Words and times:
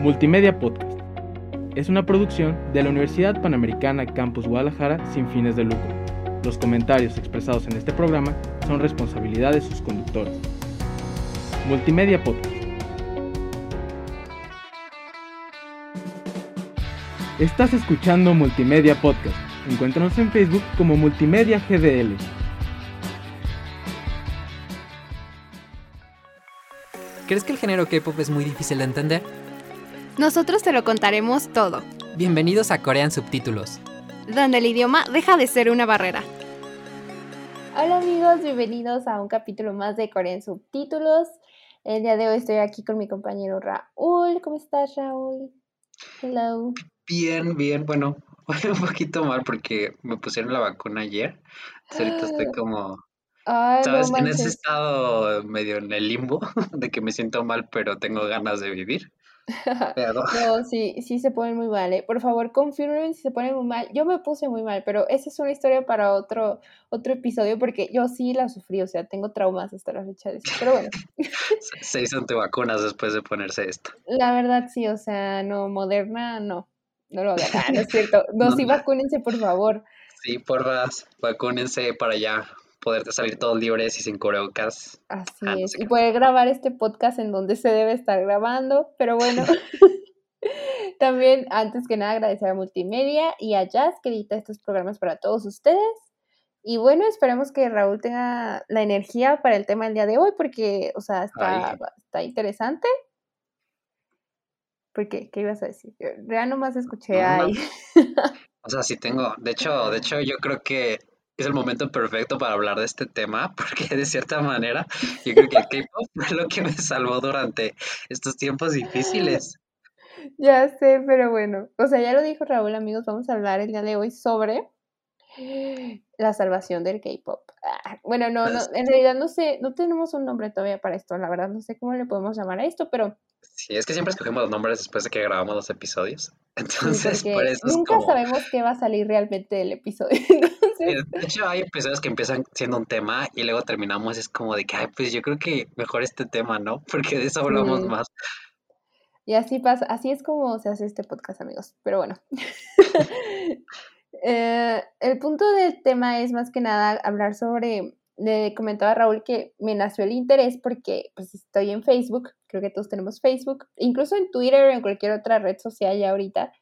Multimedia 0.00 0.58
Podcast. 0.58 0.98
Es 1.76 1.88
una 1.88 2.04
producción 2.04 2.56
de 2.72 2.82
la 2.82 2.90
Universidad 2.90 3.40
Panamericana 3.40 4.04
Campus 4.06 4.48
Guadalajara 4.48 4.98
sin 5.12 5.28
fines 5.28 5.54
de 5.54 5.64
lucro. 5.64 5.94
Los 6.44 6.58
comentarios 6.58 7.16
expresados 7.18 7.66
en 7.66 7.76
este 7.76 7.92
programa 7.92 8.34
son 8.66 8.80
responsabilidad 8.80 9.52
de 9.52 9.60
sus 9.60 9.80
conductores. 9.80 10.36
Multimedia 11.68 12.22
Podcast. 12.24 12.52
Estás 17.38 17.72
escuchando 17.72 18.34
Multimedia 18.34 19.00
Podcast. 19.00 19.36
Encuéntranos 19.70 20.18
en 20.18 20.30
Facebook 20.32 20.62
como 20.76 20.96
Multimedia 20.96 21.60
GDL. 21.68 22.16
¿Crees 27.28 27.44
que 27.44 27.52
el 27.52 27.58
género 27.58 27.86
K-pop 27.86 28.18
es 28.18 28.30
muy 28.30 28.44
difícil 28.44 28.78
de 28.78 28.84
entender? 28.84 29.22
Nosotros 30.18 30.62
te 30.62 30.72
lo 30.72 30.84
contaremos 30.84 31.48
todo, 31.52 31.82
Bienvenidos 32.16 32.70
a 32.70 32.82
Corean 32.82 33.10
Subtítulos. 33.10 33.80
donde 34.28 34.58
el 34.58 34.66
idioma 34.66 35.04
deja 35.12 35.36
de 35.36 35.46
ser 35.46 35.70
una 35.70 35.86
barrera. 35.86 36.22
Hola 37.74 37.98
amigos, 37.98 38.42
bienvenidos 38.42 39.06
a 39.06 39.20
un 39.20 39.28
capítulo 39.28 39.72
más 39.72 39.96
de 39.96 40.10
Corea 40.10 40.34
en 40.34 40.42
Subtítulos. 40.42 41.28
El 41.84 42.02
día 42.02 42.16
de 42.16 42.28
hoy 42.28 42.36
estoy 42.36 42.56
aquí 42.56 42.84
con 42.84 42.98
mi 42.98 43.08
compañero 43.08 43.58
Raúl. 43.60 44.40
¿Cómo 44.42 44.56
estás, 44.58 44.94
Raúl? 44.96 45.50
Hello. 46.20 46.74
Bien, 47.08 47.56
bien, 47.56 47.86
bueno, 47.86 48.16
un 48.64 48.80
poquito 48.80 49.24
mal 49.24 49.42
porque 49.42 49.94
me 50.02 50.18
pusieron 50.18 50.52
la 50.52 50.60
vacuna 50.60 51.00
ayer. 51.00 51.40
Entonces 51.90 52.12
ahorita 52.12 52.26
estoy 52.26 52.52
como, 52.52 52.98
Ay, 53.46 53.82
¿sabes? 53.84 54.10
no 54.10 54.18
En 54.18 54.26
ese 54.26 54.48
estado 54.48 55.42
medio 55.44 55.78
en 55.78 55.90
el 55.92 56.08
limbo 56.08 56.40
de 56.72 56.90
que 56.90 57.00
me 57.00 57.10
siento 57.12 57.42
mal, 57.42 57.68
pero 57.72 57.96
tengo 57.96 58.26
ganas 58.26 58.60
de 58.60 58.70
vivir. 58.70 59.10
Pero 59.94 60.22
No, 60.34 60.64
sí, 60.64 60.94
sí 61.02 61.18
se 61.18 61.30
ponen 61.30 61.56
muy 61.56 61.68
mal, 61.68 61.92
¿eh? 61.92 62.02
Por 62.02 62.20
favor, 62.20 62.52
confirmen 62.52 63.14
si 63.14 63.22
se 63.22 63.30
ponen 63.30 63.54
muy 63.54 63.64
mal. 63.64 63.88
Yo 63.92 64.04
me 64.04 64.18
puse 64.20 64.48
muy 64.48 64.62
mal, 64.62 64.82
pero 64.84 65.06
esa 65.08 65.28
es 65.28 65.38
una 65.38 65.50
historia 65.52 65.84
para 65.84 66.12
otro, 66.14 66.60
otro 66.90 67.12
episodio 67.12 67.58
porque 67.58 67.90
yo 67.92 68.08
sí 68.08 68.32
la 68.32 68.48
sufrí, 68.48 68.80
o 68.82 68.86
sea, 68.86 69.04
tengo 69.04 69.32
traumas 69.32 69.72
hasta 69.74 69.92
la 69.92 70.04
fecha 70.04 70.30
de 70.30 70.38
eso. 70.38 70.52
Pero 70.58 70.72
bueno, 70.72 70.88
se- 71.82 72.00
hizo 72.02 72.18
antivacunas 72.18 72.82
después 72.82 73.12
de 73.14 73.22
ponerse 73.22 73.68
esto. 73.68 73.90
la 74.06 74.32
verdad 74.32 74.68
sí, 74.72 74.86
o 74.88 74.96
sea, 74.96 75.42
no, 75.42 75.68
Moderna, 75.68 76.40
no. 76.40 76.68
No 77.10 77.24
lo 77.24 77.32
hagan. 77.32 77.48
Ah, 77.54 77.70
no 77.74 77.80
es 77.80 77.90
cierto. 77.90 78.24
No, 78.32 78.46
No, 78.46 78.56
sí, 78.56 78.64
vacúnense, 78.64 79.20
por 79.20 79.38
favor. 79.38 79.84
Sí, 80.22 80.38
porras, 80.38 81.06
vacúnense 81.18 81.92
para 81.92 82.16
ya 82.16 82.48
poderte 82.82 83.12
salir 83.12 83.38
todos 83.38 83.58
libres 83.58 83.98
y 83.98 84.02
sin 84.02 84.18
cubrebocas. 84.18 85.00
Así 85.08 85.46
Ah, 85.46 85.54
no 85.54 85.64
es. 85.64 85.78
Y 85.78 85.86
poder 85.86 86.12
grabar 86.12 86.48
este 86.48 86.70
podcast 86.70 87.18
en 87.18 87.32
donde 87.32 87.56
se 87.56 87.68
debe 87.70 87.92
estar 87.92 88.20
grabando. 88.20 88.90
Pero 88.98 89.16
bueno, 89.16 89.44
también 90.98 91.46
antes 91.50 91.86
que 91.88 91.96
nada 91.96 92.12
agradecer 92.12 92.48
a 92.48 92.54
Multimedia 92.54 93.34
y 93.38 93.54
a 93.54 93.64
Jazz 93.64 93.94
que 94.02 94.08
edita 94.10 94.36
estos 94.36 94.58
programas 94.58 94.98
para 94.98 95.16
todos 95.16 95.46
ustedes. 95.46 95.78
Y 96.64 96.76
bueno, 96.76 97.06
esperemos 97.08 97.50
que 97.50 97.68
Raúl 97.68 98.00
tenga 98.00 98.64
la 98.68 98.82
energía 98.82 99.42
para 99.42 99.56
el 99.56 99.66
tema 99.66 99.86
del 99.86 99.94
día 99.94 100.06
de 100.06 100.18
hoy 100.18 100.30
porque, 100.36 100.92
o 100.94 101.00
sea, 101.00 101.24
está, 101.24 101.76
está 102.04 102.22
interesante. 102.22 102.86
¿Por 104.92 105.08
qué? 105.08 105.30
¿Qué 105.30 105.40
ibas 105.40 105.62
a 105.62 105.66
decir? 105.66 105.94
Ya 106.28 106.46
nomás 106.46 106.76
escuché 106.76 107.14
No, 107.14 107.36
no. 107.36 107.44
ahí. 107.44 107.52
O 108.64 108.70
sea, 108.70 108.84
sí 108.84 108.96
tengo. 108.96 109.34
De 109.38 109.50
hecho, 109.50 109.90
de 109.90 109.98
hecho, 109.98 110.20
yo 110.20 110.36
creo 110.36 110.62
que 110.62 111.00
es 111.36 111.46
el 111.46 111.54
momento 111.54 111.90
perfecto 111.90 112.38
para 112.38 112.52
hablar 112.52 112.78
de 112.78 112.84
este 112.84 113.06
tema, 113.06 113.54
porque 113.56 113.96
de 113.96 114.06
cierta 114.06 114.40
manera, 114.40 114.86
yo 115.24 115.34
creo 115.34 115.48
que 115.48 115.56
el 115.56 115.68
K-pop 115.68 116.08
fue 116.14 116.36
lo 116.36 116.48
que 116.48 116.62
me 116.62 116.72
salvó 116.72 117.20
durante 117.20 117.74
estos 118.08 118.36
tiempos 118.36 118.72
difíciles. 118.72 119.58
Ya 120.38 120.68
sé, 120.78 121.02
pero 121.06 121.30
bueno, 121.30 121.68
o 121.78 121.86
sea, 121.86 122.00
ya 122.00 122.12
lo 122.12 122.22
dijo 122.22 122.44
Raúl, 122.44 122.74
amigos, 122.74 123.04
vamos 123.06 123.28
a 123.28 123.34
hablar 123.34 123.60
el 123.60 123.68
día 123.68 123.82
de 123.82 123.96
hoy 123.96 124.10
sobre 124.10 124.68
la 126.18 126.32
salvación 126.32 126.84
del 126.84 127.00
K-pop. 127.00 127.40
Ah, 127.62 127.98
bueno, 128.02 128.30
no, 128.30 128.48
no, 128.48 128.60
en 128.74 128.86
realidad 128.86 129.14
no 129.14 129.28
sé, 129.28 129.58
no 129.62 129.74
tenemos 129.74 130.14
un 130.14 130.24
nombre 130.24 130.50
todavía 130.50 130.78
para 130.78 130.96
esto, 130.96 131.16
la 131.18 131.30
verdad, 131.30 131.48
no 131.48 131.60
sé 131.60 131.78
cómo 131.78 131.94
le 131.94 132.06
podemos 132.06 132.36
llamar 132.36 132.60
a 132.60 132.66
esto, 132.66 132.90
pero 132.90 133.16
Sí, 133.54 133.76
es 133.76 133.86
que 133.86 133.92
siempre 133.92 134.10
escogemos 134.12 134.42
los 134.42 134.50
nombres 134.50 134.78
después 134.78 135.04
de 135.04 135.10
que 135.10 135.22
grabamos 135.22 135.54
los 135.54 135.68
episodios. 135.70 136.32
sí, 137.06 137.16
Entonces, 137.16 137.22
por 137.22 137.32
porque 137.34 137.52
eso 137.52 137.66
es 137.66 137.76
nunca 137.76 137.94
como. 137.94 138.06
sabemos 138.06 138.42
qué 138.50 138.62
va 138.62 138.70
a 138.70 138.74
salir 138.78 139.06
realmente 139.06 139.56
del 139.56 139.72
episodio. 139.72 140.18
Sí, 140.78 140.84
Entonces, 140.88 141.10
De 141.10 141.26
hecho, 141.26 141.46
hay 141.46 141.60
episodios 141.60 142.00
que 142.00 142.08
empiezan 142.08 142.44
siendo 142.54 142.76
un 142.78 142.86
tema 142.86 143.28
y 143.34 143.42
luego 143.44 143.62
terminamos, 143.62 144.18
es 144.18 144.28
como 144.28 144.56
de 144.56 144.64
que, 144.64 144.76
ay, 144.76 144.86
pues 144.96 145.12
yo 145.12 145.22
creo 145.22 145.38
que 145.38 145.68
mejor 145.76 146.02
este 146.02 146.24
tema, 146.24 146.58
¿no? 146.58 146.82
Porque 146.90 147.18
de 147.18 147.26
eso 147.26 147.40
hablamos 147.40 147.82
sí, 147.82 147.88
más. 147.88 148.06
y 149.26 149.34
así 149.34 149.58
pasa, 149.58 149.84
así 149.86 150.10
es 150.10 150.22
como 150.22 150.58
se 150.58 150.70
hace 150.70 150.86
este 150.86 151.04
podcast, 151.04 151.40
amigos, 151.40 151.74
pero 151.82 151.98
bueno. 151.98 152.16
Eh, 154.24 154.82
el 155.00 155.18
punto 155.18 155.50
del 155.52 155.82
tema 155.82 156.20
es 156.20 156.32
más 156.32 156.52
que 156.52 156.60
nada 156.60 156.92
hablar 157.02 157.34
sobre, 157.34 157.96
le 158.16 158.54
comentaba 158.54 158.94
Raúl 158.94 159.24
que 159.24 159.52
me 159.58 159.74
nació 159.74 160.04
el 160.04 160.12
interés 160.12 160.58
porque 160.62 161.10
pues 161.16 161.34
estoy 161.34 161.70
en 161.70 161.82
Facebook, 161.82 162.30
creo 162.46 162.62
que 162.62 162.70
todos 162.70 162.88
tenemos 162.88 163.20
Facebook, 163.20 163.66
incluso 163.76 164.14
en 164.16 164.30
Twitter 164.30 164.64
o 164.66 164.70
en 164.70 164.82
cualquier 164.82 165.12
otra 165.12 165.40
red 165.40 165.58
social 165.58 165.98
ya 165.98 166.10
ahorita, 166.10 166.52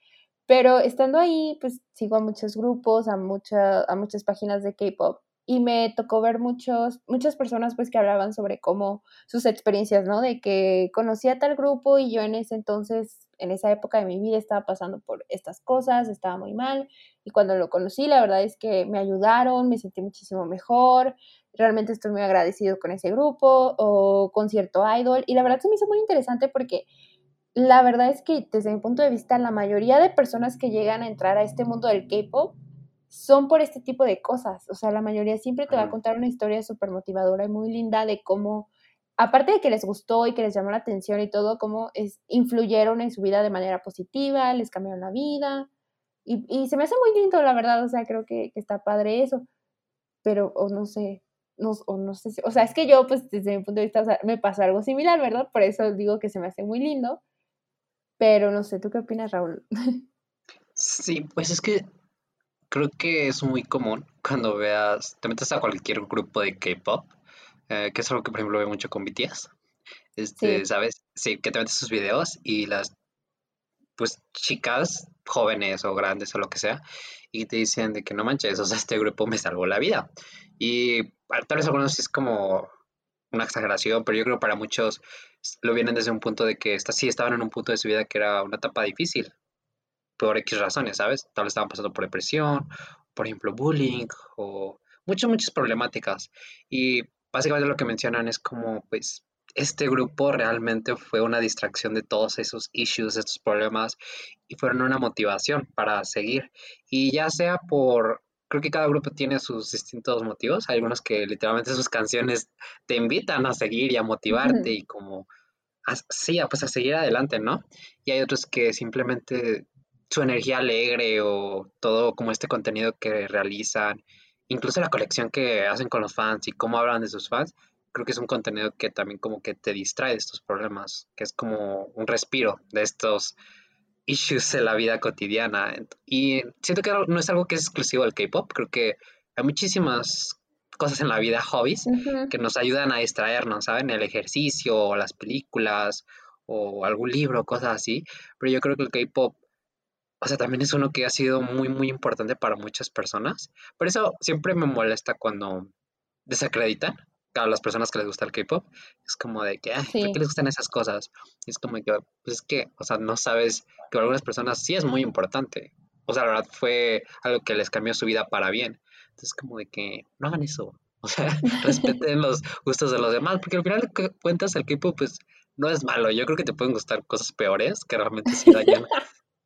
pero 0.46 0.78
estando 0.78 1.18
ahí 1.18 1.58
pues 1.60 1.80
sigo 1.92 2.16
a 2.16 2.20
muchos 2.20 2.56
grupos, 2.56 3.08
a, 3.08 3.16
mucha, 3.18 3.82
a 3.84 3.94
muchas 3.94 4.24
páginas 4.24 4.62
de 4.62 4.74
K-Pop 4.74 5.20
y 5.50 5.58
me 5.58 5.92
tocó 5.96 6.20
ver 6.20 6.38
muchos, 6.38 7.00
muchas 7.08 7.34
personas 7.34 7.74
pues 7.74 7.90
que 7.90 7.98
hablaban 7.98 8.32
sobre 8.32 8.60
cómo 8.60 9.02
sus 9.26 9.46
experiencias, 9.46 10.06
¿no? 10.06 10.20
De 10.20 10.40
que 10.40 10.92
conocía 10.94 11.40
tal 11.40 11.56
grupo 11.56 11.98
y 11.98 12.14
yo 12.14 12.22
en 12.22 12.36
ese 12.36 12.54
entonces, 12.54 13.26
en 13.36 13.50
esa 13.50 13.68
época 13.72 13.98
de 13.98 14.04
mi 14.04 14.20
vida 14.20 14.38
estaba 14.38 14.64
pasando 14.64 15.00
por 15.00 15.26
estas 15.28 15.60
cosas, 15.60 16.08
estaba 16.08 16.36
muy 16.36 16.54
mal 16.54 16.88
y 17.24 17.32
cuando 17.32 17.56
lo 17.56 17.68
conocí 17.68 18.06
la 18.06 18.20
verdad 18.20 18.44
es 18.44 18.56
que 18.56 18.86
me 18.86 19.00
ayudaron, 19.00 19.68
me 19.68 19.76
sentí 19.76 20.00
muchísimo 20.02 20.46
mejor, 20.46 21.16
realmente 21.52 21.90
estoy 21.90 22.12
muy 22.12 22.22
agradecido 22.22 22.78
con 22.78 22.92
ese 22.92 23.10
grupo 23.10 23.74
o 23.76 24.30
con 24.30 24.50
cierto 24.50 24.84
idol 24.96 25.24
y 25.26 25.34
la 25.34 25.42
verdad 25.42 25.58
se 25.58 25.68
me 25.68 25.74
hizo 25.74 25.88
muy 25.88 25.98
interesante 25.98 26.46
porque 26.46 26.86
la 27.54 27.82
verdad 27.82 28.10
es 28.10 28.22
que 28.22 28.46
desde 28.52 28.72
mi 28.72 28.78
punto 28.78 29.02
de 29.02 29.10
vista 29.10 29.36
la 29.36 29.50
mayoría 29.50 29.98
de 29.98 30.10
personas 30.10 30.56
que 30.56 30.70
llegan 30.70 31.02
a 31.02 31.08
entrar 31.08 31.36
a 31.38 31.42
este 31.42 31.64
mundo 31.64 31.88
del 31.88 32.06
K-pop 32.06 32.54
son 33.10 33.48
por 33.48 33.60
este 33.60 33.80
tipo 33.80 34.04
de 34.04 34.22
cosas. 34.22 34.64
O 34.70 34.74
sea, 34.74 34.92
la 34.92 35.02
mayoría 35.02 35.36
siempre 35.36 35.66
te 35.66 35.74
va 35.74 35.82
a 35.82 35.90
contar 35.90 36.16
una 36.16 36.28
historia 36.28 36.62
súper 36.62 36.90
motivadora 36.90 37.44
y 37.44 37.48
muy 37.48 37.68
linda 37.70 38.06
de 38.06 38.22
cómo, 38.22 38.70
aparte 39.16 39.50
de 39.52 39.60
que 39.60 39.68
les 39.68 39.84
gustó 39.84 40.28
y 40.28 40.32
que 40.32 40.42
les 40.42 40.54
llamó 40.54 40.70
la 40.70 40.76
atención 40.78 41.18
y 41.20 41.28
todo, 41.28 41.58
cómo 41.58 41.90
es, 41.94 42.20
influyeron 42.28 43.00
en 43.00 43.10
su 43.10 43.20
vida 43.20 43.42
de 43.42 43.50
manera 43.50 43.82
positiva, 43.82 44.54
les 44.54 44.70
cambiaron 44.70 45.00
la 45.00 45.10
vida. 45.10 45.68
Y, 46.24 46.46
y 46.48 46.68
se 46.68 46.76
me 46.76 46.84
hace 46.84 46.94
muy 47.04 47.20
lindo, 47.20 47.42
la 47.42 47.52
verdad. 47.52 47.84
O 47.84 47.88
sea, 47.88 48.04
creo 48.06 48.24
que, 48.24 48.52
que 48.54 48.60
está 48.60 48.84
padre 48.84 49.24
eso. 49.24 49.44
Pero, 50.22 50.52
o 50.54 50.68
no 50.68 50.86
sé, 50.86 51.24
no, 51.56 51.72
o 51.86 51.96
no 51.96 52.14
sé 52.14 52.30
si- 52.30 52.42
o 52.44 52.50
sea, 52.52 52.62
es 52.62 52.74
que 52.74 52.86
yo, 52.86 53.08
pues, 53.08 53.28
desde 53.30 53.58
mi 53.58 53.64
punto 53.64 53.80
de 53.80 53.86
vista, 53.86 54.02
o 54.02 54.04
sea, 54.04 54.20
me 54.22 54.38
pasó 54.38 54.62
algo 54.62 54.82
similar, 54.84 55.18
¿verdad? 55.20 55.48
Por 55.52 55.62
eso 55.62 55.92
digo 55.94 56.20
que 56.20 56.28
se 56.28 56.38
me 56.38 56.46
hace 56.46 56.62
muy 56.62 56.78
lindo. 56.78 57.20
Pero 58.18 58.52
no 58.52 58.62
sé, 58.62 58.78
¿tú 58.78 58.88
qué 58.90 58.98
opinas, 58.98 59.32
Raúl? 59.32 59.66
Sí, 60.74 61.22
pues 61.34 61.50
es 61.50 61.60
que 61.60 61.84
creo 62.70 62.88
que 62.88 63.28
es 63.28 63.42
muy 63.42 63.62
común 63.62 64.06
cuando 64.26 64.56
veas, 64.56 65.18
te 65.20 65.28
metes 65.28 65.52
a 65.52 65.60
cualquier 65.60 66.00
grupo 66.02 66.40
de 66.40 66.56
K-pop, 66.56 67.04
eh, 67.68 67.90
que 67.92 68.00
es 68.00 68.10
algo 68.10 68.22
que 68.22 68.30
por 68.30 68.40
ejemplo 68.40 68.58
veo 68.58 68.68
mucho 68.68 68.88
con 68.88 69.04
BTS. 69.04 69.50
Este, 70.16 70.60
Sí, 70.60 70.66
¿sabes? 70.66 71.02
Sí, 71.14 71.38
que 71.38 71.50
te 71.50 71.58
metes 71.58 71.74
sus 71.74 71.90
videos 71.90 72.38
y 72.42 72.66
las 72.66 72.94
pues 73.96 74.22
chicas 74.32 75.08
jóvenes 75.26 75.84
o 75.84 75.94
grandes 75.94 76.34
o 76.34 76.38
lo 76.38 76.48
que 76.48 76.58
sea, 76.58 76.82
y 77.30 77.44
te 77.44 77.56
dicen 77.56 77.92
de 77.92 78.02
que 78.02 78.14
no 78.14 78.24
manches, 78.24 78.58
o 78.58 78.64
sea, 78.64 78.78
este 78.78 78.98
grupo 78.98 79.26
me 79.26 79.36
salvó 79.36 79.66
la 79.66 79.78
vida. 79.78 80.10
Y 80.58 81.00
ah, 81.28 81.42
tal 81.46 81.58
vez 81.58 81.66
algunos 81.66 81.98
es 81.98 82.08
como 82.08 82.68
una 83.30 83.44
exageración, 83.44 84.04
pero 84.04 84.16
yo 84.16 84.24
creo 84.24 84.36
que 84.36 84.40
para 84.40 84.56
muchos 84.56 85.02
lo 85.62 85.74
vienen 85.74 85.94
desde 85.94 86.10
un 86.10 86.20
punto 86.20 86.44
de 86.44 86.56
que 86.56 86.74
está, 86.74 86.92
sí 86.92 87.08
estaban 87.08 87.34
en 87.34 87.42
un 87.42 87.50
punto 87.50 87.72
de 87.72 87.78
su 87.78 87.88
vida 87.88 88.04
que 88.06 88.18
era 88.18 88.42
una 88.42 88.56
etapa 88.56 88.82
difícil, 88.84 89.32
por 90.20 90.36
X 90.36 90.58
razones, 90.58 90.98
¿sabes? 90.98 91.26
Tal 91.34 91.44
vez 91.44 91.52
estaban 91.52 91.70
pasando 91.70 91.92
por 91.94 92.04
depresión, 92.04 92.68
por 93.14 93.26
ejemplo, 93.26 93.54
bullying 93.54 94.06
o 94.36 94.78
muchas, 95.06 95.30
muchas 95.30 95.50
problemáticas. 95.50 96.30
Y 96.68 97.00
básicamente 97.32 97.66
lo 97.68 97.76
que 97.76 97.86
mencionan 97.86 98.28
es 98.28 98.38
como, 98.38 98.84
pues, 98.90 99.24
este 99.54 99.88
grupo 99.88 100.30
realmente 100.30 100.94
fue 100.96 101.22
una 101.22 101.40
distracción 101.40 101.94
de 101.94 102.02
todos 102.02 102.38
esos 102.38 102.68
issues, 102.72 103.16
estos 103.16 103.38
problemas, 103.38 103.96
y 104.46 104.56
fueron 104.56 104.82
una 104.82 104.98
motivación 104.98 105.66
para 105.74 106.04
seguir. 106.04 106.52
Y 106.90 107.10
ya 107.12 107.30
sea 107.30 107.56
por, 107.56 108.22
creo 108.48 108.60
que 108.60 108.70
cada 108.70 108.86
grupo 108.88 109.10
tiene 109.10 109.40
sus 109.40 109.72
distintos 109.72 110.22
motivos. 110.22 110.68
Hay 110.68 110.76
algunos 110.76 111.00
que 111.00 111.26
literalmente 111.26 111.74
sus 111.74 111.88
canciones 111.88 112.50
te 112.86 112.94
invitan 112.96 113.46
a 113.46 113.54
seguir 113.54 113.90
y 113.92 113.96
a 113.96 114.02
motivarte 114.02 114.70
y 114.70 114.84
como, 114.84 115.26
a- 115.86 115.96
sí, 116.10 116.38
a, 116.38 116.46
pues 116.46 116.62
a 116.62 116.68
seguir 116.68 116.94
adelante, 116.94 117.40
¿no? 117.40 117.64
Y 118.04 118.10
hay 118.12 118.20
otros 118.20 118.46
que 118.46 118.72
simplemente 118.72 119.66
su 120.10 120.22
energía 120.22 120.58
alegre 120.58 121.20
o 121.20 121.70
todo 121.80 122.14
como 122.14 122.32
este 122.32 122.48
contenido 122.48 122.96
que 122.98 123.28
realizan, 123.28 124.02
incluso 124.48 124.80
la 124.80 124.88
colección 124.88 125.30
que 125.30 125.66
hacen 125.66 125.88
con 125.88 126.02
los 126.02 126.14
fans 126.14 126.48
y 126.48 126.52
cómo 126.52 126.78
hablan 126.78 127.02
de 127.02 127.08
sus 127.08 127.28
fans, 127.28 127.54
creo 127.92 128.04
que 128.04 128.12
es 128.12 128.18
un 128.18 128.26
contenido 128.26 128.72
que 128.76 128.90
también 128.90 129.18
como 129.18 129.40
que 129.40 129.54
te 129.54 129.72
distrae 129.72 130.12
de 130.12 130.18
estos 130.18 130.40
problemas, 130.40 131.08
que 131.16 131.24
es 131.24 131.32
como 131.32 131.86
un 131.94 132.06
respiro 132.06 132.60
de 132.70 132.82
estos 132.82 133.36
issues 134.06 134.52
de 134.52 134.62
la 134.62 134.74
vida 134.74 134.98
cotidiana. 134.98 135.74
Y 136.04 136.42
siento 136.62 136.82
que 136.82 136.92
no 137.06 137.18
es 137.18 137.30
algo 137.30 137.46
que 137.46 137.54
es 137.54 137.62
exclusivo 137.62 138.02
del 138.02 138.14
K-pop, 138.14 138.52
creo 138.52 138.68
que 138.68 138.96
hay 139.36 139.44
muchísimas 139.44 140.40
cosas 140.76 141.00
en 141.00 141.08
la 141.08 141.18
vida, 141.18 141.42
hobbies, 141.42 141.84
que 142.30 142.38
nos 142.38 142.56
ayudan 142.56 142.90
a 142.90 142.98
distraernos, 142.98 143.66
¿saben? 143.66 143.90
El 143.90 144.02
ejercicio, 144.02 144.76
o 144.76 144.96
las 144.96 145.12
películas, 145.12 146.06
o 146.46 146.84
algún 146.86 147.10
libro, 147.10 147.44
cosas 147.44 147.76
así. 147.76 148.04
Pero 148.38 148.52
yo 148.52 148.60
creo 148.60 148.76
que 148.76 148.84
el 148.84 148.90
K-pop, 148.90 149.36
o 150.20 150.28
sea, 150.28 150.36
también 150.36 150.62
es 150.62 150.72
uno 150.74 150.92
que 150.92 151.06
ha 151.06 151.10
sido 151.10 151.40
muy, 151.40 151.68
muy 151.68 151.88
importante 151.88 152.36
para 152.36 152.56
muchas 152.56 152.90
personas. 152.90 153.50
Por 153.78 153.86
eso 153.86 154.14
siempre 154.20 154.54
me 154.54 154.66
molesta 154.66 155.14
cuando 155.14 155.66
desacreditan 156.26 156.96
a 157.34 157.46
las 157.46 157.60
personas 157.60 157.90
que 157.90 157.98
les 157.98 158.06
gusta 158.06 158.26
el 158.26 158.32
K-pop. 158.32 158.66
Es 159.06 159.16
como 159.16 159.42
de 159.42 159.58
que, 159.58 159.72
ay, 159.72 159.84
¿por 159.84 160.12
qué 160.12 160.18
les 160.18 160.28
gustan 160.28 160.46
esas 160.46 160.68
cosas? 160.68 161.10
es 161.46 161.58
como 161.58 161.76
que, 161.76 161.98
pues 162.22 162.36
es 162.36 162.42
que, 162.42 162.70
o 162.78 162.84
sea, 162.84 162.98
no 162.98 163.16
sabes 163.16 163.62
que 163.62 163.92
para 163.92 164.02
algunas 164.02 164.22
personas 164.22 164.62
sí 164.62 164.74
es 164.74 164.84
muy 164.84 165.00
importante. 165.00 165.72
O 166.04 166.12
sea, 166.12 166.24
la 166.24 166.32
verdad 166.32 166.48
fue 166.50 167.04
algo 167.22 167.40
que 167.40 167.54
les 167.54 167.70
cambió 167.70 167.94
su 167.94 168.04
vida 168.04 168.26
para 168.26 168.50
bien. 168.50 168.80
Entonces, 169.10 169.32
como 169.32 169.58
de 169.58 169.66
que 169.66 170.06
no 170.18 170.28
hagan 170.28 170.42
eso. 170.42 170.74
O 171.00 171.08
sea, 171.08 171.28
respeten 171.64 172.20
los 172.20 172.42
gustos 172.64 172.90
de 172.90 172.98
los 172.98 173.12
demás, 173.12 173.38
porque 173.40 173.56
al 173.56 173.62
final 173.62 173.90
cuentas 174.20 174.54
el 174.56 174.66
K-pop 174.66 174.98
pues 174.98 175.18
no 175.56 175.70
es 175.70 175.84
malo. 175.84 176.10
Yo 176.10 176.26
creo 176.26 176.36
que 176.36 176.44
te 176.44 176.52
pueden 176.52 176.74
gustar 176.74 177.06
cosas 177.06 177.32
peores 177.32 177.84
que 177.84 177.96
realmente 177.96 178.32
sí 178.32 178.52
dañan, 178.52 178.86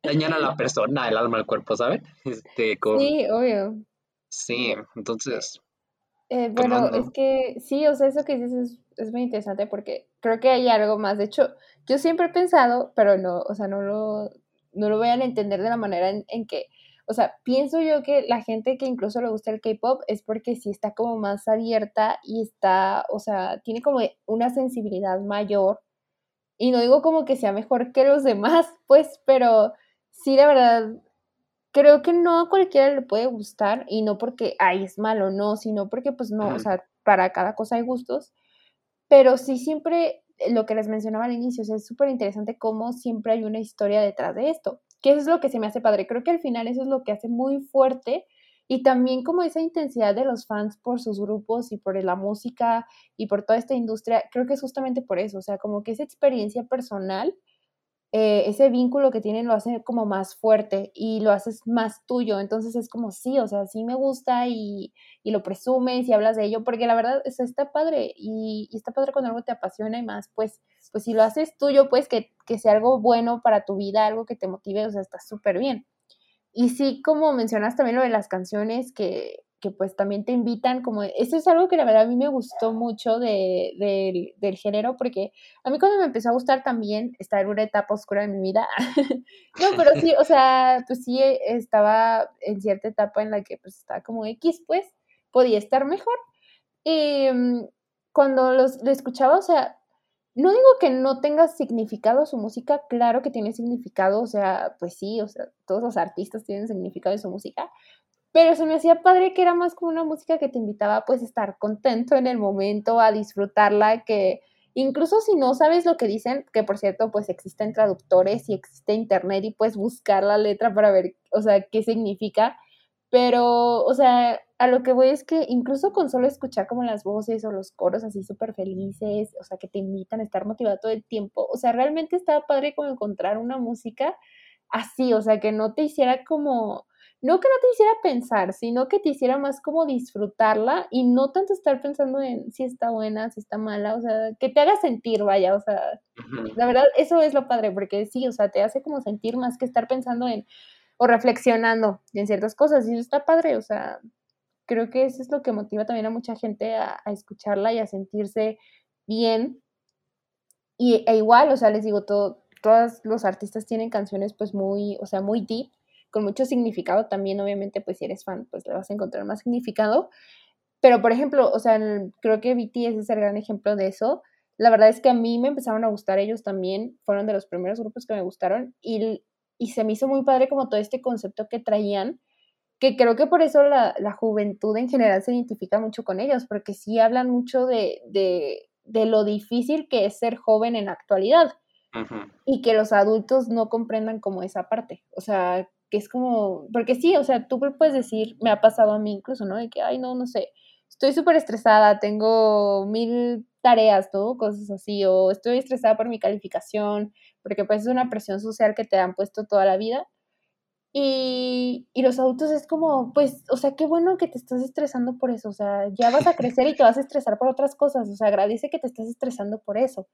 dañan 0.05 0.33
a 0.33 0.39
la 0.39 0.55
persona, 0.55 1.07
el 1.07 1.17
alma, 1.17 1.37
el 1.37 1.45
cuerpo, 1.45 1.75
¿sabes? 1.75 2.01
Este, 2.23 2.77
Sí, 2.97 3.27
obvio. 3.29 3.75
Sí, 4.29 4.73
entonces. 4.95 5.61
Eh, 6.29 6.49
bueno, 6.51 6.89
es 6.89 7.11
que 7.11 7.57
sí, 7.59 7.85
o 7.87 7.95
sea, 7.95 8.07
eso 8.07 8.25
que 8.25 8.37
dices 8.37 8.79
es, 8.97 9.11
muy 9.11 9.21
interesante 9.21 9.67
porque 9.67 10.07
creo 10.19 10.39
que 10.39 10.49
hay 10.49 10.67
algo 10.67 10.97
más. 10.97 11.17
De 11.17 11.25
hecho, 11.25 11.49
yo 11.85 11.97
siempre 11.97 12.27
he 12.27 12.29
pensado, 12.29 12.93
pero 12.95 13.17
no, 13.17 13.41
o 13.41 13.53
sea, 13.53 13.67
no 13.67 13.81
lo, 13.81 14.29
no 14.73 14.89
lo 14.89 14.97
voy 14.97 15.09
a 15.09 15.15
entender 15.15 15.61
de 15.61 15.69
la 15.69 15.77
manera 15.77 16.09
en 16.09 16.47
que 16.47 16.67
o 17.07 17.13
sea, 17.13 17.35
pienso 17.43 17.81
yo 17.81 18.01
que 18.01 18.25
la 18.27 18.41
gente 18.41 18.77
que 18.77 18.87
incluso 18.87 19.21
le 19.21 19.29
gusta 19.29 19.51
el 19.51 19.61
K-pop 19.61 20.01
es 20.07 20.23
porque 20.23 20.55
sí 20.55 20.71
está 20.71 20.93
como 20.93 21.17
más 21.17 21.47
abierta 21.47 22.19
y 22.23 22.41
está, 22.41 23.05
o 23.09 23.19
sea, 23.19 23.61
tiene 23.63 23.81
como 23.81 23.99
una 24.25 24.49
sensibilidad 24.49 25.19
mayor. 25.21 25.79
Y 26.57 26.71
no 26.71 26.81
digo 26.81 27.01
como 27.01 27.25
que 27.25 27.35
sea 27.35 27.51
mejor 27.51 27.91
que 27.91 28.05
los 28.05 28.23
demás, 28.23 28.67
pues, 28.87 29.21
pero 29.25 29.73
sí, 30.23 30.35
de 30.35 30.45
verdad, 30.45 31.01
creo 31.71 32.01
que 32.01 32.13
no 32.13 32.39
a 32.41 32.49
cualquiera 32.49 32.93
le 32.93 33.01
puede 33.01 33.27
gustar 33.27 33.85
y 33.89 34.01
no 34.03 34.17
porque, 34.17 34.55
ay, 34.59 34.83
es 34.83 34.99
malo, 34.99 35.31
no, 35.31 35.57
sino 35.57 35.89
porque, 35.89 36.11
pues, 36.11 36.31
no, 36.31 36.49
o 36.55 36.59
sea, 36.59 36.83
para 37.03 37.31
cada 37.31 37.55
cosa 37.55 37.75
hay 37.75 37.83
gustos. 37.83 38.33
Pero 39.09 39.37
sí 39.37 39.57
siempre, 39.59 40.23
lo 40.51 40.65
que 40.65 40.75
les 40.75 40.87
mencionaba 40.87 41.25
al 41.25 41.33
inicio, 41.33 41.63
o 41.63 41.65
sea, 41.65 41.77
es 41.77 41.85
súper 41.87 42.09
interesante 42.09 42.57
cómo 42.57 42.93
siempre 42.93 43.33
hay 43.33 43.43
una 43.43 43.59
historia 43.59 44.01
detrás 44.01 44.35
de 44.35 44.49
esto 44.49 44.81
que 45.05 45.11
eso 45.11 45.19
es 45.19 45.27
lo 45.27 45.39
que 45.39 45.49
se 45.49 45.59
me 45.59 45.67
hace 45.67 45.81
padre. 45.81 46.07
Creo 46.07 46.23
que 46.23 46.31
al 46.31 46.39
final 46.39 46.67
eso 46.67 46.81
es 46.81 46.87
lo 46.87 47.03
que 47.03 47.11
hace 47.11 47.29
muy 47.29 47.59
fuerte 47.61 48.25
y 48.67 48.81
también 48.81 49.23
como 49.23 49.43
esa 49.43 49.61
intensidad 49.61 50.15
de 50.15 50.25
los 50.25 50.47
fans 50.47 50.79
por 50.81 50.99
sus 50.99 51.21
grupos 51.21 51.71
y 51.71 51.77
por 51.77 52.03
la 52.03 52.15
música 52.15 52.87
y 53.15 53.27
por 53.27 53.43
toda 53.43 53.59
esta 53.59 53.75
industria, 53.75 54.23
creo 54.31 54.47
que 54.47 54.53
es 54.55 54.61
justamente 54.61 55.03
por 55.03 55.19
eso, 55.19 55.37
o 55.37 55.41
sea, 55.43 55.59
como 55.59 55.83
que 55.83 55.91
esa 55.91 56.01
experiencia 56.01 56.63
personal 56.63 57.35
eh, 58.17 58.47
ese 58.47 58.69
vínculo 58.69 59.11
que 59.11 59.19
tienen 59.19 59.45
lo 59.45 59.51
hace 59.51 59.83
como 59.83 60.05
más 60.05 60.35
fuerte 60.37 60.89
y 60.95 61.19
lo 61.19 61.31
haces 61.31 61.59
más 61.65 62.05
tuyo. 62.05 62.39
Entonces 62.39 62.73
es 62.77 62.87
como, 62.87 63.11
sí, 63.11 63.39
o 63.39 63.47
sea, 63.49 63.67
sí 63.67 63.83
me 63.83 63.93
gusta 63.93 64.47
y, 64.47 64.93
y 65.21 65.31
lo 65.31 65.43
presumes 65.43 66.07
y 66.07 66.13
hablas 66.13 66.37
de 66.37 66.45
ello, 66.45 66.63
porque 66.63 66.87
la 66.87 66.95
verdad 66.95 67.21
es, 67.25 67.41
está 67.41 67.73
padre 67.73 68.13
y, 68.15 68.69
y, 68.71 68.77
está 68.77 68.93
padre 68.93 69.11
cuando 69.11 69.31
algo 69.31 69.41
te 69.43 69.51
apasiona 69.51 69.99
y 69.99 70.03
más, 70.03 70.29
pues, 70.33 70.61
pues 70.93 71.03
si 71.03 71.11
lo 71.11 71.23
haces 71.23 71.57
tuyo, 71.57 71.89
pues 71.89 72.07
que, 72.07 72.31
que 72.45 72.57
sea 72.57 72.71
algo 72.71 73.01
bueno 73.01 73.41
para 73.43 73.65
tu 73.65 73.75
vida, 73.75 74.05
algo 74.07 74.25
que 74.25 74.37
te 74.37 74.47
motive, 74.47 74.85
o 74.85 74.91
sea, 74.91 75.01
está 75.01 75.19
súper 75.19 75.59
bien. 75.59 75.85
Y 76.53 76.69
sí, 76.69 77.01
como 77.03 77.33
mencionas 77.33 77.75
también 77.75 77.97
lo 77.97 78.01
de 78.01 78.07
las 78.07 78.29
canciones, 78.29 78.93
que, 78.93 79.43
que 79.65 79.71
pues 79.71 79.95
también 79.95 80.25
te 80.25 80.31
invitan, 80.31 80.83
como, 80.83 81.01
eso 81.01 81.37
es 81.37 81.47
algo 81.47 81.67
que 81.67 81.75
la 81.75 81.85
verdad 81.85 82.03
a 82.03 82.07
mí 82.07 82.15
me 82.15 82.27
gustó 82.27 82.71
mucho 82.71 83.17
de, 83.17 84.35
del 84.37 84.57
género, 84.57 84.95
porque 84.95 85.31
a 85.63 85.71
mí 85.71 85.79
cuando 85.79 85.97
me 85.97 86.05
empezó 86.05 86.29
a 86.29 86.33
gustar 86.33 86.61
también, 86.61 87.15
estaba 87.17 87.41
en 87.41 87.47
una 87.47 87.63
etapa 87.63 87.95
oscura 87.95 88.21
de 88.21 88.27
mi 88.27 88.39
vida, 88.43 88.67
no, 89.59 89.75
pero 89.75 89.99
sí, 89.99 90.13
o 90.19 90.23
sea, 90.23 90.83
pues 90.85 91.03
sí 91.03 91.19
estaba 91.19 92.29
en 92.41 92.61
cierta 92.61 92.89
etapa 92.89 93.23
en 93.23 93.31
la 93.31 93.41
que 93.41 93.57
pues 93.57 93.77
estaba 93.79 94.01
como 94.01 94.23
X, 94.27 94.61
pues, 94.67 94.85
podía 95.31 95.57
estar 95.57 95.83
mejor. 95.85 96.13
Y 96.83 97.27
mm, 97.33 97.65
cuando 98.13 98.51
los, 98.51 98.83
lo 98.83 98.91
escuchaba, 98.91 99.39
o 99.39 99.41
sea, 99.41 99.79
no 100.35 100.51
digo 100.51 100.67
que 100.79 100.91
no 100.91 101.21
tenga 101.21 101.47
significado 101.47 102.27
su 102.27 102.37
música, 102.37 102.83
claro 102.87 103.23
que 103.23 103.31
tiene 103.31 103.51
significado, 103.51 104.21
o 104.21 104.27
sea, 104.27 104.75
pues 104.79 104.93
sí, 104.95 105.21
o 105.21 105.27
sea, 105.27 105.47
todos 105.65 105.81
los 105.81 105.97
artistas 105.97 106.43
tienen 106.43 106.67
significado 106.67 107.15
en 107.15 107.19
su 107.19 107.31
música, 107.31 107.71
pero 108.35 108.53
se 108.53 108.65
me 108.65 108.75
hacía 108.75 109.01
padre 109.01 109.33
que 109.33 109.41
era 109.41 109.53
más 109.53 109.75
como 109.75 109.91
una 109.91 110.03
música 110.03 110.37
que 110.39 110.49
te 110.49 110.57
invitaba 110.57 111.05
pues 111.05 111.21
a 111.21 111.25
estar 111.25 111.57
contento 111.57 112.17
en 112.17 112.27
el 112.27 112.37
momento, 112.37 112.99
a 112.99 113.13
disfrutarla, 113.13 114.03
que 114.03 114.41
incluso 114.73 115.21
si 115.21 115.37
no 115.37 115.53
sabes 115.53 115.85
lo 115.85 115.95
que 115.95 116.05
dicen, 116.05 116.45
que 116.51 116.65
por 116.65 116.77
cierto 116.77 117.11
pues 117.11 117.29
existen 117.29 117.71
traductores 117.71 118.49
y 118.49 118.53
existe 118.55 118.93
internet 118.93 119.45
y 119.45 119.53
puedes 119.53 119.77
buscar 119.77 120.21
la 120.21 120.37
letra 120.37 120.73
para 120.73 120.91
ver, 120.91 121.15
o 121.31 121.41
sea, 121.41 121.61
qué 121.61 121.81
significa, 121.81 122.57
pero, 123.09 123.85
o 123.85 123.93
sea, 123.93 124.41
a 124.57 124.67
lo 124.67 124.83
que 124.83 124.91
voy 124.91 125.07
es 125.07 125.23
que 125.23 125.45
incluso 125.47 125.93
con 125.93 126.09
solo 126.09 126.27
escuchar 126.27 126.67
como 126.67 126.83
las 126.83 127.05
voces 127.05 127.45
o 127.45 127.53
los 127.53 127.71
coros 127.71 128.03
así 128.03 128.21
súper 128.21 128.53
felices, 128.53 129.33
o 129.39 129.45
sea, 129.45 129.57
que 129.57 129.69
te 129.69 129.79
invitan 129.79 130.19
a 130.19 130.23
estar 130.23 130.45
motivado 130.45 130.77
todo 130.81 130.91
el 130.91 131.05
tiempo, 131.05 131.47
o 131.49 131.55
sea, 131.55 131.71
realmente 131.71 132.17
estaba 132.17 132.45
padre 132.45 132.75
como 132.75 132.89
encontrar 132.89 133.37
una 133.37 133.57
música 133.57 134.13
así, 134.67 135.13
o 135.13 135.21
sea, 135.21 135.39
que 135.39 135.53
no 135.53 135.73
te 135.73 135.83
hiciera 135.83 136.25
como 136.25 136.85
no 137.25 137.39
que 137.39 137.47
no 137.47 137.55
te 137.59 137.71
hiciera 137.73 137.91
pensar, 138.03 138.53
sino 138.53 138.87
que 138.87 138.99
te 138.99 139.09
hiciera 139.09 139.39
más 139.39 139.59
como 139.59 139.87
disfrutarla 139.87 140.85
y 140.91 141.05
no 141.05 141.31
tanto 141.31 141.53
estar 141.53 141.81
pensando 141.81 142.21
en 142.21 142.51
si 142.51 142.63
está 142.63 142.91
buena, 142.91 143.31
si 143.31 143.39
está 143.39 143.57
mala, 143.57 143.95
o 143.95 144.01
sea, 144.01 144.35
que 144.39 144.49
te 144.49 144.59
haga 144.59 144.77
sentir, 144.77 145.23
vaya, 145.23 145.55
o 145.55 145.59
sea, 145.59 145.99
la 146.55 146.67
verdad, 146.67 146.83
eso 146.97 147.21
es 147.23 147.33
lo 147.33 147.47
padre, 147.47 147.71
porque 147.71 148.05
sí, 148.05 148.27
o 148.27 148.31
sea, 148.31 148.49
te 148.49 148.61
hace 148.61 148.83
como 148.83 149.01
sentir 149.01 149.37
más 149.37 149.57
que 149.57 149.65
estar 149.65 149.87
pensando 149.87 150.27
en 150.27 150.45
o 150.97 151.07
reflexionando 151.07 151.99
en 152.13 152.27
ciertas 152.27 152.53
cosas, 152.53 152.87
y 152.87 152.91
eso 152.91 153.01
está 153.01 153.25
padre, 153.25 153.57
o 153.57 153.61
sea, 153.63 153.99
creo 154.67 154.91
que 154.91 155.05
eso 155.05 155.23
es 155.23 155.31
lo 155.31 155.41
que 155.41 155.51
motiva 155.51 155.85
también 155.85 156.05
a 156.05 156.11
mucha 156.11 156.35
gente 156.35 156.75
a, 156.75 157.01
escucharla 157.07 157.73
y 157.73 157.79
a 157.79 157.87
sentirse 157.87 158.59
bien. 159.07 159.63
Y, 160.77 161.03
e 161.07 161.17
igual, 161.17 161.51
o 161.51 161.57
sea, 161.57 161.71
les 161.71 161.85
digo, 161.85 162.03
todo, 162.05 162.43
todos 162.61 163.01
los 163.03 163.25
artistas 163.25 163.65
tienen 163.65 163.89
canciones 163.89 164.33
pues 164.33 164.53
muy, 164.53 164.97
o 165.01 165.07
sea, 165.07 165.21
muy 165.21 165.41
deep, 165.41 165.71
con 166.11 166.23
mucho 166.23 166.45
significado 166.45 167.07
también, 167.07 167.39
obviamente, 167.39 167.81
pues 167.81 167.97
si 167.97 168.05
eres 168.05 168.23
fan, 168.23 168.47
pues 168.49 168.65
le 168.65 168.73
vas 168.73 168.89
a 168.89 168.93
encontrar 168.93 169.25
más 169.25 169.39
significado. 169.39 170.09
Pero, 170.81 171.01
por 171.01 171.11
ejemplo, 171.11 171.49
o 171.51 171.59
sea, 171.59 171.79
creo 172.21 172.41
que 172.41 172.53
BTS 172.53 172.97
es 172.99 173.09
el 173.09 173.19
gran 173.19 173.37
ejemplo 173.37 173.75
de 173.75 173.87
eso. 173.87 174.21
La 174.57 174.69
verdad 174.69 174.89
es 174.89 175.01
que 175.01 175.09
a 175.09 175.13
mí 175.13 175.39
me 175.39 175.49
empezaron 175.49 175.83
a 175.83 175.89
gustar 175.89 176.19
ellos 176.19 176.43
también, 176.43 176.97
fueron 177.03 177.25
de 177.27 177.33
los 177.33 177.45
primeros 177.45 177.79
grupos 177.79 178.05
que 178.05 178.13
me 178.13 178.21
gustaron 178.21 178.75
y, 178.81 179.23
y 179.57 179.67
se 179.69 179.83
me 179.83 179.93
hizo 179.93 180.07
muy 180.07 180.23
padre 180.23 180.47
como 180.47 180.69
todo 180.69 180.79
este 180.79 181.01
concepto 181.01 181.47
que 181.49 181.59
traían, 181.59 182.21
que 182.79 182.95
creo 182.95 183.15
que 183.15 183.27
por 183.27 183.41
eso 183.41 183.63
la, 183.63 183.95
la 183.99 184.13
juventud 184.13 184.77
en 184.77 184.89
general 184.89 185.21
se 185.23 185.33
identifica 185.33 185.79
mucho 185.79 186.03
con 186.03 186.19
ellos, 186.19 186.45
porque 186.47 186.73
sí 186.73 186.99
hablan 186.99 187.29
mucho 187.29 187.65
de, 187.65 188.01
de, 188.07 188.69
de 188.83 189.05
lo 189.05 189.23
difícil 189.23 189.87
que 189.89 190.05
es 190.05 190.19
ser 190.19 190.35
joven 190.35 190.75
en 190.75 190.85
la 190.85 190.93
actualidad. 190.93 191.53
Y 192.45 192.61
que 192.61 192.73
los 192.73 192.91
adultos 192.91 193.47
no 193.47 193.69
comprendan 193.69 194.19
como 194.19 194.43
esa 194.43 194.67
parte. 194.67 195.05
O 195.15 195.21
sea, 195.21 195.69
que 195.89 195.97
es 195.97 196.09
como, 196.09 196.67
porque 196.73 196.95
sí, 196.95 197.15
o 197.15 197.23
sea, 197.23 197.47
tú 197.47 197.59
puedes 197.77 197.93
decir, 197.93 198.37
me 198.41 198.49
ha 198.51 198.61
pasado 198.61 198.91
a 198.91 198.99
mí 198.99 199.13
incluso, 199.13 199.45
¿no? 199.45 199.57
De 199.57 199.69
que, 199.69 199.81
ay, 199.81 199.97
no, 199.97 200.15
no 200.15 200.27
sé, 200.27 200.49
estoy 200.89 201.13
súper 201.13 201.35
estresada, 201.35 201.99
tengo 201.99 202.85
mil 202.87 203.47
tareas, 203.61 204.11
todo, 204.11 204.37
cosas 204.37 204.69
así, 204.71 205.03
o 205.05 205.31
estoy 205.31 205.57
estresada 205.57 205.97
por 205.97 206.09
mi 206.09 206.19
calificación, 206.19 207.13
porque 207.43 207.65
pues 207.65 207.81
es 207.81 207.87
una 207.87 208.09
presión 208.09 208.39
social 208.39 208.75
que 208.75 208.85
te 208.85 208.97
han 208.97 209.15
puesto 209.15 209.45
toda 209.45 209.65
la 209.65 209.77
vida. 209.77 210.07
Y, 210.97 211.89
y, 211.93 212.03
los 212.03 212.19
adultos 212.19 212.51
es 212.51 212.65
como, 212.67 213.11
pues, 213.13 213.43
o 213.51 213.57
sea, 213.57 213.75
qué 213.75 213.85
bueno 213.85 214.17
que 214.17 214.29
te 214.29 214.37
estás 214.37 214.61
estresando 214.61 215.17
por 215.17 215.29
eso, 215.29 215.49
o 215.49 215.51
sea, 215.51 215.89
ya 215.93 216.09
vas 216.09 216.25
a 216.25 216.35
crecer 216.37 216.67
y 216.67 216.75
te 216.75 216.83
vas 216.83 216.95
a 216.95 217.01
estresar 217.01 217.37
por 217.37 217.49
otras 217.49 217.75
cosas, 217.75 218.07
o 218.09 218.15
sea, 218.15 218.27
agradece 218.27 218.69
que 218.69 218.79
te 218.79 218.87
estás 218.87 219.07
estresando 219.09 219.59
por 219.59 219.77
eso. 219.77 220.07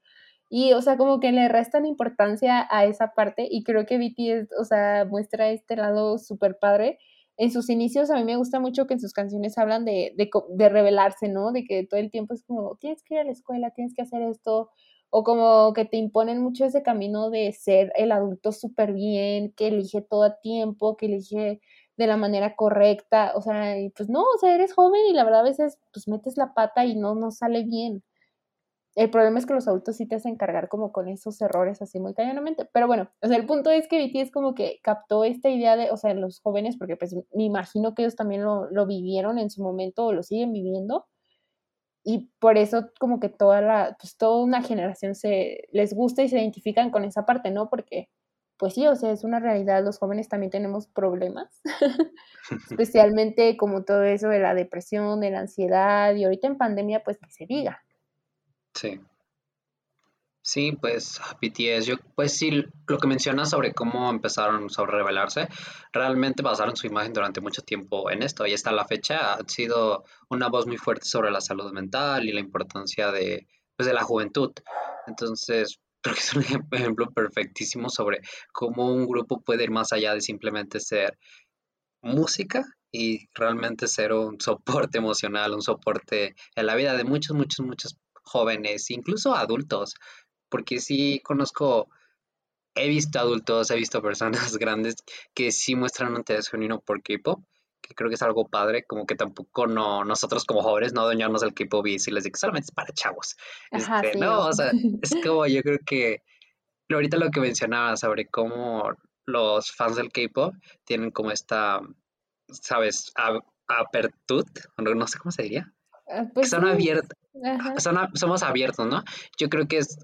Y, 0.48 0.72
o 0.74 0.82
sea, 0.82 0.96
como 0.98 1.18
que 1.20 1.32
le 1.32 1.48
restan 1.48 1.86
importancia 1.86 2.66
a 2.70 2.84
esa 2.84 3.14
parte 3.14 3.46
y 3.50 3.64
creo 3.64 3.86
que 3.86 3.96
BTS, 3.98 4.48
o 4.60 4.64
sea, 4.64 5.04
muestra 5.06 5.50
este 5.50 5.76
lado 5.76 6.18
súper 6.18 6.58
padre. 6.58 6.98
En 7.38 7.50
sus 7.50 7.70
inicios 7.70 8.10
a 8.10 8.16
mí 8.16 8.24
me 8.24 8.36
gusta 8.36 8.60
mucho 8.60 8.86
que 8.86 8.94
en 8.94 9.00
sus 9.00 9.12
canciones 9.14 9.56
hablan 9.58 9.84
de, 9.86 10.12
de, 10.16 10.30
de 10.50 10.68
revelarse, 10.68 11.28
¿no? 11.28 11.52
De 11.52 11.64
que 11.64 11.86
todo 11.86 11.98
el 12.00 12.10
tiempo 12.10 12.34
es 12.34 12.44
como, 12.44 12.76
tienes 12.76 13.02
que 13.02 13.14
ir 13.14 13.20
a 13.20 13.24
la 13.24 13.32
escuela, 13.32 13.70
tienes 13.70 13.94
que 13.94 14.02
hacer 14.02 14.22
esto, 14.22 14.70
o 15.10 15.24
como 15.24 15.72
que 15.72 15.84
te 15.86 15.96
imponen 15.96 16.40
mucho 16.42 16.64
ese 16.66 16.82
camino 16.82 17.30
de 17.30 17.52
ser 17.52 17.92
el 17.96 18.12
adulto 18.12 18.52
súper 18.52 18.92
bien, 18.92 19.52
que 19.56 19.68
elige 19.68 20.02
todo 20.02 20.24
a 20.24 20.38
tiempo, 20.40 20.96
que 20.96 21.06
elige 21.06 21.60
de 21.96 22.06
la 22.06 22.16
manera 22.16 22.56
correcta, 22.56 23.32
o 23.36 23.42
sea, 23.42 23.78
y 23.78 23.90
pues 23.90 24.08
no, 24.08 24.22
o 24.22 24.38
sea, 24.40 24.54
eres 24.54 24.72
joven 24.74 25.00
y 25.10 25.12
la 25.14 25.24
verdad 25.24 25.40
a 25.40 25.44
veces 25.44 25.78
pues 25.92 26.08
metes 26.08 26.36
la 26.38 26.54
pata 26.54 26.84
y 26.86 26.96
no, 26.96 27.14
no 27.14 27.30
sale 27.30 27.64
bien. 27.64 28.02
El 28.94 29.10
problema 29.10 29.38
es 29.38 29.46
que 29.46 29.54
los 29.54 29.68
adultos 29.68 29.96
sí 29.96 30.06
te 30.06 30.16
hacen 30.16 30.36
cargar 30.36 30.68
como 30.68 30.92
con 30.92 31.08
esos 31.08 31.40
errores 31.40 31.80
así 31.80 31.98
muy 31.98 32.14
cañonamente. 32.14 32.68
Pero 32.72 32.86
bueno, 32.86 33.10
o 33.22 33.28
sea, 33.28 33.36
el 33.36 33.46
punto 33.46 33.70
es 33.70 33.88
que 33.88 34.06
BTS 34.06 34.30
como 34.30 34.54
que 34.54 34.80
captó 34.82 35.24
esta 35.24 35.48
idea 35.48 35.76
de, 35.76 35.90
o 35.90 35.96
sea, 35.96 36.12
los 36.14 36.40
jóvenes, 36.40 36.76
porque 36.76 36.96
pues 36.96 37.14
me 37.34 37.44
imagino 37.44 37.94
que 37.94 38.02
ellos 38.02 38.16
también 38.16 38.44
lo, 38.44 38.70
lo 38.70 38.86
vivieron 38.86 39.38
en 39.38 39.50
su 39.50 39.62
momento 39.62 40.06
o 40.06 40.12
lo 40.12 40.22
siguen 40.22 40.52
viviendo. 40.52 41.06
Y 42.04 42.30
por 42.40 42.58
eso 42.58 42.90
como 42.98 43.20
que 43.20 43.28
toda 43.28 43.60
la, 43.60 43.96
pues 44.00 44.16
toda 44.16 44.42
una 44.42 44.62
generación 44.62 45.14
se 45.14 45.68
les 45.72 45.94
gusta 45.94 46.22
y 46.22 46.28
se 46.28 46.38
identifican 46.40 46.90
con 46.90 47.04
esa 47.04 47.24
parte, 47.26 47.50
¿no? 47.50 47.70
Porque 47.70 48.08
pues 48.58 48.74
sí, 48.74 48.86
o 48.86 48.94
sea, 48.94 49.10
es 49.10 49.24
una 49.24 49.40
realidad, 49.40 49.82
los 49.84 49.98
jóvenes 49.98 50.28
también 50.28 50.50
tenemos 50.50 50.86
problemas, 50.86 51.60
especialmente 52.70 53.56
como 53.56 53.84
todo 53.84 54.04
eso 54.04 54.28
de 54.28 54.40
la 54.40 54.54
depresión, 54.54 55.20
de 55.20 55.30
la 55.30 55.40
ansiedad 55.40 56.14
y 56.14 56.24
ahorita 56.24 56.46
en 56.48 56.58
pandemia 56.58 57.02
pues 57.02 57.18
que 57.18 57.30
se 57.30 57.46
diga. 57.46 57.82
Sí. 58.74 59.00
Sí, 60.44 60.72
pues 60.80 61.20
BTS, 61.40 61.86
yo, 61.86 61.96
pues 62.16 62.36
sí, 62.36 62.64
lo 62.88 62.98
que 62.98 63.06
mencionas 63.06 63.50
sobre 63.50 63.72
cómo 63.72 64.10
empezaron 64.10 64.68
sobre 64.70 64.92
revelarse, 64.92 65.48
realmente 65.92 66.42
basaron 66.42 66.76
su 66.76 66.88
imagen 66.88 67.12
durante 67.12 67.40
mucho 67.40 67.62
tiempo 67.62 68.10
en 68.10 68.24
esto 68.24 68.44
y 68.46 68.52
hasta 68.52 68.72
la 68.72 68.84
fecha 68.84 69.34
ha 69.34 69.48
sido 69.48 70.04
una 70.30 70.48
voz 70.48 70.66
muy 70.66 70.78
fuerte 70.78 71.06
sobre 71.06 71.30
la 71.30 71.40
salud 71.40 71.72
mental 71.72 72.28
y 72.28 72.32
la 72.32 72.40
importancia 72.40 73.12
de, 73.12 73.46
pues, 73.76 73.86
de 73.86 73.94
la 73.94 74.02
juventud. 74.02 74.50
Entonces, 75.06 75.78
creo 76.02 76.14
que 76.16 76.20
es 76.20 76.34
un 76.34 76.42
ejemplo 76.74 77.06
perfectísimo 77.12 77.88
sobre 77.88 78.20
cómo 78.52 78.92
un 78.92 79.06
grupo 79.06 79.40
puede 79.42 79.62
ir 79.64 79.70
más 79.70 79.92
allá 79.92 80.12
de 80.14 80.20
simplemente 80.20 80.80
ser 80.80 81.18
música 82.02 82.64
y 82.90 83.28
realmente 83.34 83.86
ser 83.86 84.12
un 84.12 84.40
soporte 84.40 84.98
emocional, 84.98 85.54
un 85.54 85.62
soporte 85.62 86.34
en 86.56 86.66
la 86.66 86.74
vida 86.74 86.96
de 86.96 87.04
muchos, 87.04 87.36
muchos, 87.36 87.64
muchos 87.64 87.96
jóvenes, 88.22 88.90
incluso 88.90 89.34
adultos, 89.34 89.94
porque 90.48 90.80
sí 90.80 91.20
conozco, 91.24 91.88
he 92.74 92.88
visto 92.88 93.18
adultos, 93.18 93.70
he 93.70 93.76
visto 93.76 94.02
personas 94.02 94.56
grandes 94.58 94.96
que 95.34 95.52
sí 95.52 95.76
muestran 95.76 96.12
un 96.12 96.18
interés 96.18 96.48
genuino 96.48 96.80
por 96.80 97.02
K-pop, 97.02 97.44
que 97.80 97.94
creo 97.94 98.08
que 98.08 98.14
es 98.14 98.22
algo 98.22 98.48
padre, 98.48 98.84
como 98.84 99.06
que 99.06 99.16
tampoco 99.16 99.66
no, 99.66 100.04
nosotros 100.04 100.44
como 100.44 100.62
jóvenes 100.62 100.92
no 100.92 101.04
doñarnos 101.04 101.42
el 101.42 101.54
K-pop 101.54 101.86
y 101.86 101.98
les 101.98 102.24
digo 102.24 102.36
solamente 102.36 102.66
es 102.66 102.74
para 102.74 102.92
chavos. 102.92 103.36
Este, 103.70 104.16
no, 104.18 104.46
o 104.46 104.52
sea, 104.52 104.70
es 105.02 105.16
como 105.22 105.46
yo 105.46 105.62
creo 105.62 105.78
que 105.84 106.22
ahorita 106.90 107.16
lo 107.16 107.30
que 107.30 107.40
mencionaba 107.40 107.96
sobre 107.96 108.26
cómo 108.26 108.92
los 109.26 109.72
fans 109.72 109.96
del 109.96 110.12
K-pop 110.12 110.54
tienen 110.84 111.10
como 111.10 111.30
esta, 111.30 111.80
¿sabes? 112.48 113.12
apertud, 113.68 114.46
no 114.76 115.06
sé 115.06 115.18
cómo 115.18 115.32
se 115.32 115.42
diría. 115.44 115.72
Ah, 116.12 116.26
pues 116.32 116.50
son 116.50 116.66
abiertos, 116.66 117.16
somos 118.14 118.42
abiertos, 118.42 118.86
¿no? 118.86 119.02
Yo 119.38 119.48
creo 119.48 119.66
que 119.66 119.78
es, 119.78 119.98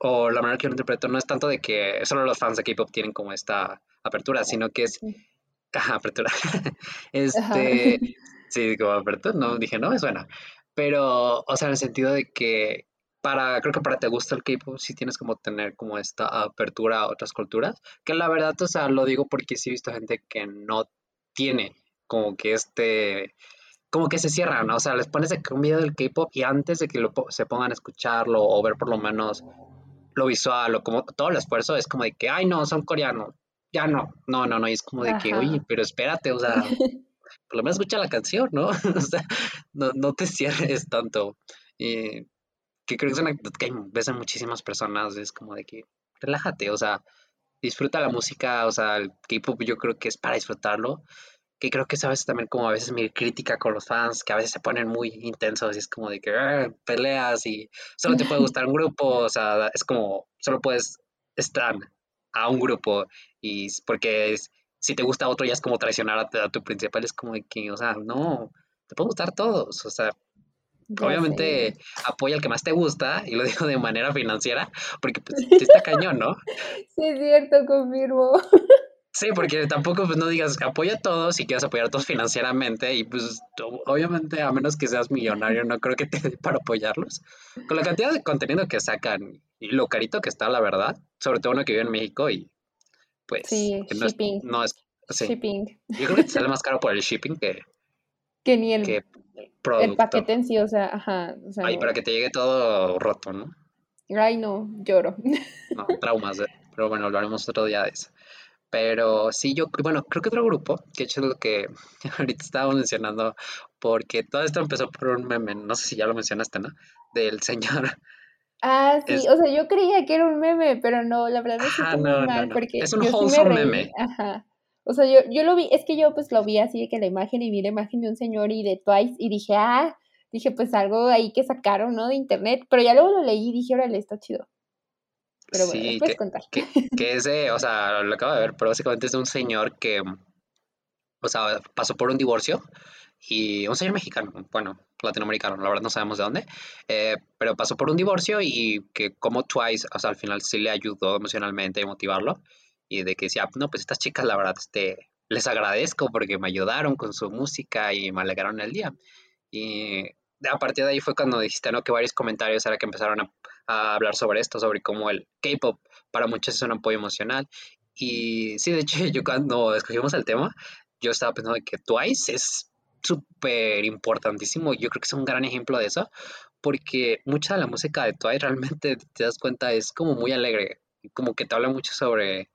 o 0.00 0.30
la 0.30 0.42
manera 0.42 0.58
que 0.58 0.64
yo 0.64 0.70
lo 0.70 0.74
interpreto, 0.74 1.06
no 1.06 1.18
es 1.18 1.26
tanto 1.26 1.46
de 1.46 1.60
que 1.60 2.00
solo 2.04 2.24
los 2.24 2.38
fans 2.38 2.56
de 2.56 2.64
K-pop 2.64 2.90
tienen 2.90 3.12
como 3.12 3.32
esta 3.32 3.80
apertura, 4.02 4.42
sino 4.44 4.70
que 4.70 4.84
es, 4.84 4.98
ajá, 5.72 5.94
apertura, 5.94 6.30
este, 7.12 8.00
sí, 8.48 8.76
como 8.76 8.90
apertura, 8.90 9.34
no, 9.34 9.58
dije, 9.58 9.78
no, 9.78 9.92
es 9.92 10.02
buena, 10.02 10.26
pero, 10.74 11.44
o 11.46 11.56
sea, 11.56 11.68
en 11.68 11.72
el 11.72 11.78
sentido 11.78 12.12
de 12.12 12.32
que 12.32 12.86
para, 13.20 13.60
creo 13.60 13.72
que 13.72 13.80
para 13.80 13.98
te 13.98 14.08
gusta 14.08 14.34
el 14.34 14.42
K-pop, 14.42 14.78
sí 14.78 14.94
tienes 14.94 15.16
como 15.16 15.36
tener 15.36 15.76
como 15.76 15.98
esta 15.98 16.26
apertura 16.26 17.00
a 17.00 17.08
otras 17.08 17.32
culturas, 17.32 17.80
que 18.02 18.14
la 18.14 18.28
verdad, 18.28 18.60
o 18.60 18.66
sea, 18.66 18.88
lo 18.88 19.04
digo 19.04 19.28
porque 19.28 19.56
sí 19.56 19.70
he 19.70 19.72
visto 19.72 19.92
gente 19.92 20.24
que 20.28 20.48
no 20.48 20.88
tiene 21.32 21.76
como 22.08 22.36
que 22.36 22.54
este 22.54 23.36
como 23.92 24.08
que 24.08 24.18
se 24.18 24.30
cierran, 24.30 24.70
o 24.70 24.80
sea, 24.80 24.96
les 24.96 25.06
pones 25.06 25.30
un 25.50 25.60
video 25.60 25.78
del 25.78 25.94
K-pop 25.94 26.30
y 26.32 26.44
antes 26.44 26.78
de 26.78 26.88
que 26.88 26.98
lo, 26.98 27.12
se 27.28 27.44
pongan 27.44 27.72
a 27.72 27.74
escucharlo 27.74 28.42
o 28.42 28.62
ver 28.62 28.76
por 28.76 28.88
lo 28.88 28.96
menos 28.96 29.44
lo 30.14 30.26
visual 30.26 30.74
o 30.74 30.82
como 30.82 31.04
todo 31.04 31.28
el 31.28 31.36
esfuerzo 31.36 31.76
es 31.76 31.86
como 31.86 32.04
de 32.04 32.12
que, 32.12 32.30
ay, 32.30 32.46
no, 32.46 32.64
son 32.64 32.86
coreanos, 32.86 33.34
ya 33.70 33.86
no, 33.86 34.14
no, 34.26 34.46
no, 34.46 34.58
no, 34.58 34.66
y 34.66 34.72
es 34.72 34.80
como 34.82 35.04
de 35.04 35.18
que, 35.18 35.34
oye, 35.34 35.60
pero 35.68 35.82
espérate, 35.82 36.32
o 36.32 36.38
sea, 36.38 36.54
por 37.48 37.56
lo 37.56 37.62
menos 37.62 37.76
escucha 37.76 37.98
la 37.98 38.08
canción, 38.08 38.48
¿no? 38.50 38.68
o 38.96 39.00
sea, 39.02 39.26
no, 39.74 39.90
no 39.94 40.14
te 40.14 40.26
cierres 40.26 40.88
tanto. 40.88 41.36
Y 41.76 42.26
que 42.86 42.96
creo 42.96 43.10
que 43.10 43.12
es 43.12 43.18
una 43.18 43.36
que 43.36 43.70
ves 43.92 44.08
en 44.08 44.16
muchísimas 44.16 44.62
personas, 44.62 45.18
es 45.18 45.32
como 45.32 45.54
de 45.54 45.64
que, 45.64 45.82
relájate, 46.18 46.70
o 46.70 46.78
sea, 46.78 47.02
disfruta 47.60 48.00
la 48.00 48.08
música, 48.08 48.64
o 48.64 48.72
sea, 48.72 48.96
el 48.96 49.12
K-pop 49.28 49.62
yo 49.64 49.76
creo 49.76 49.98
que 49.98 50.08
es 50.08 50.16
para 50.16 50.36
disfrutarlo 50.36 51.04
que 51.62 51.70
creo 51.70 51.86
que 51.86 51.96
sabes 51.96 52.24
también 52.24 52.48
como 52.48 52.68
a 52.68 52.72
veces 52.72 52.90
mi 52.90 53.08
crítica 53.08 53.56
con 53.56 53.72
los 53.72 53.86
fans, 53.86 54.24
que 54.24 54.32
a 54.32 54.36
veces 54.36 54.50
se 54.50 54.58
ponen 54.58 54.88
muy 54.88 55.10
intensos 55.22 55.76
y 55.76 55.78
es 55.78 55.86
como 55.86 56.10
de 56.10 56.20
que 56.20 56.34
ah, 56.36 56.74
peleas 56.84 57.46
y 57.46 57.70
solo 57.96 58.16
te 58.16 58.24
puede 58.24 58.40
gustar 58.50 58.66
un 58.66 58.72
grupo, 58.72 59.06
o 59.06 59.28
sea, 59.28 59.70
es 59.72 59.84
como, 59.84 60.26
solo 60.40 60.60
puedes 60.60 60.98
estar 61.36 61.76
a 62.32 62.48
un 62.48 62.58
grupo 62.58 63.04
y 63.40 63.68
porque 63.86 64.34
si 64.80 64.96
te 64.96 65.04
gusta 65.04 65.28
otro 65.28 65.46
ya 65.46 65.52
es 65.52 65.60
como 65.60 65.78
traicionar 65.78 66.18
a, 66.18 66.48
tu 66.48 66.64
principal, 66.64 67.04
es 67.04 67.12
como 67.12 67.34
de 67.34 67.44
que, 67.44 67.70
o 67.70 67.76
sea, 67.76 67.94
no, 67.94 68.50
te 68.88 68.96
pueden 68.96 69.10
gustar 69.10 69.32
todos, 69.32 69.86
o 69.86 69.90
sea, 69.90 70.10
obviamente 71.00 71.76
apoya 72.04 72.34
al 72.34 72.42
que 72.42 72.48
más 72.48 72.64
te 72.64 72.72
gusta 72.72 73.22
y 73.24 73.36
lo 73.36 73.44
digo 73.44 73.68
de 73.68 73.78
manera 73.78 74.12
financiera 74.12 74.68
porque 75.00 75.20
pues 75.20 75.46
está 75.48 75.80
cañón, 75.84 76.18
¿no? 76.18 76.34
Sí, 76.88 77.06
es 77.06 77.20
cierto, 77.20 77.64
confirmo. 77.68 78.32
Sí, 79.12 79.28
porque 79.34 79.66
tampoco 79.66 80.06
pues 80.06 80.16
no 80.16 80.26
digas 80.26 80.56
apoya 80.62 80.94
a 80.94 80.98
todos 80.98 81.38
y 81.38 81.46
quieras 81.46 81.64
apoyar 81.64 81.86
a 81.86 81.90
todos 81.90 82.06
financieramente 82.06 82.94
y 82.94 83.04
pues 83.04 83.42
obviamente 83.86 84.40
a 84.40 84.50
menos 84.52 84.76
que 84.76 84.88
seas 84.88 85.10
millonario 85.10 85.64
no 85.64 85.78
creo 85.80 85.96
que 85.96 86.06
te 86.06 86.18
dé 86.18 86.36
para 86.38 86.56
apoyarlos. 86.56 87.20
Con 87.68 87.76
la 87.76 87.82
cantidad 87.82 88.10
de 88.10 88.22
contenido 88.22 88.66
que 88.68 88.80
sacan 88.80 89.42
y 89.58 89.68
lo 89.68 89.86
carito 89.88 90.22
que 90.22 90.30
está 90.30 90.48
la 90.48 90.60
verdad, 90.60 90.96
sobre 91.20 91.40
todo 91.40 91.52
uno 91.52 91.64
que 91.64 91.72
vive 91.72 91.84
en 91.84 91.90
México 91.90 92.30
y 92.30 92.50
pues 93.26 93.42
sí, 93.46 93.82
shipping. 93.90 94.40
no 94.44 94.64
es 94.64 94.74
shipping. 95.10 95.78
Yo 95.88 96.04
creo 96.06 96.16
que 96.16 96.24
te 96.24 96.30
sale 96.30 96.48
más 96.48 96.62
caro 96.62 96.80
por 96.80 96.92
el 96.92 97.00
shipping 97.00 97.36
que 97.36 97.60
que 98.44 98.56
ni 98.56 98.72
el, 98.72 98.88
el 98.88 99.96
paquete 99.96 100.32
en 100.32 100.44
sí, 100.44 100.58
o 100.58 100.66
sea, 100.66 100.86
ajá, 100.86 101.36
o 101.46 101.52
sea, 101.52 101.66
Ay, 101.66 101.78
para 101.78 101.92
que 101.92 102.02
te 102.02 102.10
llegue 102.12 102.30
todo 102.30 102.98
roto, 102.98 103.32
¿no? 103.32 103.52
Ay, 104.08 104.36
no, 104.36 104.68
lloro. 104.82 105.16
No, 105.76 105.86
traumas, 106.00 106.40
¿eh? 106.40 106.46
pero 106.74 106.88
bueno, 106.88 107.06
hablaremos 107.06 107.48
otro 107.48 107.64
día 107.64 107.82
de 107.84 107.90
eso. 107.90 108.10
Pero 108.72 109.32
sí, 109.32 109.52
yo, 109.52 109.66
bueno, 109.82 110.02
creo 110.04 110.22
que 110.22 110.30
otro 110.30 110.46
grupo, 110.46 110.82
que 110.96 111.02
hecho 111.02 111.20
es 111.20 111.26
lo 111.26 111.34
que 111.34 111.66
ahorita 112.18 112.42
estaba 112.42 112.72
mencionando, 112.72 113.36
porque 113.78 114.22
todo 114.24 114.42
esto 114.42 114.60
empezó 114.60 114.90
por 114.90 115.08
un 115.08 115.26
meme, 115.26 115.54
no 115.54 115.74
sé 115.74 115.88
si 115.88 115.96
ya 115.96 116.06
lo 116.06 116.14
mencionaste, 116.14 116.58
¿no? 116.58 116.70
Del 117.14 117.42
señor. 117.42 117.98
Ah, 118.62 119.00
sí, 119.06 119.28
o 119.28 119.36
sea, 119.36 119.54
yo 119.54 119.68
creía 119.68 120.06
que 120.06 120.14
era 120.14 120.26
un 120.26 120.40
meme, 120.40 120.78
pero 120.80 121.04
no, 121.04 121.28
la 121.28 121.42
verdad 121.42 121.66
es 121.66 121.76
que 121.76 121.82
ah, 121.84 121.96
no, 121.96 122.24
mal, 122.24 122.48
porque 122.48 122.78
es 122.78 122.94
un 122.94 123.02
wholesome 123.02 123.56
meme. 123.56 123.90
Ajá. 123.98 124.46
O 124.84 124.94
sea, 124.94 125.04
yo, 125.04 125.20
yo 125.30 125.42
lo 125.42 125.54
vi, 125.54 125.68
es 125.70 125.84
que 125.84 125.98
yo 125.98 126.14
pues 126.14 126.32
lo 126.32 126.42
vi 126.42 126.58
así 126.58 126.80
de 126.80 126.88
que 126.88 126.98
la 126.98 127.06
imagen 127.06 127.42
y 127.42 127.50
vi 127.50 127.60
la 127.60 127.68
imagen 127.68 128.00
de 128.00 128.08
un 128.08 128.16
señor 128.16 128.52
y 128.52 128.62
de 128.62 128.80
Twice 128.82 129.16
y 129.18 129.28
dije, 129.28 129.54
ah, 129.54 129.98
dije 130.32 130.50
pues 130.50 130.72
algo 130.72 131.08
ahí 131.08 131.30
que 131.34 131.44
sacaron, 131.44 131.94
¿no? 131.94 132.08
De 132.08 132.14
internet, 132.14 132.62
pero 132.70 132.82
ya 132.82 132.94
luego 132.94 133.10
lo 133.10 133.22
leí 133.22 133.50
y 133.50 133.52
dije, 133.52 133.74
órale, 133.74 133.98
está 133.98 134.18
chido. 134.18 134.48
Pero 135.52 135.66
bueno, 135.66 135.82
sí, 135.82 136.00
que, 136.00 136.16
contar. 136.16 136.42
Que, 136.50 136.64
es 137.16 137.24
de, 137.24 137.50
o 137.50 137.58
sea, 137.58 138.02
lo 138.02 138.14
acabo 138.14 138.34
de 138.34 138.40
ver, 138.40 138.54
pero 138.54 138.70
básicamente 138.70 139.06
es 139.06 139.12
de 139.12 139.18
un 139.18 139.26
señor 139.26 139.78
que, 139.78 140.00
o 140.00 141.28
sea, 141.28 141.60
pasó 141.74 141.94
por 141.94 142.10
un 142.10 142.16
divorcio 142.16 142.62
y 143.28 143.68
un 143.68 143.76
señor 143.76 143.94
mexicano, 143.94 144.32
bueno, 144.50 144.80
latinoamericano, 145.02 145.56
la 145.56 145.68
verdad 145.68 145.82
no 145.82 145.90
sabemos 145.90 146.18
de 146.18 146.24
dónde, 146.24 146.46
eh, 146.88 147.16
pero 147.38 147.54
pasó 147.54 147.76
por 147.76 147.90
un 147.90 147.96
divorcio 147.96 148.40
y 148.40 148.88
que 148.94 149.14
como 149.14 149.44
Twice, 149.44 149.86
o 149.94 149.98
sea, 149.98 150.10
al 150.10 150.16
final 150.16 150.40
sí 150.40 150.58
le 150.58 150.70
ayudó 150.70 151.16
emocionalmente 151.16 151.82
a 151.82 151.86
motivarlo 151.86 152.40
y 152.88 153.02
de 153.04 153.14
que 153.14 153.26
decía, 153.26 153.48
no, 153.54 153.68
pues 153.68 153.82
estas 153.82 153.98
chicas, 153.98 154.24
la 154.24 154.36
verdad, 154.36 154.54
este, 154.58 155.10
les 155.28 155.46
agradezco 155.46 156.08
porque 156.10 156.38
me 156.38 156.48
ayudaron 156.48 156.96
con 156.96 157.12
su 157.12 157.30
música 157.30 157.92
y 157.92 158.10
me 158.10 158.22
alegraron 158.22 158.60
el 158.60 158.72
día. 158.72 158.92
Y 159.50 160.04
a 160.50 160.58
partir 160.58 160.84
de 160.84 160.92
ahí 160.92 161.00
fue 161.00 161.14
cuando 161.14 161.40
dijiste, 161.40 161.72
¿no? 161.72 161.82
Que 161.82 161.92
varios 161.92 162.12
comentarios 162.12 162.64
era 162.66 162.76
que 162.76 162.86
empezaron 162.86 163.20
a, 163.20 163.30
hablar 163.66 164.14
sobre 164.14 164.40
esto, 164.40 164.58
sobre 164.58 164.82
cómo 164.82 165.10
el 165.10 165.26
K-pop 165.40 165.80
para 166.10 166.26
muchos 166.26 166.54
es 166.54 166.62
un 166.62 166.72
apoyo 166.72 166.98
emocional. 166.98 167.48
Y 167.94 168.58
sí, 168.58 168.72
de 168.72 168.80
hecho, 168.80 168.98
yo 169.12 169.22
cuando 169.24 169.74
escogimos 169.74 170.14
el 170.14 170.24
tema, 170.24 170.54
yo 171.00 171.10
estaba 171.10 171.32
pensando 171.32 171.58
que 171.64 171.78
Twice 171.78 172.34
es 172.34 172.70
súper 173.02 173.84
importantísimo. 173.84 174.74
Yo 174.74 174.88
creo 174.88 175.00
que 175.00 175.06
es 175.06 175.12
un 175.12 175.24
gran 175.24 175.44
ejemplo 175.44 175.78
de 175.78 175.86
eso, 175.86 176.10
porque 176.60 177.20
mucha 177.24 177.54
de 177.54 177.60
la 177.60 177.66
música 177.66 178.04
de 178.04 178.14
Twice 178.14 178.40
realmente 178.40 178.96
te 179.14 179.24
das 179.24 179.38
cuenta 179.38 179.72
es 179.72 179.92
como 179.92 180.14
muy 180.14 180.32
alegre, 180.32 180.80
como 181.12 181.34
que 181.34 181.46
te 181.46 181.54
habla 181.54 181.68
mucho 181.68 181.92
sobre 181.92 182.50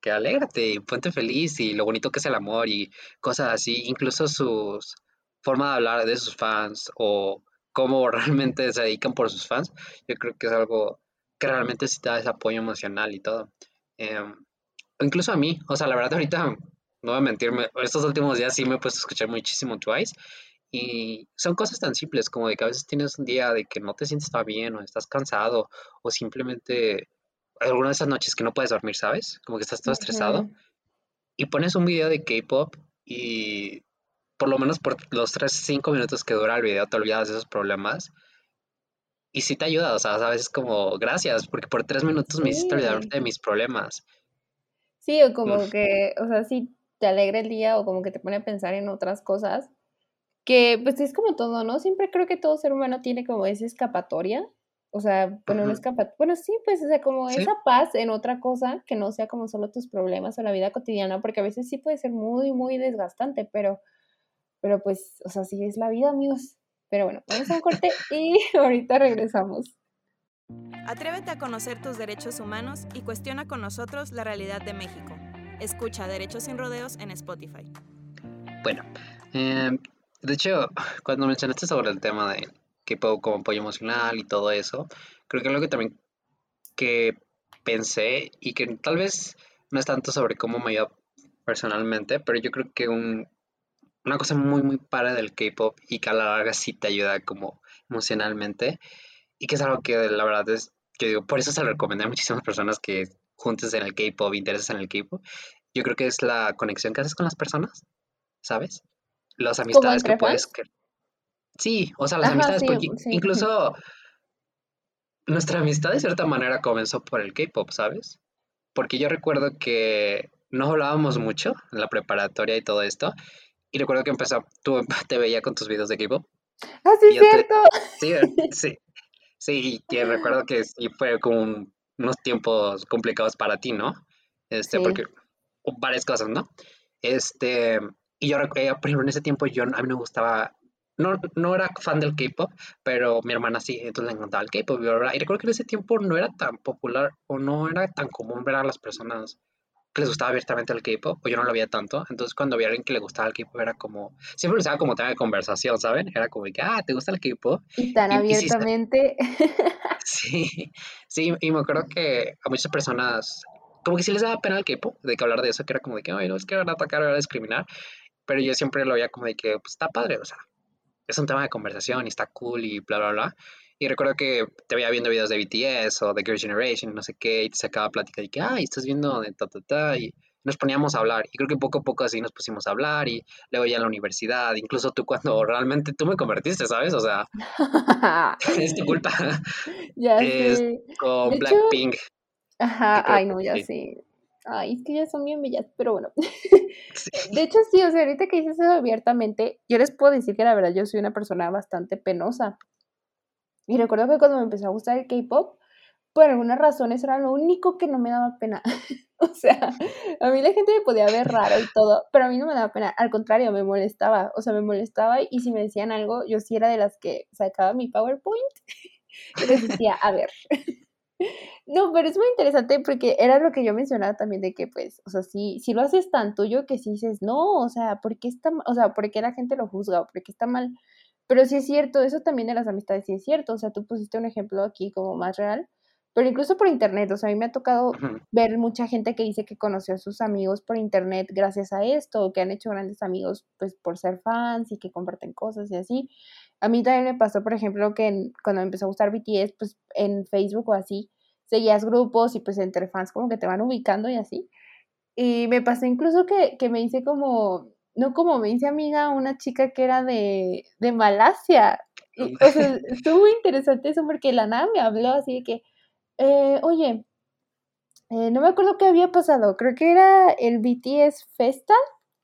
que 0.00 0.12
alégrate, 0.12 0.80
ponte 0.82 1.10
feliz 1.10 1.58
y 1.58 1.74
lo 1.74 1.84
bonito 1.84 2.10
que 2.10 2.20
es 2.20 2.26
el 2.26 2.34
amor 2.34 2.68
y 2.68 2.92
cosas 3.20 3.52
así. 3.52 3.84
Incluso 3.86 4.28
sus 4.28 4.94
forma 5.42 5.70
de 5.70 5.76
hablar 5.76 6.04
de 6.04 6.16
sus 6.16 6.36
fans 6.36 6.90
o 6.96 7.42
cómo 7.78 8.10
realmente 8.10 8.72
se 8.72 8.82
dedican 8.82 9.12
por 9.14 9.30
sus 9.30 9.46
fans, 9.46 9.72
yo 10.08 10.16
creo 10.16 10.36
que 10.36 10.48
es 10.48 10.52
algo 10.52 11.00
que 11.38 11.46
realmente 11.46 11.86
sí 11.86 12.00
da 12.02 12.18
ese 12.18 12.28
apoyo 12.28 12.58
emocional 12.58 13.14
y 13.14 13.20
todo. 13.20 13.52
Em, 13.96 14.34
incluso 14.98 15.30
a 15.30 15.36
mí, 15.36 15.60
o 15.68 15.76
sea, 15.76 15.86
la 15.86 15.94
verdad 15.94 16.14
ahorita, 16.14 16.46
no 17.02 17.12
voy 17.12 17.18
a 17.18 17.20
mentirme, 17.20 17.68
estos 17.80 18.04
últimos 18.04 18.36
días 18.36 18.56
sí 18.56 18.64
me 18.64 18.74
he 18.74 18.78
puesto 18.78 18.98
a 18.98 19.02
escuchar 19.02 19.28
muchísimo 19.28 19.78
Twice 19.78 20.12
Y 20.72 21.28
son 21.36 21.54
cosas 21.54 21.78
tan 21.78 21.94
simples 21.94 22.28
como 22.28 22.48
de 22.48 22.56
que 22.56 22.64
a 22.64 22.66
veces 22.66 22.84
tienes 22.84 23.16
un 23.16 23.24
día 23.24 23.52
de 23.52 23.64
que 23.64 23.78
no 23.78 23.94
te 23.94 24.06
sientes 24.06 24.28
tan 24.32 24.44
bien 24.44 24.74
o 24.74 24.80
estás 24.80 25.06
cansado 25.06 25.68
o 26.02 26.10
simplemente 26.10 27.08
alguna 27.60 27.90
de 27.90 27.92
esas 27.92 28.08
noches 28.08 28.34
que 28.34 28.42
no 28.42 28.52
puedes 28.52 28.70
dormir, 28.70 28.96
¿sabes? 28.96 29.38
Como 29.46 29.58
que 29.58 29.62
estás 29.62 29.82
todo 29.82 29.92
estresado. 29.92 30.40
Ujú. 30.40 30.52
Y 31.36 31.46
pones 31.46 31.76
un 31.76 31.84
video 31.84 32.08
de 32.08 32.24
K-pop 32.24 32.74
y 33.04 33.84
por 34.38 34.48
lo 34.48 34.58
menos 34.58 34.78
por 34.78 34.96
los 35.14 35.32
3, 35.32 35.52
5 35.52 35.92
minutos 35.92 36.24
que 36.24 36.34
dura 36.34 36.56
el 36.56 36.62
video 36.62 36.86
te 36.86 36.96
olvidas 36.96 37.28
de 37.28 37.34
esos 37.34 37.46
problemas. 37.46 38.12
Y 39.32 39.40
sí 39.40 39.56
te 39.56 39.64
ayuda, 39.64 39.94
o 39.94 39.98
sea, 39.98 40.16
a 40.16 40.28
veces 40.28 40.50
como 40.50 40.98
gracias, 40.98 41.46
porque 41.48 41.66
por 41.66 41.84
3 41.84 42.04
minutos 42.04 42.40
me 42.40 42.50
hiciste 42.50 42.74
olvidar 42.74 43.00
Sí. 43.00 43.10
de 43.10 43.22
mis 43.22 43.38
problemas. 43.38 44.02
Sí, 44.98 45.22
o 45.22 45.32
como 45.32 45.56
Mm, 45.56 45.70
que, 45.70 46.14
o 46.20 46.26
sea, 46.26 46.44
sí 46.44 46.76
te 46.98 47.06
alegra 47.06 47.38
el 47.40 47.48
día 47.48 47.78
o 47.78 47.84
como 47.84 48.02
que 48.02 48.10
te 48.10 48.20
pone 48.20 48.36
a 48.36 48.44
pensar 48.44 48.74
en 48.74 48.88
otras 48.88 49.22
cosas, 49.22 49.70
que 50.44 50.80
pues 50.82 51.00
es 51.00 51.14
como 51.14 51.36
todo, 51.36 51.64
¿no? 51.64 51.80
Siempre 51.80 52.10
creo 52.10 52.26
que 52.26 52.36
todo 52.36 52.58
ser 52.58 52.72
humano 52.72 53.02
tiene 53.02 53.26
como 53.26 53.46
esa 53.46 53.66
escapatoria, 53.66 54.48
o 54.92 55.00
sea, 55.00 55.40
bueno, 55.46 55.66
no 55.66 55.72
ujú, 55.72 55.74
escapa, 55.74 56.14
bueno, 56.18 56.36
sí, 56.36 56.52
pues, 56.64 56.82
o 56.84 56.88
sea, 56.88 57.00
como 57.02 57.30
Sí, 57.34 57.46
esa 57.46 57.52
paz 57.64 57.94
en 57.94 58.10
otra 58.10 58.40
cosa 58.40 58.84
que 58.86 58.96
no 58.96 59.12
sea 59.12 59.28
como 59.28 59.48
solo 59.48 59.70
tus 59.70 59.88
problemas 59.88 60.38
o 60.38 60.42
la 60.42 60.52
vida 60.52 60.72
cotidiana, 60.72 61.20
porque 61.22 61.40
a 61.40 61.44
veces 61.44 61.68
sí 61.68 61.78
puede 61.78 61.98
ser 61.98 62.12
muy, 62.12 62.52
muy 62.52 62.78
desgastante, 62.78 63.48
pero, 63.52 63.80
pero 64.60 64.82
pues, 64.82 65.16
o 65.24 65.30
sea, 65.30 65.44
sí 65.44 65.64
es 65.64 65.76
la 65.76 65.88
vida, 65.88 66.10
amigos. 66.10 66.56
Pero 66.90 67.04
bueno, 67.04 67.22
vamos 67.26 67.50
a 67.50 67.54
un 67.54 67.60
corte 67.60 67.90
y 68.10 68.36
ahorita 68.56 68.98
regresamos. 68.98 69.76
Atrévete 70.86 71.30
a 71.30 71.38
conocer 71.38 71.82
tus 71.82 71.98
derechos 71.98 72.40
humanos 72.40 72.86
y 72.94 73.02
cuestiona 73.02 73.46
con 73.46 73.60
nosotros 73.60 74.12
la 74.12 74.24
realidad 74.24 74.62
de 74.62 74.72
México. 74.72 75.14
Escucha 75.60 76.06
Derechos 76.06 76.44
sin 76.44 76.56
Rodeos 76.56 76.96
en 76.96 77.10
Spotify. 77.10 77.70
bueno. 78.62 78.84
em, 79.32 79.78
de 80.22 80.32
hecho, 80.32 80.68
cuando 81.04 81.26
mencionaste 81.26 81.66
sobre 81.66 81.90
el 81.90 82.00
tema 82.00 82.32
de 82.32 82.48
K-pop 82.86 83.20
como 83.20 83.36
apoyo 83.38 83.60
emocional 83.60 84.16
y 84.18 84.24
todo 84.24 84.50
eso, 84.50 84.88
creo 85.26 85.42
que 85.42 85.48
algo 85.48 85.60
que 85.60 85.68
también 85.68 85.98
que 86.74 87.18
pensé 87.64 88.30
y 88.40 88.54
que 88.54 88.66
tal 88.76 88.96
vez 88.96 89.36
no 89.70 89.78
es 89.78 89.84
tanto 89.84 90.10
sobre 90.12 90.36
cómo 90.36 90.58
me 90.58 90.70
ayuda 90.70 90.90
personalmente, 91.44 92.20
pero 92.20 92.38
yo 92.40 92.50
creo 92.50 92.72
que 92.72 92.88
un, 92.88 93.28
una 94.04 94.18
cosa 94.18 94.34
muy, 94.34 94.62
muy 94.62 94.78
para 94.78 95.14
del 95.14 95.34
K-pop 95.34 95.78
y 95.88 95.98
que 95.98 96.10
a 96.10 96.14
la 96.14 96.24
larga 96.24 96.52
sí 96.52 96.72
te 96.72 96.88
ayuda 96.88 97.20
como 97.20 97.60
emocionalmente 97.90 98.78
y 99.38 99.46
que 99.46 99.54
es 99.56 99.62
algo 99.62 99.82
que 99.82 99.96
la 100.08 100.24
verdad 100.24 100.48
es, 100.48 100.72
yo 101.00 101.08
digo, 101.08 101.26
por 101.26 101.38
eso 101.38 101.52
se 101.52 101.62
lo 101.62 101.70
recomendé 101.70 102.04
a 102.04 102.08
muchísimas 102.08 102.42
personas 102.42 102.78
que 102.78 103.04
juntes 103.36 103.72
en 103.74 103.82
el 103.82 103.94
K-pop, 103.94 104.34
intereses 104.34 104.70
en 104.70 104.78
el 104.78 104.88
K-pop. 104.88 105.22
Yo 105.74 105.82
creo 105.82 105.96
que 105.96 106.06
es 106.06 106.22
la 106.22 106.54
conexión 106.56 106.92
que 106.92 107.02
haces 107.02 107.14
con 107.14 107.24
las 107.24 107.36
personas, 107.36 107.84
¿sabes? 108.42 108.82
Las 109.36 109.58
¿Como 109.58 109.66
amistades 109.66 110.02
que 110.02 110.16
puedes... 110.16 110.50
cre- 110.50 110.70
Sí, 111.56 111.92
o 111.98 112.06
sea, 112.06 112.18
las 112.18 112.28
Ajá, 112.28 112.34
amistades, 112.34 112.62
sí, 112.62 112.66
porque 112.66 112.86
sí. 112.98 113.10
incluso 113.10 113.74
nuestra 115.26 115.60
amistad 115.60 115.92
de 115.92 116.00
cierta 116.00 116.26
manera 116.26 116.60
comenzó 116.60 117.04
por 117.04 117.20
el 117.20 117.32
K-pop, 117.32 117.70
¿sabes? 117.70 118.18
Porque 118.72 118.98
yo 118.98 119.08
recuerdo 119.08 119.58
que 119.58 120.30
no 120.50 120.70
hablábamos 120.70 121.18
mucho 121.18 121.52
en 121.72 121.80
la 121.80 121.88
preparatoria 121.88 122.56
y 122.56 122.62
todo 122.62 122.82
esto, 122.82 123.12
y 123.70 123.78
recuerdo 123.78 124.04
que 124.04 124.10
empezó, 124.10 124.44
tú 124.62 124.80
te 125.08 125.18
veía 125.18 125.42
con 125.42 125.54
tus 125.54 125.68
videos 125.68 125.88
de 125.88 125.98
K-pop, 125.98 126.26
Ah, 126.84 126.92
sí, 127.00 127.06
y 127.10 127.14
yo 127.14 127.20
te, 127.22 127.30
cierto. 127.30 127.54
sí, 128.00 128.12
eh, 128.12 128.20
sí, 128.50 128.78
sí, 129.38 129.74
y 129.74 129.78
que 129.88 130.04
recuerdo 130.04 130.44
que 130.44 130.64
sí 130.64 130.88
fue 130.98 131.18
como 131.20 131.40
un- 131.42 131.72
unos 131.98 132.16
tiempos 132.22 132.84
complicados 132.86 133.36
para 133.36 133.58
ti, 133.58 133.72
¿no? 133.72 133.94
Este, 134.50 134.78
Sí. 134.78 134.82
porque 134.82 135.04
varias 135.78 136.04
cosas, 136.04 136.28
¿no? 136.28 136.48
Este, 137.02 137.78
y 138.18 138.28
yo 138.28 138.38
recuerdo, 138.38 138.74
por 138.80 138.88
ejemplo, 138.90 139.02
en 139.04 139.08
ese 139.10 139.20
tiempo 139.20 139.46
yo, 139.46 139.62
a 139.64 139.66
mí 139.66 139.88
me 139.88 139.94
gustaba, 139.94 140.52
no, 140.96 141.14
no 141.36 141.54
era 141.54 141.70
fan 141.80 142.00
del 142.00 142.16
K-pop, 142.16 142.50
pero 142.82 143.20
mi 143.22 143.32
hermana 143.32 143.60
sí, 143.60 143.78
entonces 143.82 144.12
le 144.12 144.16
encantaba 144.18 144.42
el 144.42 144.50
K-pop. 144.50 144.80
Y 144.80 145.18
recuerdo 145.18 145.38
que 145.40 145.46
en 145.46 145.50
ese 145.50 145.64
tiempo 145.64 145.98
no 146.00 146.16
era 146.16 146.28
tan 146.36 146.58
popular 146.58 147.10
o 147.28 147.38
no 147.38 147.68
era 147.68 147.86
tan 147.92 148.08
común 148.08 148.42
ver 148.44 148.56
a 148.56 148.64
las 148.64 148.78
personas 148.78 149.38
que 149.92 150.02
les 150.02 150.08
gustaba 150.08 150.30
abiertamente 150.30 150.72
el 150.72 150.82
K-pop, 150.82 151.24
o 151.24 151.28
yo 151.28 151.36
no 151.36 151.44
lo 151.44 151.52
veía 151.52 151.66
tanto. 151.66 152.04
Entonces, 152.10 152.34
cuando 152.34 152.56
vi 152.56 152.64
a 152.64 152.68
alguien 152.68 152.84
que 152.84 152.92
le 152.92 152.98
gustaba 152.98 153.28
el 153.28 153.34
K-pop, 153.34 153.60
era 153.60 153.74
como, 153.74 154.16
siempre 154.36 154.56
lo 154.56 154.60
usaba 154.60 154.78
como 154.78 154.94
tema 154.94 155.08
de 155.08 155.16
conversación, 155.16 155.78
¿saben? 155.78 156.08
Era 156.14 156.28
como 156.28 156.44
que, 156.44 156.62
ah, 156.62 156.82
¿te 156.86 156.92
gusta 156.92 157.12
el 157.12 157.20
K-pop? 157.20 157.62
Y 157.76 157.92
tan 157.92 158.12
Y, 158.12 158.30
y 158.30 158.34
sí, 158.34 158.46
abiertamente. 158.46 159.16
sí, 160.04 160.72
sí, 161.08 161.34
y 161.40 161.50
me 161.50 161.60
acuerdo 161.60 161.84
que 161.88 162.34
a 162.44 162.50
muchas 162.50 162.70
personas, 162.70 163.42
como 163.84 163.96
que 163.96 164.02
sí 164.02 164.12
les 164.12 164.22
daba 164.22 164.40
pena 164.40 164.58
el 164.58 164.64
K-pop, 164.64 164.96
de 165.02 165.16
que 165.16 165.24
hablar 165.24 165.42
de 165.42 165.50
eso, 165.50 165.64
que 165.64 165.72
era 165.72 165.80
como 165.80 165.96
de 165.96 166.02
que, 166.02 166.12
ay, 166.12 166.28
no, 166.28 166.36
es 166.36 166.44
que 166.44 166.56
van 166.56 166.68
a 166.68 166.72
atacar, 166.72 167.00
van 167.02 167.12
a 167.12 167.16
discriminar, 167.16 167.66
pero 168.26 168.40
yo 168.40 168.54
siempre 168.54 168.84
lo 168.84 168.94
veía 168.94 169.08
como 169.08 169.26
de 169.26 169.34
que, 169.34 169.58
pues, 169.58 169.72
está 169.72 169.88
padre, 169.88 170.18
o 170.18 170.24
sea, 170.24 170.38
es 171.06 171.18
un 171.18 171.26
tema 171.26 171.42
de 171.42 171.48
conversación 171.48 172.04
y 172.04 172.08
está 172.08 172.26
cool 172.26 172.64
y 172.64 172.80
bla, 172.80 172.98
bla, 172.98 173.10
bla. 173.12 173.36
Y 173.78 173.88
recuerdo 173.88 174.14
que 174.14 174.44
te 174.66 174.74
veía 174.74 174.90
viendo 174.90 175.10
videos 175.10 175.28
de 175.28 175.38
BTS 175.38 176.02
o 176.02 176.12
de 176.14 176.22
Girls' 176.24 176.42
Generation, 176.42 176.94
no 176.94 177.02
sé 177.02 177.14
qué, 177.14 177.44
y 177.44 177.50
te 177.50 177.56
sacaba 177.56 177.90
plática 177.90 178.22
de 178.22 178.28
que, 178.28 178.40
ay, 178.40 178.64
estás 178.64 178.84
viendo 178.84 179.20
de 179.20 179.32
ta, 179.32 179.46
ta, 179.46 179.60
ta, 179.60 179.96
y 179.96 180.12
nos 180.44 180.56
poníamos 180.56 180.94
a 180.94 180.98
hablar. 180.98 181.24
Y 181.30 181.36
creo 181.36 181.46
que 181.46 181.56
poco 181.56 181.78
a 181.78 181.82
poco 181.82 182.04
así 182.04 182.20
nos 182.20 182.32
pusimos 182.32 182.66
a 182.66 182.70
hablar, 182.70 183.08
y 183.08 183.24
luego 183.50 183.66
ya 183.66 183.76
en 183.76 183.82
la 183.82 183.88
universidad, 183.88 184.54
incluso 184.56 184.90
tú 184.90 185.04
cuando 185.04 185.44
realmente 185.44 185.92
tú 185.92 186.06
me 186.06 186.16
convertiste, 186.16 186.66
¿sabes? 186.66 186.92
O 186.94 187.00
sea, 187.00 187.26
es 188.58 188.74
tu 188.74 188.84
culpa. 188.84 189.10
Ya 189.96 190.18
Es 190.18 190.58
sé. 190.58 190.80
con 190.98 191.38
Blackpink, 191.38 191.96
ajá, 192.58 193.04
ay 193.06 193.26
no, 193.26 193.40
ya 193.40 193.56
sí. 193.56 193.96
Ay, 194.44 194.74
es 194.74 194.82
que 194.84 194.94
ya 194.94 195.06
son 195.06 195.24
bien 195.24 195.42
bellas, 195.42 195.66
pero 195.76 195.92
bueno. 195.92 196.10
Sí. 196.94 197.10
De 197.32 197.42
hecho, 197.42 197.58
sí, 197.70 197.82
o 197.82 197.90
sea, 197.90 198.00
ahorita 198.00 198.28
que 198.28 198.40
dices 198.40 198.58
eso 198.58 198.72
abiertamente, 198.72 199.60
yo 199.68 199.76
les 199.76 199.90
puedo 199.90 200.12
decir 200.12 200.36
que 200.36 200.44
la 200.44 200.54
verdad 200.54 200.72
yo 200.74 200.86
soy 200.86 201.00
una 201.00 201.12
persona 201.12 201.50
bastante 201.50 201.96
penosa. 201.98 202.58
Y 203.68 203.76
recuerdo 203.76 204.08
que 204.08 204.18
cuando 204.18 204.38
me 204.38 204.44
empezó 204.44 204.66
a 204.66 204.70
gustar 204.70 204.98
el 204.98 205.06
K-pop, 205.06 205.58
por 206.14 206.24
algunas 206.24 206.58
razones 206.58 207.04
era 207.04 207.18
lo 207.18 207.30
único 207.32 207.78
que 207.78 207.86
no 207.86 207.98
me 207.98 208.10
daba 208.10 208.36
pena. 208.40 208.62
O 209.20 209.34
sea, 209.34 209.70
a 210.20 210.30
mí 210.30 210.42
la 210.42 210.52
gente 210.52 210.72
me 210.78 210.80
podía 210.84 211.06
ver 211.06 211.26
raro 211.26 211.58
y 211.58 211.66
todo, 211.74 212.04
pero 212.12 212.26
a 212.26 212.28
mí 212.28 212.38
no 212.38 212.46
me 212.46 212.54
daba 212.54 212.72
pena. 212.72 212.88
Al 212.96 213.10
contrario, 213.10 213.50
me 213.50 213.64
molestaba. 213.64 214.30
O 214.36 214.42
sea, 214.42 214.52
me 214.52 214.60
molestaba 214.60 215.18
y 215.28 215.40
si 215.40 215.50
me 215.50 215.60
decían 215.60 215.90
algo, 215.90 216.24
yo 216.28 216.38
sí 216.38 216.54
era 216.54 216.68
de 216.68 216.76
las 216.76 216.98
que 216.98 217.26
sacaba 217.32 217.74
mi 217.74 217.88
PowerPoint 217.88 218.44
y 219.42 219.46
les 219.48 219.68
decía, 219.68 219.94
a 219.94 220.12
ver. 220.12 220.30
No, 221.66 221.92
pero 221.92 222.08
es 222.08 222.16
muy 222.16 222.26
interesante 222.28 222.80
porque 222.80 223.16
era 223.18 223.38
lo 223.40 223.52
que 223.52 223.64
yo 223.64 223.74
mencionaba 223.74 224.14
también 224.14 224.40
de 224.40 224.54
que, 224.54 224.68
pues, 224.68 225.02
o 225.04 225.10
sea, 225.10 225.22
si, 225.22 225.58
si 225.60 225.74
lo 225.74 225.82
haces 225.82 226.10
tan 226.10 226.34
tuyo 226.34 226.64
que 226.64 226.78
si 226.78 226.92
dices, 226.92 227.18
no, 227.22 227.54
o 227.60 227.68
sea, 227.68 228.00
¿por 228.00 228.18
qué 228.18 228.28
está, 228.28 228.50
o 228.66 228.74
sea, 228.74 228.94
por 228.94 229.10
qué 229.10 229.20
la 229.20 229.32
gente 229.32 229.56
lo 229.56 229.66
juzga 229.68 230.00
o 230.00 230.06
por 230.06 230.22
qué 230.22 230.32
está 230.32 230.46
mal? 230.46 230.70
Pero 231.28 231.44
sí 231.46 231.56
es 231.56 231.66
cierto, 231.66 232.02
eso 232.02 232.20
también 232.22 232.48
de 232.48 232.54
las 232.54 232.66
amistades 232.68 233.06
sí 233.06 233.14
es 233.14 233.24
cierto, 233.24 233.54
o 233.54 233.58
sea, 233.58 233.70
tú 233.70 233.86
pusiste 233.86 234.18
un 234.18 234.26
ejemplo 234.26 234.64
aquí 234.64 234.92
como 234.92 235.14
más 235.16 235.36
real, 235.36 235.68
pero 236.14 236.28
incluso 236.28 236.56
por 236.56 236.68
internet, 236.68 237.10
o 237.12 237.16
sea, 237.18 237.28
a 237.30 237.32
mí 237.32 237.38
me 237.38 237.46
ha 237.46 237.52
tocado 237.52 238.00
ver 238.32 238.58
mucha 238.58 238.86
gente 238.88 239.14
que 239.14 239.22
dice 239.24 239.44
que 239.44 239.56
conoció 239.58 239.94
a 239.94 239.98
sus 239.98 240.20
amigos 240.20 240.62
por 240.62 240.76
internet 240.78 241.28
gracias 241.32 241.72
a 241.72 241.84
esto, 241.84 242.24
o 242.24 242.32
que 242.32 242.40
han 242.42 242.50
hecho 242.50 242.70
grandes 242.70 243.02
amigos, 243.02 243.46
pues, 243.58 243.74
por 243.82 243.98
ser 243.98 244.20
fans 244.20 244.72
y 244.72 244.78
que 244.78 244.90
comparten 244.92 245.32
cosas 245.34 245.70
y 245.70 245.76
así. 245.76 246.08
A 246.60 246.68
mí 246.68 246.82
también 246.82 247.04
me 247.04 247.14
pasó, 247.18 247.42
por 247.42 247.52
ejemplo, 247.54 247.94
que 247.94 248.06
en- 248.08 248.32
cuando 248.44 248.60
me 248.60 248.64
empezó 248.66 248.86
a 248.86 248.88
gustar 248.88 249.10
BTS, 249.12 249.54
pues, 249.58 249.78
en 249.94 250.26
Facebook 250.26 250.68
o 250.68 250.74
así, 250.74 251.10
seguías 251.46 251.84
grupos 251.84 252.34
y 252.34 252.40
pues 252.40 252.58
entre 252.58 252.88
fans 252.88 253.12
como 253.12 253.28
que 253.28 253.38
te 253.38 253.46
van 253.46 253.60
ubicando 253.62 254.08
y 254.10 254.16
así. 254.16 254.48
Y 255.16 255.48
me 255.48 255.62
pasó 255.62 255.86
incluso 255.86 256.26
que, 256.26 256.56
que 256.58 256.68
me 256.70 256.80
hice 256.80 257.02
como, 257.04 257.68
no 257.94 258.14
como 258.14 258.38
me 258.38 258.50
hice 258.50 258.66
amiga 258.68 259.10
una 259.10 259.38
chica 259.38 259.70
que 259.70 259.84
era 259.84 260.04
de, 260.04 260.64
de 260.78 260.92
Malasia. 260.92 261.80
Y, 262.16 262.36
o 262.44 262.52
sea, 262.52 262.76
estuvo 262.90 263.20
muy 263.20 263.30
interesante 263.32 263.90
eso 263.90 264.04
porque 264.06 264.32
la 264.32 264.46
nada 264.46 264.68
me 264.74 264.80
habló 264.80 265.10
así 265.14 265.36
de 265.40 265.44
que, 265.44 265.62
eh, 266.18 266.60
oye, 266.62 267.04
eh, 268.10 268.30
no 268.30 268.40
me 268.40 268.48
acuerdo 268.48 268.78
qué 268.78 268.86
había 268.86 269.12
pasado, 269.12 269.56
creo 269.56 269.74
que 269.74 269.90
era 269.92 270.30
el 270.32 270.58
BTS 270.60 271.24
Festa, 271.36 271.74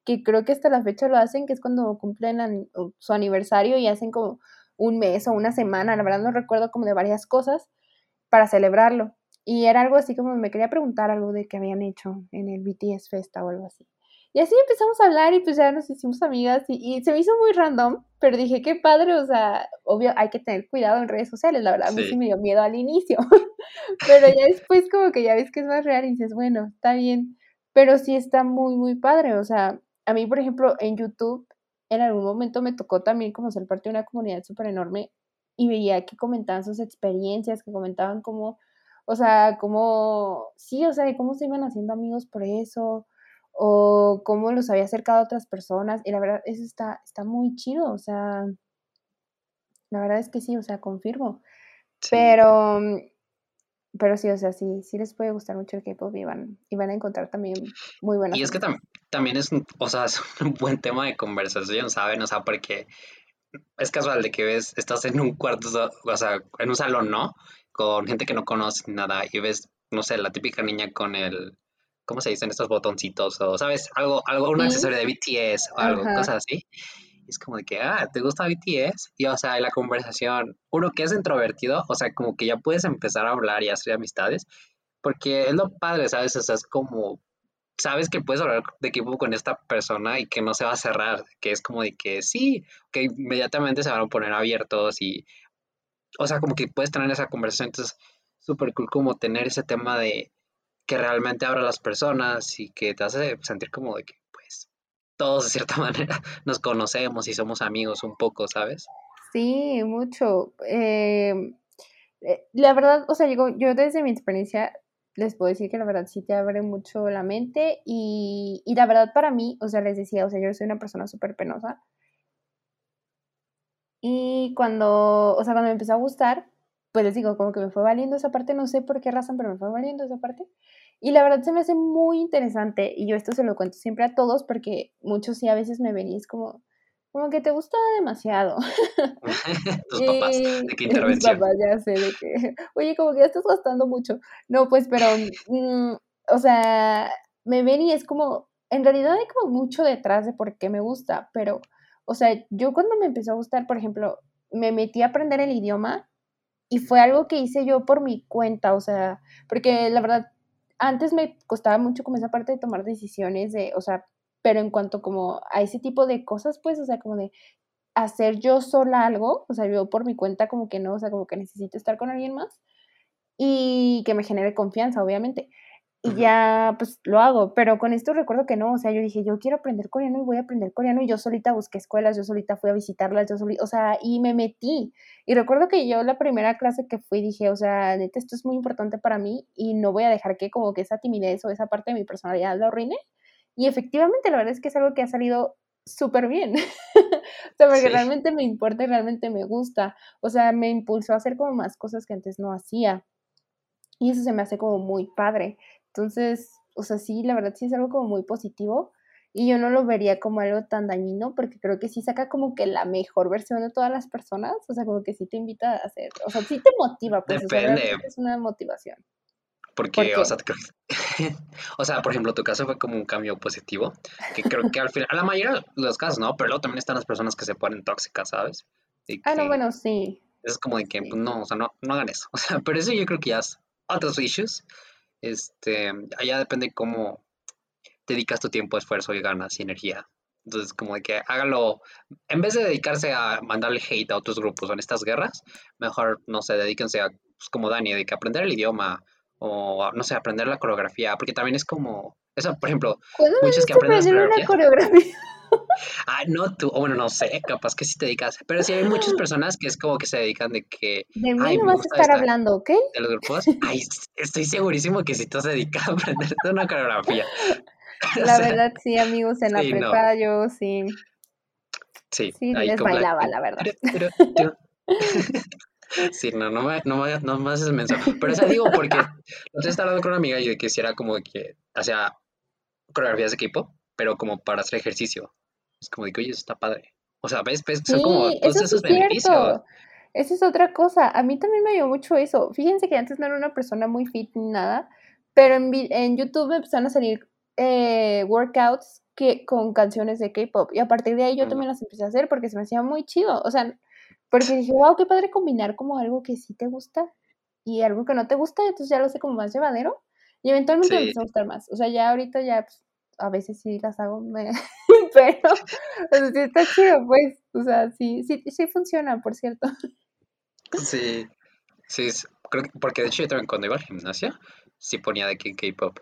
que 0.04 0.22
creo 0.22 0.44
que 0.44 0.52
hasta 0.52 0.68
la 0.70 0.82
fecha 0.82 1.08
lo 1.08 1.16
hacen, 1.16 1.46
que 1.46 1.52
es 1.54 1.60
cuando 1.60 1.98
cumplen 1.98 2.40
an- 2.40 2.68
su 2.98 3.12
aniversario 3.12 3.78
y 3.78 3.86
hacen 3.88 4.10
como 4.10 4.40
un 4.76 4.98
mes 4.98 5.28
o 5.28 5.32
una 5.32 5.52
semana, 5.52 5.96
la 5.96 6.02
verdad 6.02 6.20
no 6.20 6.30
recuerdo 6.32 6.70
como 6.70 6.84
de 6.86 6.94
varias 6.94 7.26
cosas 7.26 7.68
para 8.30 8.48
celebrarlo. 8.48 9.14
Y 9.44 9.66
era 9.66 9.82
algo 9.82 9.96
así 9.96 10.16
como 10.16 10.36
me 10.36 10.50
quería 10.50 10.70
preguntar 10.70 11.10
algo 11.10 11.32
de 11.32 11.48
que 11.48 11.58
habían 11.58 11.82
hecho 11.82 12.24
en 12.32 12.48
el 12.50 12.62
BTS 12.62 13.08
Festa 13.10 13.44
o 13.44 13.50
algo 13.50 13.66
así. 13.66 13.86
Y 14.36 14.40
así 14.40 14.52
empezamos 14.60 15.00
a 15.00 15.06
hablar 15.06 15.32
y 15.32 15.40
pues 15.40 15.56
ya 15.56 15.70
nos 15.70 15.88
hicimos 15.88 16.20
amigas 16.20 16.64
y, 16.66 16.96
y 16.96 17.04
se 17.04 17.12
me 17.12 17.20
hizo 17.20 17.30
muy 17.40 17.52
random, 17.52 18.02
pero 18.18 18.36
dije, 18.36 18.62
qué 18.62 18.74
padre, 18.74 19.14
o 19.14 19.24
sea, 19.24 19.68
obvio 19.84 20.12
hay 20.16 20.28
que 20.28 20.40
tener 20.40 20.68
cuidado 20.68 21.00
en 21.00 21.08
redes 21.08 21.30
sociales, 21.30 21.62
la 21.62 21.70
verdad, 21.70 21.90
a 21.90 21.92
mí 21.92 22.02
sí. 22.02 22.16
me 22.16 22.26
dio 22.26 22.36
miedo 22.36 22.60
al 22.60 22.74
inicio, 22.74 23.16
pero 24.08 24.26
ya 24.26 24.46
después 24.46 24.88
como 24.90 25.12
que 25.12 25.22
ya 25.22 25.36
ves 25.36 25.52
que 25.52 25.60
es 25.60 25.66
más 25.66 25.84
real 25.84 26.04
y 26.04 26.10
dices, 26.10 26.34
bueno, 26.34 26.72
está 26.74 26.94
bien, 26.94 27.38
pero 27.72 27.96
sí 27.96 28.16
está 28.16 28.42
muy, 28.42 28.74
muy 28.76 28.96
padre, 28.96 29.34
o 29.38 29.44
sea, 29.44 29.80
a 30.04 30.14
mí, 30.14 30.26
por 30.26 30.40
ejemplo, 30.40 30.74
en 30.80 30.96
YouTube, 30.96 31.46
en 31.88 32.00
algún 32.00 32.24
momento 32.24 32.60
me 32.60 32.72
tocó 32.72 33.04
también 33.04 33.30
como 33.32 33.52
ser 33.52 33.68
parte 33.68 33.88
de 33.88 33.90
una 33.90 34.04
comunidad 34.04 34.42
súper 34.42 34.66
enorme 34.66 35.12
y 35.56 35.68
veía 35.68 36.04
que 36.04 36.16
comentaban 36.16 36.64
sus 36.64 36.80
experiencias, 36.80 37.62
que 37.62 37.70
comentaban 37.70 38.20
cómo, 38.20 38.58
o 39.04 39.14
sea, 39.14 39.58
cómo, 39.60 40.48
sí, 40.56 40.84
o 40.86 40.92
sea, 40.92 41.16
cómo 41.16 41.34
se 41.34 41.44
iban 41.44 41.62
haciendo 41.62 41.92
amigos 41.92 42.26
por 42.26 42.42
eso, 42.42 43.06
o 43.54 44.22
cómo 44.24 44.52
los 44.52 44.68
había 44.70 44.84
acercado 44.84 45.20
a 45.20 45.24
otras 45.24 45.46
personas. 45.46 46.02
Y 46.04 46.10
la 46.12 46.20
verdad, 46.20 46.42
eso 46.44 46.62
está, 46.62 47.00
está 47.04 47.24
muy 47.24 47.54
chido, 47.56 47.92
o 47.92 47.98
sea, 47.98 48.44
la 49.90 50.00
verdad 50.00 50.18
es 50.18 50.28
que 50.28 50.40
sí, 50.40 50.56
o 50.56 50.62
sea, 50.62 50.80
confirmo. 50.80 51.42
Sí. 52.00 52.10
Pero, 52.10 52.80
pero 53.98 54.16
sí, 54.16 54.28
o 54.28 54.36
sea, 54.36 54.52
sí, 54.52 54.82
sí 54.82 54.98
les 54.98 55.14
puede 55.14 55.30
gustar 55.30 55.56
mucho 55.56 55.76
el 55.76 55.84
K-pop 55.84 56.14
y 56.16 56.24
van, 56.24 56.58
y 56.68 56.76
van 56.76 56.90
a 56.90 56.94
encontrar 56.94 57.30
también 57.30 57.54
muy 58.02 58.16
buenas 58.16 58.38
Y 58.38 58.42
es 58.42 58.50
que 58.50 58.58
tam- 58.60 58.80
también 59.10 59.36
es, 59.36 59.50
o 59.78 59.88
sea, 59.88 60.04
es 60.06 60.20
un 60.40 60.54
buen 60.54 60.80
tema 60.80 61.06
de 61.06 61.16
conversación, 61.16 61.90
¿saben? 61.90 62.20
O 62.22 62.26
sea, 62.26 62.42
porque 62.42 62.86
es 63.78 63.90
casual 63.92 64.22
de 64.22 64.32
que 64.32 64.44
ves, 64.44 64.74
estás 64.76 65.04
en 65.04 65.20
un 65.20 65.36
cuarto, 65.36 65.68
o 66.04 66.16
sea, 66.16 66.40
en 66.58 66.68
un 66.68 66.76
salón, 66.76 67.10
¿no? 67.10 67.34
Con 67.70 68.06
gente 68.06 68.26
que 68.26 68.34
no 68.34 68.44
conoce 68.44 68.90
nada 68.90 69.22
y 69.30 69.38
ves, 69.38 69.68
no 69.92 70.02
sé, 70.02 70.18
la 70.18 70.30
típica 70.32 70.62
niña 70.62 70.90
con 70.92 71.14
el, 71.14 71.56
¿cómo 72.04 72.20
se 72.20 72.30
dicen 72.30 72.50
estos 72.50 72.68
botoncitos? 72.68 73.40
O, 73.40 73.58
¿sabes? 73.58 73.88
Algo, 73.94 74.22
algo, 74.26 74.50
un 74.50 74.60
Sí. 74.60 74.66
accesorio 74.66 74.98
de 74.98 75.06
BTS 75.06 75.70
o 75.76 75.78
algo, 75.80 76.02
Ajá. 76.02 76.14
cosas 76.14 76.36
así. 76.36 76.66
Y 77.26 77.30
es 77.30 77.38
como 77.38 77.56
de 77.56 77.64
que, 77.64 77.80
ah, 77.80 78.08
¿te 78.12 78.20
gusta 78.20 78.46
BTS? 78.46 79.12
Y, 79.16 79.26
o 79.26 79.36
sea, 79.36 79.58
la 79.60 79.70
conversación, 79.70 80.58
uno 80.70 80.90
que 80.90 81.04
es 81.04 81.12
introvertido, 81.12 81.82
o 81.88 81.94
sea, 81.94 82.12
como 82.12 82.36
que 82.36 82.46
ya 82.46 82.56
puedes 82.58 82.84
empezar 82.84 83.26
a 83.26 83.30
hablar 83.32 83.62
y 83.62 83.70
hacer 83.70 83.94
amistades, 83.94 84.46
porque 85.02 85.44
es 85.48 85.54
lo 85.54 85.70
padre, 85.78 86.08
¿sabes? 86.08 86.36
O 86.36 86.42
sea, 86.42 86.54
es 86.54 86.64
como, 86.64 87.20
sabes 87.78 88.08
que 88.10 88.20
puedes 88.20 88.42
hablar 88.42 88.62
de 88.80 88.88
equipo 88.88 89.16
con 89.18 89.32
esta 89.32 89.58
persona 89.68 90.20
y 90.20 90.26
que 90.26 90.42
no 90.42 90.52
se 90.54 90.64
va 90.64 90.72
a 90.72 90.76
cerrar, 90.76 91.24
que 91.40 91.50
es 91.50 91.62
como 91.62 91.82
de 91.82 91.96
que 91.96 92.20
sí, 92.22 92.62
que 92.92 93.04
inmediatamente 93.04 93.82
se 93.82 93.90
van 93.90 94.02
a 94.02 94.06
poner 94.06 94.32
abiertos 94.32 95.00
y, 95.00 95.24
o 96.18 96.26
sea, 96.26 96.40
como 96.40 96.54
que 96.54 96.68
puedes 96.68 96.90
tener 96.90 97.10
esa 97.10 97.26
conversación, 97.28 97.68
entonces, 97.68 97.96
súper 98.38 98.74
cool 98.74 98.88
como 98.90 99.16
tener 99.16 99.46
ese 99.46 99.62
tema 99.62 99.98
de 99.98 100.30
que 100.86 100.98
realmente 100.98 101.46
abra 101.46 101.60
a 101.60 101.64
las 101.64 101.78
personas 101.78 102.58
y 102.60 102.70
que 102.70 102.94
te 102.94 103.04
hace 103.04 103.38
sentir 103.42 103.70
como 103.70 103.96
de 103.96 104.04
que, 104.04 104.14
pues, 104.32 104.68
todos 105.16 105.44
de 105.44 105.50
cierta 105.50 105.76
manera 105.80 106.20
nos 106.44 106.58
conocemos 106.58 107.28
y 107.28 107.34
somos 107.34 107.62
amigos 107.62 108.02
un 108.02 108.16
poco, 108.16 108.46
¿sabes? 108.48 108.86
Sí, 109.32 109.82
mucho. 109.84 110.54
em, 110.66 111.56
eh, 112.20 112.46
la 112.52 112.72
verdad, 112.72 113.04
o 113.08 113.14
sea, 113.14 113.26
digo, 113.26 113.48
yo 113.56 113.74
desde 113.74 114.02
mi 114.02 114.10
experiencia 114.10 114.72
les 115.16 115.36
puedo 115.36 115.48
decir 115.48 115.70
que 115.70 115.78
la 115.78 115.84
verdad 115.84 116.06
sí 116.06 116.22
te 116.22 116.34
abre 116.34 116.62
mucho 116.62 117.08
la 117.08 117.22
mente 117.22 117.80
y, 117.84 118.62
y 118.64 118.74
la 118.74 118.86
verdad 118.86 119.12
para 119.14 119.30
mí, 119.30 119.56
o 119.60 119.68
sea, 119.68 119.80
les 119.80 119.96
decía, 119.96 120.26
o 120.26 120.30
sea, 120.30 120.40
yo 120.40 120.52
soy 120.54 120.66
una 120.66 120.78
persona 120.78 121.06
súper 121.06 121.36
penosa 121.36 121.82
y 124.06 124.52
cuando, 124.54 125.34
o 125.34 125.42
sea, 125.44 125.54
cuando 125.54 125.68
me 125.68 125.72
empezó 125.72 125.94
a 125.94 125.96
gustar, 125.96 126.46
pues 126.94 127.04
les 127.04 127.14
digo, 127.16 127.36
como 127.36 127.50
que 127.50 127.58
me 127.58 127.70
fue 127.72 127.82
valiendo 127.82 128.14
esa 128.14 128.30
parte, 128.30 128.54
no 128.54 128.68
sé 128.68 128.80
por 128.80 129.00
qué 129.00 129.10
razón, 129.10 129.36
pero 129.36 129.48
me 129.50 129.58
fue 129.58 129.68
valiendo 129.68 130.04
esa 130.04 130.18
parte. 130.18 130.46
Y 131.00 131.10
la 131.10 131.24
verdad 131.24 131.42
se 131.42 131.50
me 131.50 131.58
hace 131.58 131.74
muy 131.74 132.20
interesante 132.20 132.94
y 132.96 133.08
yo 133.08 133.16
esto 133.16 133.32
se 133.32 133.42
lo 133.42 133.56
cuento 133.56 133.76
siempre 133.76 134.04
a 134.04 134.14
todos 134.14 134.44
porque 134.44 134.92
muchos 135.02 135.38
sí 135.38 135.48
a 135.48 135.56
veces 135.56 135.80
me 135.80 135.92
ven 135.92 136.06
y 136.06 136.14
es 136.14 136.28
como, 136.28 136.62
como 137.10 137.30
que 137.30 137.40
te 137.40 137.50
gusta 137.50 137.76
demasiado. 137.98 138.58
Tus 139.90 140.02
papás, 140.02 140.38
de 140.38 140.66
qué 140.78 140.84
intervención. 140.84 141.36
papás 141.36 141.56
ya 141.58 141.80
sé 141.80 141.90
de 141.94 142.12
que, 142.20 142.54
oye, 142.76 142.94
como 142.94 143.12
que 143.12 143.18
ya 143.18 143.26
estás 143.26 143.42
gastando 143.42 143.88
mucho. 143.88 144.20
No, 144.46 144.68
pues, 144.68 144.86
pero, 144.88 145.06
mm, 145.48 145.96
o 146.28 146.38
sea, 146.38 147.10
me 147.44 147.64
ven 147.64 147.82
y 147.82 147.90
es 147.90 148.04
como, 148.04 148.48
en 148.70 148.84
realidad 148.84 149.14
hay 149.14 149.26
como 149.34 149.52
mucho 149.52 149.82
detrás 149.82 150.26
de 150.26 150.32
por 150.32 150.58
qué 150.58 150.70
me 150.70 150.78
gusta, 150.78 151.28
pero, 151.34 151.60
o 152.04 152.14
sea, 152.14 152.40
yo 152.50 152.72
cuando 152.72 152.96
me 153.00 153.06
empezó 153.06 153.32
a 153.32 153.34
gustar, 153.34 153.66
por 153.66 153.78
ejemplo, 153.78 154.20
me 154.52 154.70
metí 154.70 155.02
a 155.02 155.06
aprender 155.06 155.40
el 155.40 155.50
idioma 155.50 156.08
y 156.74 156.78
fue 156.78 157.00
algo 157.00 157.28
que 157.28 157.36
hice 157.38 157.64
yo 157.64 157.84
por 157.86 158.00
mi 158.00 158.24
cuenta, 158.26 158.74
o 158.74 158.80
sea, 158.80 159.20
porque 159.48 159.88
la 159.90 160.00
verdad, 160.00 160.26
antes 160.78 161.12
me 161.12 161.38
costaba 161.46 161.78
mucho 161.78 162.02
como 162.02 162.16
esa 162.16 162.30
parte 162.30 162.50
de 162.52 162.58
tomar 162.58 162.82
decisiones 162.84 163.52
de, 163.52 163.72
o 163.76 163.80
sea, 163.80 164.06
pero 164.42 164.58
en 164.60 164.70
cuanto 164.70 165.00
como 165.00 165.40
a 165.52 165.62
ese 165.62 165.78
tipo 165.78 166.06
de 166.06 166.24
cosas, 166.24 166.58
pues, 166.62 166.80
o 166.80 166.84
sea, 166.84 166.98
como 166.98 167.14
de 167.16 167.30
hacer 167.94 168.40
yo 168.40 168.60
sola 168.60 169.06
algo, 169.06 169.46
o 169.48 169.54
sea, 169.54 169.66
yo 169.66 169.88
por 169.90 170.04
mi 170.04 170.16
cuenta 170.16 170.48
como 170.48 170.68
que 170.68 170.80
no, 170.80 170.94
o 170.94 170.98
sea, 170.98 171.10
como 171.10 171.26
que 171.28 171.36
necesito 171.36 171.76
estar 171.78 171.96
con 171.98 172.10
alguien 172.10 172.34
más 172.34 172.60
y 173.38 174.02
que 174.06 174.14
me 174.14 174.24
genere 174.24 174.54
confianza, 174.54 175.02
obviamente. 175.02 175.50
Y 176.06 176.16
ya, 176.16 176.76
pues 176.78 177.00
lo 177.04 177.18
hago, 177.18 177.54
pero 177.54 177.78
con 177.78 177.94
esto 177.94 178.12
recuerdo 178.12 178.44
que 178.44 178.56
no, 178.56 178.74
o 178.74 178.76
sea, 178.78 178.90
yo 178.92 179.00
dije, 179.00 179.24
yo 179.24 179.38
quiero 179.38 179.56
aprender 179.56 179.88
coreano 179.88 180.18
y 180.18 180.22
voy 180.22 180.36
a 180.36 180.40
aprender 180.40 180.70
coreano 180.74 181.00
y 181.00 181.06
yo 181.08 181.16
solita 181.16 181.52
busqué 181.54 181.78
escuelas, 181.78 182.14
yo 182.14 182.24
solita 182.24 182.58
fui 182.58 182.68
a 182.68 182.74
visitarlas, 182.74 183.26
yo 183.26 183.38
solita, 183.38 183.64
o 183.64 183.66
sea, 183.66 183.96
y 184.02 184.20
me 184.20 184.34
metí. 184.34 184.92
Y 185.24 185.34
recuerdo 185.34 185.66
que 185.66 185.88
yo 185.88 186.02
la 186.02 186.18
primera 186.18 186.58
clase 186.58 186.86
que 186.88 186.98
fui 186.98 187.22
dije, 187.22 187.48
o 187.48 187.56
sea, 187.56 187.96
neta, 187.96 188.18
esto 188.18 188.36
es 188.36 188.44
muy 188.44 188.54
importante 188.56 188.98
para 188.98 189.16
mí 189.18 189.46
y 189.54 189.72
no 189.72 189.92
voy 189.92 190.02
a 190.04 190.10
dejar 190.10 190.36
que 190.36 190.50
como 190.50 190.74
que 190.74 190.82
esa 190.82 190.98
timidez 190.98 191.42
o 191.46 191.48
esa 191.50 191.68
parte 191.68 191.92
de 191.92 191.94
mi 192.00 192.04
personalidad 192.04 192.58
lo 192.58 192.66
arruine. 192.66 192.96
Y 193.56 193.66
efectivamente, 193.66 194.30
la 194.30 194.36
verdad 194.36 194.52
es 194.52 194.60
que 194.60 194.68
es 194.68 194.76
algo 194.76 194.92
que 194.94 195.00
ha 195.02 195.06
salido 195.06 195.56
súper 195.86 196.28
bien. 196.28 196.54
o 196.96 197.56
sea, 197.56 197.68
porque 197.68 197.80
Sí. 197.80 197.88
realmente 197.88 198.30
me 198.30 198.42
importa 198.42 198.84
y 198.84 198.88
realmente 198.88 199.30
me 199.30 199.44
gusta. 199.44 199.96
O 200.20 200.28
sea, 200.28 200.52
me 200.52 200.68
impulsó 200.68 201.14
a 201.14 201.16
hacer 201.16 201.36
como 201.38 201.52
más 201.54 201.76
cosas 201.78 202.04
que 202.06 202.12
antes 202.14 202.38
no 202.38 202.52
hacía. 202.52 203.06
Y 204.00 204.10
eso 204.10 204.22
se 204.22 204.32
me 204.32 204.42
hace 204.42 204.58
como 204.58 204.78
muy 204.78 205.08
padre. 205.16 205.56
Entonces, 205.96 206.52
o 206.74 206.82
sea, 206.82 206.98
sí, 206.98 207.22
la 207.22 207.34
verdad 207.34 207.54
sí 207.56 207.66
es 207.66 207.72
algo 207.72 207.88
como 207.88 208.08
muy 208.08 208.24
positivo. 208.24 208.92
Y 209.32 209.48
yo 209.48 209.58
no 209.58 209.68
lo 209.70 209.84
vería 209.84 210.20
como 210.20 210.40
algo 210.40 210.64
tan 210.66 210.86
dañino 210.86 211.34
porque 211.34 211.58
creo 211.58 211.78
que 211.80 211.88
sí 211.88 212.02
saca 212.02 212.28
como 212.28 212.54
que 212.54 212.66
la 212.66 212.84
mejor 212.84 213.28
versión 213.30 213.60
de 213.60 213.70
todas 213.70 213.90
las 213.90 214.06
personas. 214.08 214.52
O 214.68 214.74
sea, 214.74 214.84
como 214.84 215.02
que 215.02 215.12
sí 215.14 215.26
te 215.26 215.36
invita 215.36 215.72
a 215.72 215.76
hacer, 215.78 216.10
o 216.26 216.30
sea, 216.30 216.42
sí 216.42 216.60
te 216.60 216.70
motiva, 216.78 217.24
pues, 217.24 217.44
o 217.44 217.48
sea, 217.48 217.60
Depende. 217.60 217.96
es 218.06 218.16
una 218.18 218.38
motivación. 218.38 218.96
¿Por 219.74 219.86
Porque, 219.86 220.10
qué? 220.10 220.16
o 220.16 220.24
sea, 220.24 220.36
creo 220.36 220.56
que- 220.56 221.34
o 221.78 221.84
sea, 221.84 222.00
por 222.02 222.12
ejemplo, 222.12 222.32
tu 222.32 222.44
caso 222.44 222.64
fue 222.64 222.78
como 222.78 222.94
un 222.94 223.04
cambio 223.04 223.36
positivo, 223.38 223.92
que 224.36 224.42
creo 224.44 224.70
que 224.70 224.78
al 224.78 224.90
final, 224.90 225.08
a 225.10 225.16
la 225.16 225.24
mayoría 225.24 225.52
de 225.54 225.62
los 225.82 225.96
casos, 225.98 226.20
¿no? 226.20 226.36
Pero 226.36 226.48
luego 226.48 226.60
también 226.60 226.78
están 226.78 226.94
las 226.94 227.04
personas 227.04 227.34
que 227.34 227.44
se 227.44 227.56
ponen 227.56 227.82
tóxicas, 227.82 228.28
¿sabes? 228.28 228.66
Ah, 229.24 229.34
no, 229.34 229.48
bueno, 229.48 229.72
sí. 229.72 230.22
es 230.44 230.58
como 230.58 230.76
de 230.76 230.84
que, 230.84 231.00
Sí. 231.00 231.08
pues, 231.10 231.20
no, 231.20 231.40
o 231.42 231.44
sea, 231.44 231.56
no, 231.56 231.72
no 231.82 231.94
hagan 231.94 232.08
eso. 232.08 232.28
O 232.32 232.36
sea, 232.36 232.60
pero 232.60 232.78
eso 232.78 232.92
yo 232.92 233.04
creo 233.04 233.18
que 233.18 233.30
ya 233.30 233.40
es 233.40 233.58
otros 233.88 234.16
issues. 234.20 234.64
Este, 235.24 235.90
allá 236.18 236.38
depende 236.38 236.72
cómo 236.72 237.24
dedicas 238.06 238.40
tu 238.40 238.50
tiempo, 238.50 238.76
esfuerzo 238.76 239.14
y 239.14 239.22
ganas 239.22 239.58
y 239.58 239.62
energía. 239.62 240.06
Entonces, 240.44 240.74
como 240.74 240.94
de 240.94 241.00
que 241.00 241.22
hágalo, 241.26 241.80
en 242.28 242.42
vez 242.42 242.52
de 242.52 242.64
dedicarse 242.64 243.12
a 243.14 243.40
mandarle 243.42 243.80
hate 243.80 244.10
a 244.10 244.18
otros 244.18 244.38
grupos 244.38 244.68
en 244.68 244.78
estas 244.78 245.02
guerras, 245.02 245.42
mejor, 245.78 246.20
no 246.26 246.42
sé, 246.42 246.54
dedíquense 246.54 247.00
a, 247.00 247.08
pues, 247.08 247.48
como 247.50 247.70
Dani, 247.70 247.94
de 247.94 248.04
que 248.04 248.14
aprender 248.14 248.42
el 248.42 248.52
idioma 248.52 249.02
o, 249.38 249.90
no 249.92 250.02
sé, 250.02 250.14
aprender 250.14 250.46
la 250.46 250.58
coreografía, 250.58 251.16
porque 251.16 251.32
también 251.32 251.54
es 251.54 251.64
como, 251.64 252.18
eso, 252.36 252.54
por 252.60 252.68
ejemplo, 252.68 252.98
¿Cuándo 253.16 253.38
me 253.40 253.48
muchos 253.48 253.64
que 253.64 253.72
aprenden 253.72 254.14
una 254.14 254.28
coreografías. 254.46 254.46
coreografía? 254.46 255.16
Ah, 256.06 256.22
no, 256.26 256.54
tú, 256.54 256.70
o 256.72 256.80
bueno, 256.80 256.94
no 256.94 257.08
sé, 257.08 257.40
capaz 257.46 257.74
que 257.74 257.84
sí 257.84 257.98
te 257.98 258.06
dedicas, 258.06 258.38
pero 258.46 258.62
sí 258.62 258.72
hay 258.72 258.84
muchas 258.84 259.14
personas 259.18 259.56
que 259.56 259.66
es 259.66 259.76
como 259.76 259.98
que 259.98 260.06
se 260.06 260.18
dedican 260.18 260.52
de 260.52 260.64
que, 260.64 261.06
De 261.14 261.34
mí 261.34 261.56
no 261.56 261.66
vas 261.66 261.80
a 261.80 261.82
estar 261.82 262.00
esta, 262.02 262.14
hablando, 262.14 262.56
¿ok? 262.56 262.68
de 262.68 263.00
los 263.00 263.10
grupos, 263.10 263.44
ay, 263.62 263.82
estoy 264.16 264.44
segurísimo 264.44 265.02
que 265.04 265.14
si 265.14 265.26
te 265.26 265.38
has 265.38 265.44
dedicado 265.44 265.92
a 265.92 265.94
aprenderte 265.94 266.34
una 266.50 266.66
coreografía. 266.66 267.24
O 268.16 268.20
La 268.20 268.36
sea, 268.36 268.48
verdad, 268.48 268.72
sí, 268.82 268.98
amigos, 268.98 269.40
en 269.40 269.52
la 269.52 269.62
sí, 269.62 269.72
no, 269.72 269.78
prepa 269.78 270.14
yo 270.14 270.48
sí, 270.50 270.84
sí, 272.10 272.32
sí 272.38 272.52
ahí 272.54 272.66
les 272.66 272.80
bailaba, 272.80 273.26
la 273.26 273.40
verdad. 273.40 273.64
Sí, 276.12 276.30
no, 276.32 276.50
no 276.50 276.62
me, 276.62 276.82
no 276.84 276.96
me, 276.96 277.20
no 277.20 277.38
me 277.38 277.52
haces 277.52 277.70
menso. 277.70 277.94
Pero 278.20 278.32
o 278.32 278.36
sea, 278.36 278.48
digo, 278.48 278.66
porque 278.74 278.98
otra 279.52 279.70
estaba 279.70 279.90
hablando 279.90 280.02
con 280.02 280.10
una 280.10 280.18
amiga 280.18 280.40
y 280.40 280.44
yo 280.44 280.56
quisiera 280.56 280.94
como 280.94 281.14
que 281.16 281.56
hacía 281.74 282.16
coreografías 282.92 283.30
de 283.30 283.34
equipo, 283.36 283.74
pero 283.96 284.16
como 284.16 284.42
para 284.42 284.62
hacer 284.62 284.78
ejercicio. 284.80 285.32
Es 285.84 285.90
como 285.90 286.06
de 286.06 286.12
que, 286.12 286.22
oye, 286.22 286.30
eso 286.30 286.40
está 286.40 286.56
padre. 286.58 286.94
O 287.20 287.28
sea, 287.28 287.42
ves, 287.42 287.62
ves, 287.66 287.82
son 287.84 288.02
como 288.02 288.30
todos 288.40 288.56
eso 288.56 288.64
esos 288.64 288.72
es 288.74 288.82
beneficios. 288.82 289.60
Esa 290.14 290.34
es 290.34 290.42
otra 290.42 290.72
cosa. 290.72 291.08
A 291.08 291.22
mí 291.22 291.38
también 291.38 291.62
me 291.64 291.70
ayudó 291.70 291.88
mucho 291.88 292.16
eso. 292.16 292.52
Fíjense 292.54 292.88
que 292.88 292.96
antes 292.96 293.18
no 293.18 293.26
era 293.26 293.36
una 293.36 293.54
persona 293.54 293.86
muy 293.88 294.06
fit 294.06 294.30
ni 294.34 294.50
nada, 294.50 294.88
pero 295.34 295.56
en, 295.56 295.70
en 295.74 296.16
YouTube 296.16 296.48
me 296.48 296.56
empezaron 296.56 296.86
a 296.86 296.90
salir 296.90 297.28
eh, 297.56 298.24
workouts 298.28 299.02
que, 299.14 299.44
con 299.46 299.72
canciones 299.74 300.18
de 300.18 300.32
K-pop. 300.32 300.70
Y 300.72 300.78
a 300.80 300.88
partir 300.88 301.16
de 301.16 301.24
ahí 301.24 301.36
yo 301.36 301.46
Mm, 301.46 301.48
también 301.48 301.68
las 301.68 301.82
empecé 301.82 302.04
a 302.04 302.08
hacer 302.08 302.28
porque 302.28 302.48
se 302.48 302.56
me 302.56 302.62
hacía 302.62 302.82
muy 302.82 303.04
chido. 303.04 303.40
O 303.44 303.50
sea, 303.50 303.76
porque 304.30 304.56
dije, 304.56 304.72
wow, 304.72 304.96
qué 304.96 305.06
padre 305.06 305.30
combinar 305.30 305.76
como 305.76 305.98
algo 305.98 306.22
que 306.22 306.36
sí 306.36 306.54
te 306.54 306.66
gusta 306.66 307.12
y 307.64 307.82
algo 307.82 308.04
que 308.04 308.14
no 308.14 308.26
te 308.28 308.34
gusta, 308.36 308.62
entonces 308.64 308.88
ya 308.90 308.98
lo 309.00 309.08
sé 309.08 309.18
como 309.18 309.34
más 309.34 309.52
llevadero. 309.54 310.02
Y 310.42 310.50
eventualmente 310.50 310.94
me 310.96 311.00
Sí, 311.00 311.08
empezó 311.08 311.20
a 311.20 311.24
gustar 311.24 311.46
más. 311.46 311.68
O 311.72 311.76
sea, 311.76 311.88
ya 311.88 312.10
ahorita 312.10 312.42
ya 312.42 312.62
pues, 312.64 312.83
a 313.18 313.30
veces 313.30 313.60
sí 313.60 313.78
las 313.80 313.98
hago, 314.00 314.20
me- 314.20 314.50
pero 315.14 315.52
o 315.52 316.16
sea, 316.16 316.30
sí 316.32 316.38
está 316.38 316.64
chido, 316.66 317.06
pues. 317.06 317.38
O 317.52 317.62
sea, 317.62 317.90
sí, 317.92 318.24
sí, 318.24 318.42
sí 318.50 318.66
funciona, 318.66 319.20
por 319.22 319.34
cierto. 319.34 319.68
sí, 320.72 321.26
sí, 321.86 322.08
creo 322.50 322.64
que, 322.64 322.70
porque 322.80 323.02
de 323.02 323.08
hecho 323.08 323.22
yo 323.22 323.28
también 323.28 323.46
cuando 323.46 323.66
iba 323.66 323.76
al 323.76 323.82
gimnasio, 323.82 324.38
sí 324.78 324.98
ponía 324.98 325.26
de 325.26 325.36
que 325.36 325.54
K-pop 325.54 325.98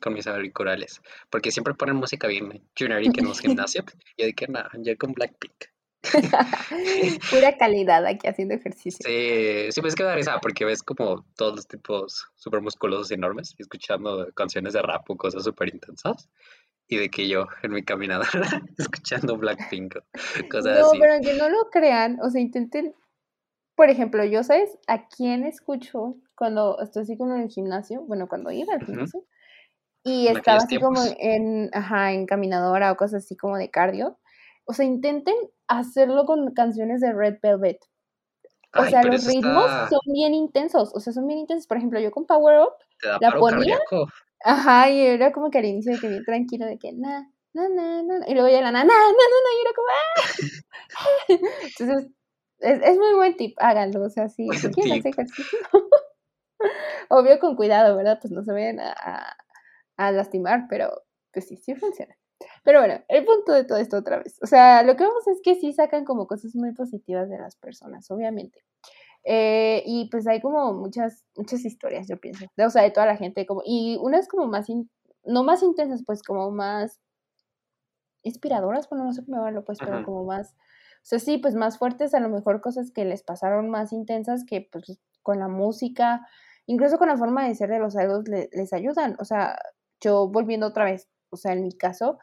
con 0.00 0.14
mis 0.14 0.26
auriculares, 0.26 1.00
porque 1.30 1.50
siempre 1.50 1.74
ponen 1.74 1.96
música 1.96 2.28
bien 2.28 2.62
generic 2.74 3.18
en 3.18 3.24
los 3.26 3.40
gimnasios, 3.40 3.84
y 4.16 4.22
yo 4.22 4.26
de 4.26 4.34
que 4.34 4.48
nada, 4.48 4.70
yo 4.78 4.96
con 4.98 5.12
Blackpink. 5.12 5.75
Pura 7.30 7.56
calidad 7.58 8.04
aquí 8.06 8.26
haciendo 8.28 8.54
ejercicio. 8.54 9.06
Sí, 9.06 9.70
sí, 9.70 9.80
pues 9.80 9.94
que 9.94 10.02
da 10.04 10.14
risa 10.14 10.38
porque 10.40 10.64
ves 10.64 10.82
como 10.82 11.24
todos 11.36 11.56
los 11.56 11.66
tipos 11.68 12.26
súper 12.36 12.60
musculosos 12.60 13.10
y 13.10 13.14
enormes 13.14 13.54
y 13.58 13.62
escuchando 13.62 14.32
canciones 14.34 14.72
de 14.74 14.82
rap 14.82 15.08
o 15.10 15.16
cosas 15.16 15.44
súper 15.44 15.72
intensas. 15.72 16.28
y 16.88 16.96
de 16.98 17.08
que 17.10 17.28
yo 17.28 17.46
en 17.62 17.72
mi 17.72 17.82
caminadora 17.84 18.26
escuchando 18.78 19.36
Blackpink, 19.36 19.96
cosas 20.50 20.78
No, 20.78 20.86
así. 20.88 20.98
pero 21.00 21.20
que 21.20 21.34
no 21.34 21.48
lo 21.48 21.68
crean, 21.70 22.18
o 22.22 22.30
sea, 22.30 22.40
intenten, 22.40 22.94
por 23.74 23.90
ejemplo, 23.90 24.24
yo, 24.24 24.42
¿sabes? 24.44 24.78
¿A 24.86 25.08
quién 25.08 25.44
escucho 25.44 26.16
cuando 26.36 26.78
estoy 26.80 27.02
así 27.02 27.16
como 27.16 27.34
en 27.34 27.42
el 27.42 27.48
gimnasio? 27.50 28.02
Bueno, 28.02 28.28
cuando 28.28 28.50
iba 28.52 28.72
al 28.74 28.84
gimnasio. 28.84 29.24
Y 30.04 30.28
En 30.28 30.36
estaba 30.36 30.58
aquellos 30.58 30.64
así 30.64 30.78
como 30.78 31.02
tiempos. 31.02 31.16
en, 31.20 31.70
ajá, 31.72 32.12
en 32.12 32.26
caminadora 32.26 32.92
o 32.92 32.96
cosas 32.96 33.24
así 33.24 33.36
como 33.36 33.56
de 33.58 33.70
cardio. 33.70 34.18
O 34.66 34.72
sea, 34.72 34.84
intenten 34.84 35.34
hacerlo 35.68 36.26
con 36.26 36.52
canciones 36.52 37.00
de 37.00 37.12
Red 37.12 37.38
Velvet. 37.42 37.78
O 38.74 38.82
Ay, 38.82 38.90
sea, 38.90 39.02
los 39.04 39.24
ritmos 39.26 39.64
está, 39.64 39.88
son 39.88 40.00
bien 40.12 40.34
intensos, 40.34 40.92
o 40.94 41.00
sea, 41.00 41.12
son 41.12 41.26
bien 41.26 41.38
intensos. 41.40 41.66
Por 41.66 41.78
ejemplo, 41.78 41.98
yo 41.98 42.10
con 42.10 42.26
Power 42.26 42.60
Up 42.60 42.72
te 43.00 43.08
da 43.08 43.14
la 43.20 43.28
paro 43.30 43.40
ponía 43.40 43.78
cardíaco. 43.78 44.12
Ajá, 44.44 44.90
y 44.90 45.00
era 45.00 45.32
como 45.32 45.50
que 45.50 45.58
al 45.58 45.64
inicio 45.64 45.92
de 45.94 45.98
que 46.00 46.08
bien 46.08 46.24
tranquilo, 46.24 46.66
de 46.66 46.78
que 46.78 46.92
na, 46.92 47.30
na, 47.54 47.68
na, 47.70 48.02
na, 48.02 48.28
y 48.28 48.34
luego 48.34 48.48
ya 48.48 48.60
la 48.60 48.70
na, 48.72 48.84
na, 48.84 48.92
na, 48.92 49.00
na, 49.08 49.38
na, 49.44 49.50
y 49.56 49.60
era 49.62 49.72
como 49.74 49.88
¡ah! 49.88 50.26
Entonces, 51.62 52.10
es, 52.58 52.82
es 52.82 52.98
muy 52.98 53.14
buen 53.14 53.36
tip, 53.36 53.56
háganlo, 53.58 54.02
o 54.04 54.10
sea, 54.10 54.28
si, 54.28 54.46
si 54.48 54.70
quieren 54.72 54.98
hacer 54.98 55.12
ejercicio, 55.12 55.58
obvio 57.08 57.38
con 57.38 57.56
cuidado, 57.56 57.96
¿verdad? 57.96 58.18
Pues 58.20 58.32
no 58.32 58.42
se 58.44 58.52
vayan 58.52 58.80
a, 58.80 58.92
a- 58.92 59.36
a 59.98 60.12
lastimar, 60.12 60.66
pero 60.68 61.04
pues 61.32 61.48
sí, 61.48 61.56
sí 61.56 61.74
funciona. 61.74 62.14
Pero 62.64 62.80
bueno, 62.80 63.00
el 63.08 63.24
punto 63.24 63.52
de 63.52 63.64
todo 63.64 63.78
esto 63.78 63.96
otra 63.98 64.18
vez, 64.18 64.38
o 64.42 64.46
sea, 64.46 64.82
lo 64.82 64.96
que 64.96 65.04
vemos 65.04 65.26
es 65.28 65.40
que 65.42 65.54
sí 65.54 65.72
sacan 65.72 66.04
como 66.04 66.26
cosas 66.26 66.54
muy 66.54 66.72
positivas 66.72 67.28
de 67.30 67.38
las 67.38 67.56
personas, 67.56 68.10
obviamente. 68.10 68.62
Eh, 69.24 69.82
y 69.86 70.08
pues 70.10 70.26
hay 70.26 70.40
como 70.40 70.72
muchas, 70.74 71.24
muchas 71.36 71.64
historias, 71.64 72.08
yo 72.08 72.18
pienso, 72.18 72.46
de, 72.56 72.66
o 72.66 72.70
sea, 72.70 72.82
de 72.82 72.90
toda 72.92 73.06
la 73.06 73.16
gente, 73.16 73.46
como, 73.46 73.62
y 73.64 73.98
unas 74.00 74.28
como 74.28 74.46
más, 74.46 74.68
in- 74.68 74.90
no 75.24 75.44
más 75.44 75.62
intensas, 75.62 76.02
pues 76.06 76.22
como 76.22 76.50
más 76.52 77.00
inspiradoras, 78.22 78.88
bueno, 78.88 79.04
no 79.04 79.12
sé 79.12 79.24
cómo 79.24 79.36
llamarlo, 79.36 79.64
pues, 79.64 79.78
pero 79.78 80.04
como 80.04 80.24
más, 80.24 80.52
o 80.52 81.04
sea, 81.04 81.18
sí, 81.18 81.38
pues 81.38 81.54
más 81.54 81.78
fuertes, 81.78 82.14
a 82.14 82.20
lo 82.20 82.28
mejor 82.28 82.60
cosas 82.60 82.90
que 82.90 83.04
les 83.04 83.22
pasaron 83.22 83.70
más 83.70 83.92
intensas 83.92 84.44
que 84.44 84.68
pues 84.70 84.98
con 85.22 85.38
la 85.38 85.48
música, 85.48 86.26
incluso 86.66 86.98
con 86.98 87.08
la 87.08 87.16
forma 87.16 87.46
de 87.46 87.54
ser 87.54 87.70
de 87.70 87.78
los 87.78 87.94
idols 87.94 88.28
le- 88.28 88.48
les 88.52 88.72
ayudan, 88.72 89.16
o 89.20 89.24
sea, 89.24 89.58
yo 90.00 90.28
volviendo 90.28 90.66
otra 90.66 90.84
vez, 90.84 91.08
o 91.30 91.36
sea, 91.36 91.52
en 91.52 91.62
mi 91.62 91.72
caso, 91.76 92.18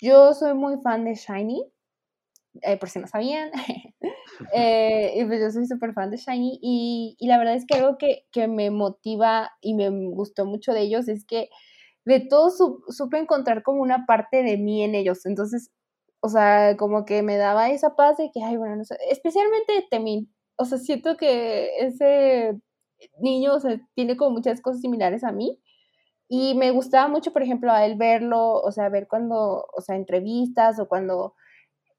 yo 0.00 0.34
soy 0.34 0.54
muy 0.54 0.78
fan 0.82 1.04
de 1.04 1.14
Shiny, 1.14 1.64
eh, 2.62 2.76
por 2.78 2.88
si 2.88 2.98
no 3.00 3.06
sabían, 3.06 3.50
eh, 4.54 5.24
pues 5.26 5.40
yo 5.40 5.50
soy 5.50 5.66
súper 5.66 5.92
fan 5.92 6.10
de 6.10 6.16
Shiny 6.18 6.58
y, 6.62 7.16
la 7.20 7.38
verdad 7.38 7.54
es 7.54 7.66
que 7.66 7.76
algo 7.78 7.98
que, 7.98 8.26
que 8.32 8.48
me 8.48 8.70
motiva 8.70 9.50
y 9.60 9.74
me 9.74 9.90
gustó 10.10 10.46
mucho 10.46 10.72
de 10.72 10.82
ellos 10.82 11.08
es 11.08 11.24
que 11.26 11.48
de 12.04 12.20
todos 12.20 12.58
su- 12.58 12.82
supe 12.88 13.18
encontrar 13.18 13.62
como 13.62 13.82
una 13.82 14.06
parte 14.06 14.42
de 14.42 14.58
mí 14.58 14.82
en 14.84 14.94
ellos, 14.94 15.26
entonces, 15.26 15.70
o 16.20 16.28
sea, 16.28 16.76
como 16.78 17.04
que 17.04 17.22
me 17.22 17.36
daba 17.38 17.70
esa 17.70 17.96
paz 17.96 18.18
de 18.18 18.30
que, 18.32 18.42
ay, 18.42 18.56
bueno, 18.56 18.76
no 18.76 18.84
sé, 18.84 18.96
especialmente 19.10 19.86
Temin, 19.90 20.32
o 20.56 20.64
sea, 20.66 20.78
siento 20.78 21.16
que 21.16 21.70
ese 21.78 22.54
niño, 23.20 23.54
o 23.54 23.60
sea, 23.60 23.80
tiene 23.94 24.16
como 24.16 24.32
muchas 24.32 24.60
cosas 24.60 24.80
similares 24.80 25.24
a 25.24 25.32
mí, 25.32 25.60
y 26.28 26.54
me 26.54 26.70
gustaba 26.70 27.08
mucho, 27.08 27.32
por 27.32 27.42
ejemplo, 27.42 27.72
a 27.72 27.84
él 27.86 27.96
verlo, 27.96 28.60
o 28.60 28.72
sea, 28.72 28.88
ver 28.88 29.08
cuando, 29.08 29.66
o 29.76 29.80
sea, 29.82 29.96
entrevistas 29.96 30.78
o 30.80 30.88
cuando, 30.88 31.34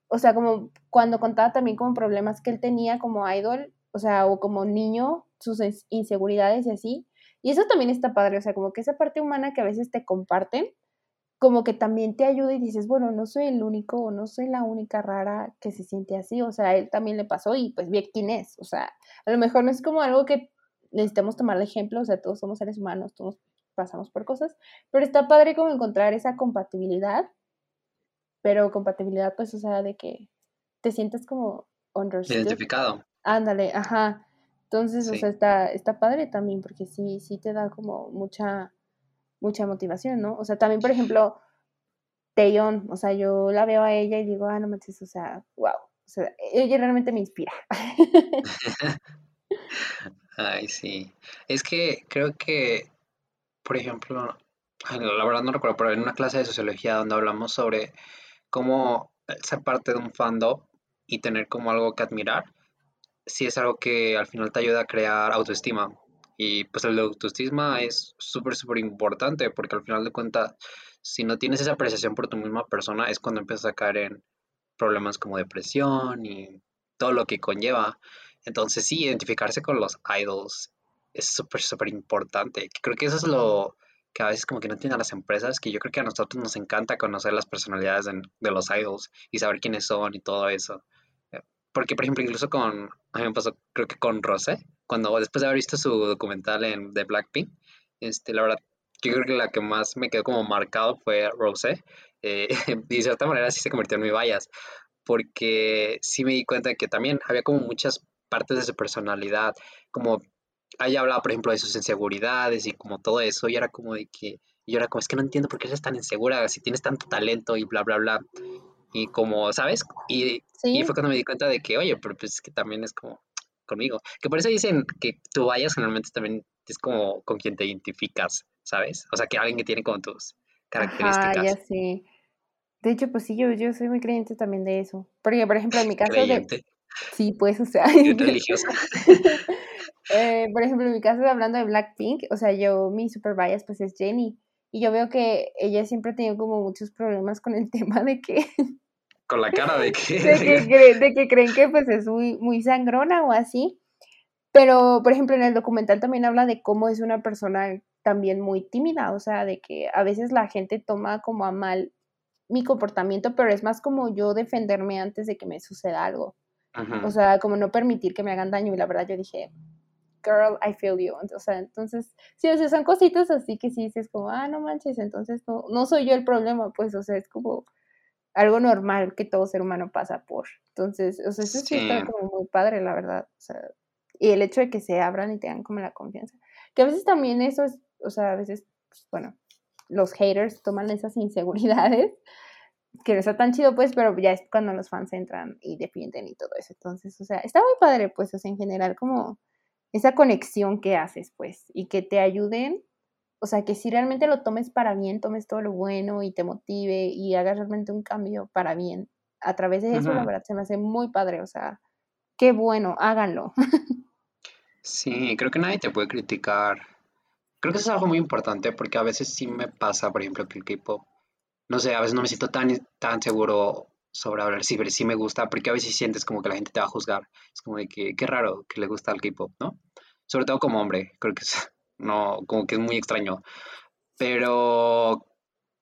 o 0.08 0.18
sea, 0.20 0.34
como 0.36 0.72
cuando 0.90 1.20
contaba 1.20 1.52
también 1.54 1.78
como 1.78 1.94
problemas 1.94 2.42
que 2.42 2.52
él 2.52 2.60
tenía 2.60 3.00
como 3.00 3.30
idol, 3.32 3.74
o 3.92 4.00
sea, 4.00 4.26
o 4.28 4.40
como 4.40 4.66
niño, 4.66 5.26
sus 5.40 5.60
ins- 5.60 5.86
inseguridades 5.90 6.66
y 6.68 6.72
así. 6.72 7.08
Y 7.42 7.52
eso 7.52 7.64
también 7.70 7.90
está 7.92 8.14
padre, 8.14 8.38
o 8.38 8.42
sea, 8.42 8.54
como 8.54 8.74
que 8.74 8.82
esa 8.82 8.98
parte 8.98 9.22
humana 9.22 9.54
que 9.54 9.62
a 9.62 9.66
veces 9.66 9.92
te 9.92 10.06
comparten, 10.06 10.68
como 11.40 11.64
que 11.64 11.74
también 11.74 12.16
te 12.16 12.26
ayuda 12.26 12.54
y 12.54 12.60
dices, 12.60 12.88
bueno, 12.88 13.12
no 13.12 13.26
soy 13.26 13.46
el 13.48 13.62
único 13.64 14.00
o 14.02 14.12
no 14.12 14.26
soy 14.28 14.48
la 14.48 14.64
única 14.64 15.02
rara 15.02 15.54
que 15.60 15.72
se 15.72 15.84
siente 15.84 16.16
así, 16.18 16.42
o 16.42 16.52
sea, 16.52 16.76
él 16.76 16.90
también 16.90 17.18
le 17.18 17.26
pasó 17.26 17.56
y 17.56 17.72
pues 17.74 17.90
ve 17.90 18.10
quién 18.14 18.30
es, 18.30 18.56
o 18.60 18.64
sea, 18.64 18.90
a 19.26 19.32
lo 19.32 19.38
mejor 19.38 19.64
no 19.64 19.72
es 19.72 19.82
como 19.82 20.02
algo 20.02 20.26
que 20.26 20.50
necesitamos 20.92 21.36
tomar 21.36 21.58
de 21.58 21.66
ejemplo, 21.66 22.02
o 22.02 22.06
sea, 22.06 22.22
todos 22.22 22.40
somos 22.40 22.58
seres 22.60 22.78
humanos, 22.78 23.14
todos 23.16 23.38
pasamos 23.76 24.10
por 24.10 24.26
cosas, 24.26 24.56
pero 24.90 25.06
está 25.06 25.28
padre 25.28 25.56
como 25.56 25.72
encontrar 25.72 26.14
esa 26.14 26.36
compatibilidad, 26.36 27.30
pero 28.42 28.72
compatibilidad 28.72 29.36
pues, 29.36 29.54
o 29.54 29.60
sea, 29.60 29.84
de 29.84 29.96
que 29.96 30.30
te 30.82 30.92
sientas 30.92 31.26
como 31.26 31.68
understood, 31.94 32.38
Identificado. 32.38 33.04
ándale, 33.24 33.72
ajá, 33.74 34.28
entonces, 34.66 35.10
o 35.10 35.16
sea, 35.16 35.30
está, 35.30 35.72
está 35.72 36.00
padre 36.00 36.28
también, 36.28 36.62
porque 36.62 36.86
sí, 36.86 37.20
sí 37.20 37.38
te 37.38 37.54
da 37.54 37.70
como 37.70 38.10
mucha, 38.10 38.74
mucha 39.40 39.68
motivación, 39.68 40.22
¿no? 40.22 40.36
O 40.38 40.44
sea, 40.44 40.58
también, 40.58 40.82
por 40.82 40.92
ejemplo, 40.92 41.40
Taeyeon, 42.34 42.88
o 42.90 42.98
sea, 42.98 43.14
yo 43.14 43.52
la 43.52 43.66
veo 43.66 43.84
a 43.84 43.94
ella 43.94 44.20
y 44.20 44.26
digo, 44.26 44.48
ah, 44.48 44.60
no 44.60 44.68
manches, 44.68 45.02
o 45.02 45.06
sea, 45.06 45.46
wow, 45.56 45.76
o 45.76 46.08
sea, 46.10 46.34
ella 46.52 46.78
realmente 46.78 47.12
me 47.12 47.20
inspira. 47.20 47.54
Ay, 50.38 50.68
sí. 50.68 51.14
Es 51.48 51.64
que 51.64 52.06
creo 52.10 52.36
que, 52.36 52.92
por 53.66 53.78
ejemplo, 53.78 54.38
la 54.92 55.26
verdad 55.26 55.42
no 55.42 55.52
recuerdo, 55.52 55.76
pero 55.76 55.92
en 55.92 56.02
una 56.02 56.14
clase 56.14 56.38
de 56.38 56.46
sociología 56.46 56.96
donde 56.96 57.16
hablamos 57.16 57.52
sobre 57.52 57.94
cómo 58.52 59.12
ser 59.44 59.64
parte 59.64 59.92
de 59.92 59.98
un 59.98 60.14
fandom 60.14 60.62
y 61.08 61.20
tener 61.20 61.48
como 61.48 61.72
algo 61.72 61.96
que 61.96 62.04
admirar, 62.04 62.46
sí 63.26 63.48
es 63.48 63.58
algo 63.58 63.78
que 63.78 64.18
al 64.18 64.28
final 64.28 64.52
te 64.52 64.60
ayuda 64.60 64.82
a 64.82 64.86
crear 64.86 65.34
autoestima. 65.34 65.90
Y 66.38 66.66
pues 66.66 66.86
el 66.86 67.00
autoestima 67.00 67.82
es 67.82 68.14
súper, 68.20 68.56
súper 68.56 68.78
importante 68.78 69.50
porque 69.50 69.76
al 69.76 69.84
final 69.84 70.04
de 70.04 70.12
cuentas, 70.12 70.56
si 71.02 71.24
no 71.24 71.40
tienes 71.40 71.62
esa 71.62 71.72
apreciación 71.72 72.14
por 72.14 72.28
tu 72.28 72.38
misma 72.38 72.68
persona, 72.68 73.06
es 73.06 73.20
cuando 73.20 73.42
empiezas 73.42 73.66
a 73.66 73.74
caer 73.74 73.98
en 73.98 74.24
problemas 74.78 75.18
como 75.18 75.38
depresión 75.38 76.24
y 76.24 76.62
todo 76.98 77.14
lo 77.14 77.26
que 77.26 77.40
conlleva. 77.40 77.98
Entonces 78.46 78.86
sí, 78.86 79.06
identificarse 79.06 79.64
con 79.64 79.80
los 79.80 79.98
idols 80.20 80.75
es 81.16 81.34
súper, 81.34 81.62
súper 81.62 81.88
importante. 81.88 82.70
Creo 82.82 82.96
que 82.96 83.06
eso 83.06 83.16
es 83.16 83.24
lo 83.24 83.78
que 84.14 84.24
a 84.24 84.28
veces 84.28 84.46
como 84.46 84.60
que 84.60 84.68
no 84.68 84.76
entienden 84.76 85.00
las 85.00 85.12
empresas, 85.12 85.60
que 85.60 85.72
yo 85.72 85.80
creo 85.80 85.92
que 85.92 86.00
a 86.02 86.04
nosotros 86.04 86.42
nos 86.42 86.56
encanta 86.56 86.98
conocer 86.98 87.34
las 87.34 87.46
personalidades 87.46 88.06
de, 88.06 88.22
de 88.40 88.52
los 88.52 88.70
idols 88.70 89.12
y 89.32 89.40
saber 89.40 89.60
quiénes 89.60 89.88
son 89.88 90.14
y 90.14 90.20
todo 90.20 90.48
eso. 90.50 90.84
Eh, 91.32 91.42
Porque, 91.74 91.96
por 91.96 92.06
ejemplo, 92.06 92.24
incluso 92.24 92.50
con, 92.50 92.90
a 93.14 93.20
mí 93.20 93.26
me 93.26 93.34
pasó, 93.34 93.58
creo 93.74 93.88
que 93.88 93.98
con 93.98 94.22
Rosé, 94.22 94.66
cuando 94.88 95.18
después 95.20 95.42
de 95.42 95.48
haber 95.48 95.56
visto 95.56 95.78
su 95.78 95.90
documental 95.90 96.64
en, 96.64 96.94
de 96.94 97.04
Blackpink, 97.04 97.50
este, 98.00 98.34
la 98.34 98.44
verdad, 98.44 98.60
yo 99.02 99.14
creo 99.14 99.26
que 99.26 99.34
la 99.34 99.50
que 99.50 99.62
más 99.62 99.98
me 99.98 100.10
quedó 100.10 100.24
como 100.24 100.44
marcado 100.44 100.98
fue 100.98 101.30
Rosé. 101.38 101.84
Eh, 102.22 102.48
y 102.90 102.96
de 102.96 103.02
cierta 103.02 103.28
manera 103.28 103.52
sí 103.52 103.62
se 103.62 103.70
convirtió 103.70 103.96
en 103.96 104.04
mi 104.04 104.12
bias, 104.12 104.50
porque 105.06 106.00
sí 106.02 106.24
me 106.24 106.34
di 106.34 106.46
cuenta 106.46 106.70
de 106.70 106.76
que 106.76 106.88
también 106.88 107.20
había 107.26 107.44
como 107.44 107.60
muchas 107.60 108.06
partes 108.30 108.58
de 108.58 108.64
su 108.64 108.76
personalidad, 108.76 109.54
como 109.92 110.22
ella 110.80 111.02
hablaba, 111.02 111.22
por 111.22 111.32
ejemplo, 111.32 111.52
de 111.52 111.58
sus 111.58 111.76
inseguridades 111.76 112.66
y 112.66 112.72
como 112.72 113.00
todo 113.00 113.22
eso, 113.22 113.48
y 113.48 113.56
era 113.56 113.70
como 113.70 113.94
de 113.94 114.08
que, 114.08 114.40
y 114.66 114.72
yo 114.74 114.78
era 114.78 114.88
como, 114.88 115.00
es 115.00 115.08
que 115.08 115.16
no 115.16 115.22
entiendo 115.22 115.48
por 115.48 115.60
qué 115.60 115.68
eres 115.68 115.82
tan 115.82 115.96
insegura 115.96 116.48
si 116.50 116.62
tienes 116.62 116.82
tanto 116.82 117.08
talento 117.08 117.58
y 117.58 117.64
bla, 117.64 117.84
bla, 117.84 117.98
bla. 117.98 118.20
Y 118.94 119.08
como, 119.08 119.52
¿sabes? 119.52 119.84
Y, 120.08 120.24
y 120.24 120.44
Sí, 120.58 120.84
fue 120.84 120.96
cuando 120.96 121.10
me 121.10 121.16
di 121.16 121.24
cuenta 121.24 121.48
de 121.48 121.60
que, 121.60 121.78
oye, 121.78 121.96
pero 121.98 122.16
pues 122.16 122.36
es 122.36 122.42
que 122.42 122.52
también 122.52 122.84
es 122.84 122.94
como 122.94 123.22
conmigo. 123.66 124.00
Que 124.22 124.30
por 124.30 124.40
eso 124.40 124.50
dicen 124.50 124.86
que 125.00 125.20
tú 125.34 125.46
vayas 125.46 125.74
generalmente 125.74 126.10
también 126.14 126.44
es 126.68 126.78
como 126.78 127.22
con 127.22 127.38
quien 127.38 127.56
te 127.56 127.66
identificas, 127.66 128.46
¿sabes? 128.64 129.06
O 129.12 129.18
sea, 129.18 129.28
que 129.28 129.38
alguien 129.38 129.58
que 129.58 129.64
tiene 129.64 129.84
como 129.84 130.00
tus 130.00 130.36
ajá, 130.72 130.86
ya 130.90 130.98
características. 130.98 131.68
sé. 131.68 132.04
De 132.82 132.92
hecho, 132.92 133.12
pues 133.12 133.26
sí, 133.26 133.38
yo, 133.38 133.52
yo 133.52 133.74
soy 133.74 133.90
muy 133.90 134.00
creyente 134.00 134.36
también 134.36 134.64
de 134.64 134.80
eso. 134.80 135.08
Porque, 135.22 135.46
por 135.46 135.58
ejemplo, 135.58 135.80
en 135.80 135.88
mi 135.88 135.96
caso 135.96 136.14
de, 136.14 136.20
Creyente, 136.20 136.66
sí, 137.14 137.34
pues, 137.38 137.60
o 137.60 137.66
sea, 137.66 137.86
religiosa. 138.18 138.68
eh, 140.14 140.48
por 140.54 140.64
ejemplo, 140.64 140.86
en 140.88 140.94
mi 140.94 141.02
caso, 141.02 141.26
hablando 141.26 141.58
de 141.58 141.66
Blackpink, 141.66 142.24
o 142.32 142.38
sea, 142.38 142.52
yo, 142.52 142.90
mi 142.90 143.10
super 143.10 143.36
bias, 143.36 143.64
pues 143.64 143.82
es 143.82 143.96
Jenny. 143.98 144.38
Y 144.72 144.82
yo 144.82 144.92
veo 144.92 145.10
que 145.10 145.52
ella 145.60 145.86
siempre 145.86 146.12
ha 146.12 146.16
tenido 146.16 146.38
como 146.38 146.62
muchos 146.62 146.92
problemas 146.92 147.40
con 147.42 147.56
el 147.56 147.70
tema 147.72 148.04
de 148.04 148.22
que, 148.22 148.46
Con 149.28 149.42
la 149.42 149.52
cara 149.52 149.78
de 149.78 149.86
de 149.88 149.92
que... 149.92 150.18
que, 150.20 150.60
cre- 150.68 151.00
de 151.00 151.14
que 151.14 151.28
creen 151.28 151.54
que 151.54 151.70
pues 151.70 151.88
es 151.90 152.08
muy, 152.08 152.38
muy 152.38 152.62
sangrona 152.62 153.24
o 153.24 153.32
así. 153.32 153.80
Pero, 154.52 155.02
por 155.04 155.12
ejemplo, 155.12 155.36
en 155.36 155.44
el 155.44 155.54
documental 155.54 156.00
también 156.00 156.24
habla 156.26 156.46
de 156.46 156.62
cómo 156.62 156.88
es 156.88 157.02
una 157.02 157.22
persona 157.22 157.82
también 158.04 158.40
muy 158.40 158.62
tímida, 158.62 159.12
o 159.12 159.20
sea, 159.20 159.44
de 159.44 159.60
que 159.60 159.90
a 159.94 160.04
veces 160.04 160.32
la 160.32 160.48
gente 160.48 160.80
toma 160.80 161.22
como 161.22 161.44
a 161.46 161.52
mal 161.52 161.92
mi 162.48 162.64
comportamiento, 162.64 163.36
pero 163.36 163.50
es 163.50 163.64
más 163.64 163.82
como 163.82 164.16
yo 164.16 164.34
defenderme 164.34 165.00
antes 165.02 165.26
de 165.26 165.36
que 165.36 165.46
me 165.46 165.60
suceda 165.60 166.06
algo. 166.06 166.36
O 167.04 167.10
sea, 167.10 167.40
como 167.40 167.56
no 167.58 167.72
permitir 167.72 168.14
que 168.14 168.22
me 168.24 168.32
hagan 168.32 168.52
daño. 168.52 168.74
Y 168.74 168.78
la 168.78 168.86
verdad 168.86 169.08
yo 169.08 169.18
dije, 169.18 169.50
girl, 170.26 170.58
I 170.68 170.74
feel 170.74 170.98
you. 171.00 171.14
O 171.36 171.40
sea, 171.40 171.60
entonces, 171.60 172.16
sí, 172.38 172.50
o 172.50 172.58
sea, 172.58 172.70
son 172.70 172.84
cositas 172.84 173.32
así 173.32 173.58
que 173.58 173.70
sí 173.72 173.84
dices 173.86 174.10
como, 174.12 174.30
ah, 174.32 174.48
no 174.48 174.60
manches, 174.62 174.98
entonces 175.00 175.44
no, 175.48 175.66
no 175.70 175.86
soy 175.86 176.06
yo 176.08 176.16
el 176.16 176.26
problema, 176.26 176.72
pues, 176.74 176.96
o 176.96 177.04
sea, 177.04 177.18
es 177.18 177.30
como 177.30 177.66
algo 178.34 178.60
normal 178.60 179.16
que 179.16 179.26
todo 179.26 179.48
ser 179.48 179.62
humano 179.62 179.92
pasa 179.92 180.26
por. 180.26 180.48
Entonces, 180.76 181.22
o 181.26 181.32
sea, 181.32 181.46
eso 181.46 181.60
sí 181.60 181.76
está 181.78 182.02
Sí. 182.02 182.06
como 182.06 182.30
muy 182.40 182.48
padre, 182.48 182.82
la 182.82 182.94
verdad. 182.94 183.28
O 183.32 183.42
sea, 183.42 183.62
y 184.20 184.32
el 184.32 184.42
hecho 184.42 184.62
de 184.62 184.70
que 184.70 184.82
se 184.82 185.00
abran 185.02 185.32
y 185.32 185.40
tengan 185.40 185.64
como 185.64 185.80
la 185.80 185.92
confianza. 185.92 186.36
Que 186.74 186.82
a 186.84 186.86
veces 186.86 187.06
también 187.06 187.42
eso 187.42 187.64
es, 187.64 187.80
o 188.00 188.10
sea, 188.10 188.34
a 188.34 188.36
veces, 188.36 188.66
pues, 188.90 189.08
bueno, 189.12 189.38
los 189.90 190.14
haters 190.14 190.62
toman 190.64 190.90
esas 190.90 191.16
inseguridades, 191.18 192.14
que 193.06 193.14
no 193.14 193.20
está 193.20 193.38
tan 193.38 193.52
chido, 193.54 193.76
pues, 193.76 193.94
pero 193.96 194.18
ya 194.18 194.32
es 194.32 194.42
cuando 194.52 194.74
los 194.74 194.90
fans 194.90 195.12
entran 195.14 195.58
y 195.62 195.78
defienden 195.78 196.28
y 196.28 196.36
todo 196.36 196.50
eso. 196.58 196.74
Entonces, 196.74 197.20
o 197.22 197.26
sea, 197.26 197.38
está 197.40 197.60
muy 197.60 197.74
padre, 197.80 198.10
pues, 198.10 198.34
o 198.34 198.40
sea, 198.40 198.50
en 198.50 198.58
general, 198.58 198.96
como 198.96 199.40
esa 199.94 200.14
conexión 200.14 200.82
que 200.82 200.98
haces, 200.98 201.34
pues, 201.38 201.66
y 201.74 201.88
que 201.88 202.02
te 202.02 202.20
ayuden, 202.20 202.84
o 203.40 203.48
sea, 203.48 203.64
que 203.64 203.76
si 203.76 203.90
realmente 203.90 204.28
lo 204.28 204.42
tomes 204.42 204.70
para 204.70 204.96
bien, 204.96 205.22
tomes 205.22 205.48
todo 205.48 205.62
lo 205.62 205.72
bueno 205.72 206.24
y 206.24 206.32
te 206.32 206.44
motive 206.44 207.08
y 207.08 207.36
hagas 207.36 207.58
realmente 207.58 207.92
un 207.92 208.04
cambio 208.04 208.50
para 208.54 208.76
bien. 208.76 209.10
A 209.42 209.56
través 209.56 209.84
de 209.84 209.96
eso, 209.96 210.14
la 210.14 210.26
verdad, 210.26 210.44
se 210.44 210.56
me 210.56 210.62
hace 210.62 210.78
muy 210.78 211.10
padre, 211.10 211.42
o 211.42 211.48
sea, 211.48 211.80
qué 212.38 212.52
bueno, 212.52 212.96
háganlo. 213.00 213.54
Sí, 214.88 215.36
creo 215.36 215.50
que 215.50 215.58
nadie 215.58 215.80
te 215.80 215.90
puede 215.90 216.08
criticar. 216.08 216.78
Creo 217.60 217.74
que 217.74 217.80
eso 217.80 217.90
es 217.90 217.96
algo 217.96 218.06
muy 218.06 218.20
importante 218.20 218.72
porque 218.72 219.00
a 219.00 219.02
veces 219.02 219.34
sí 219.34 219.48
me 219.48 219.68
pasa, 219.68 220.12
por 220.12 220.22
ejemplo, 220.22 220.48
que 220.48 220.60
el 220.60 220.64
K-pop, 220.64 221.02
no 221.70 221.80
sé, 221.80 221.96
a 221.96 222.02
veces 222.02 222.14
no 222.14 222.22
me 222.22 222.28
siento 222.28 222.50
tan, 222.50 222.70
tan 223.00 223.20
seguro 223.20 223.88
sobre 224.16 224.44
hablar 224.44 224.64
sí, 224.64 224.78
pero 224.78 224.90
sí 224.90 225.04
me 225.04 225.16
gusta 225.16 225.50
porque 225.50 225.70
a 225.70 225.74
veces 225.74 225.94
sientes 225.94 226.24
como 226.24 226.42
que 226.42 226.48
la 226.48 226.56
gente 226.56 226.72
te 226.72 226.80
va 226.80 226.86
a 226.86 226.90
juzgar. 226.90 227.28
Es 227.54 227.62
como 227.62 227.76
de 227.76 227.88
que, 227.90 228.16
qué 228.16 228.26
raro 228.26 228.66
que 228.70 228.80
le 228.80 228.88
gusta 228.88 229.12
el 229.12 229.20
K-pop, 229.20 229.52
¿no? 229.60 229.78
Sobre 230.26 230.46
todo 230.46 230.58
como 230.58 230.80
hombre, 230.80 231.12
creo 231.20 231.34
que 231.34 231.44
es, 231.44 231.70
no, 231.98 232.40
como 232.48 232.66
que 232.66 232.76
es 232.76 232.82
muy 232.82 232.96
extraño. 232.96 233.44
Pero 234.18 235.26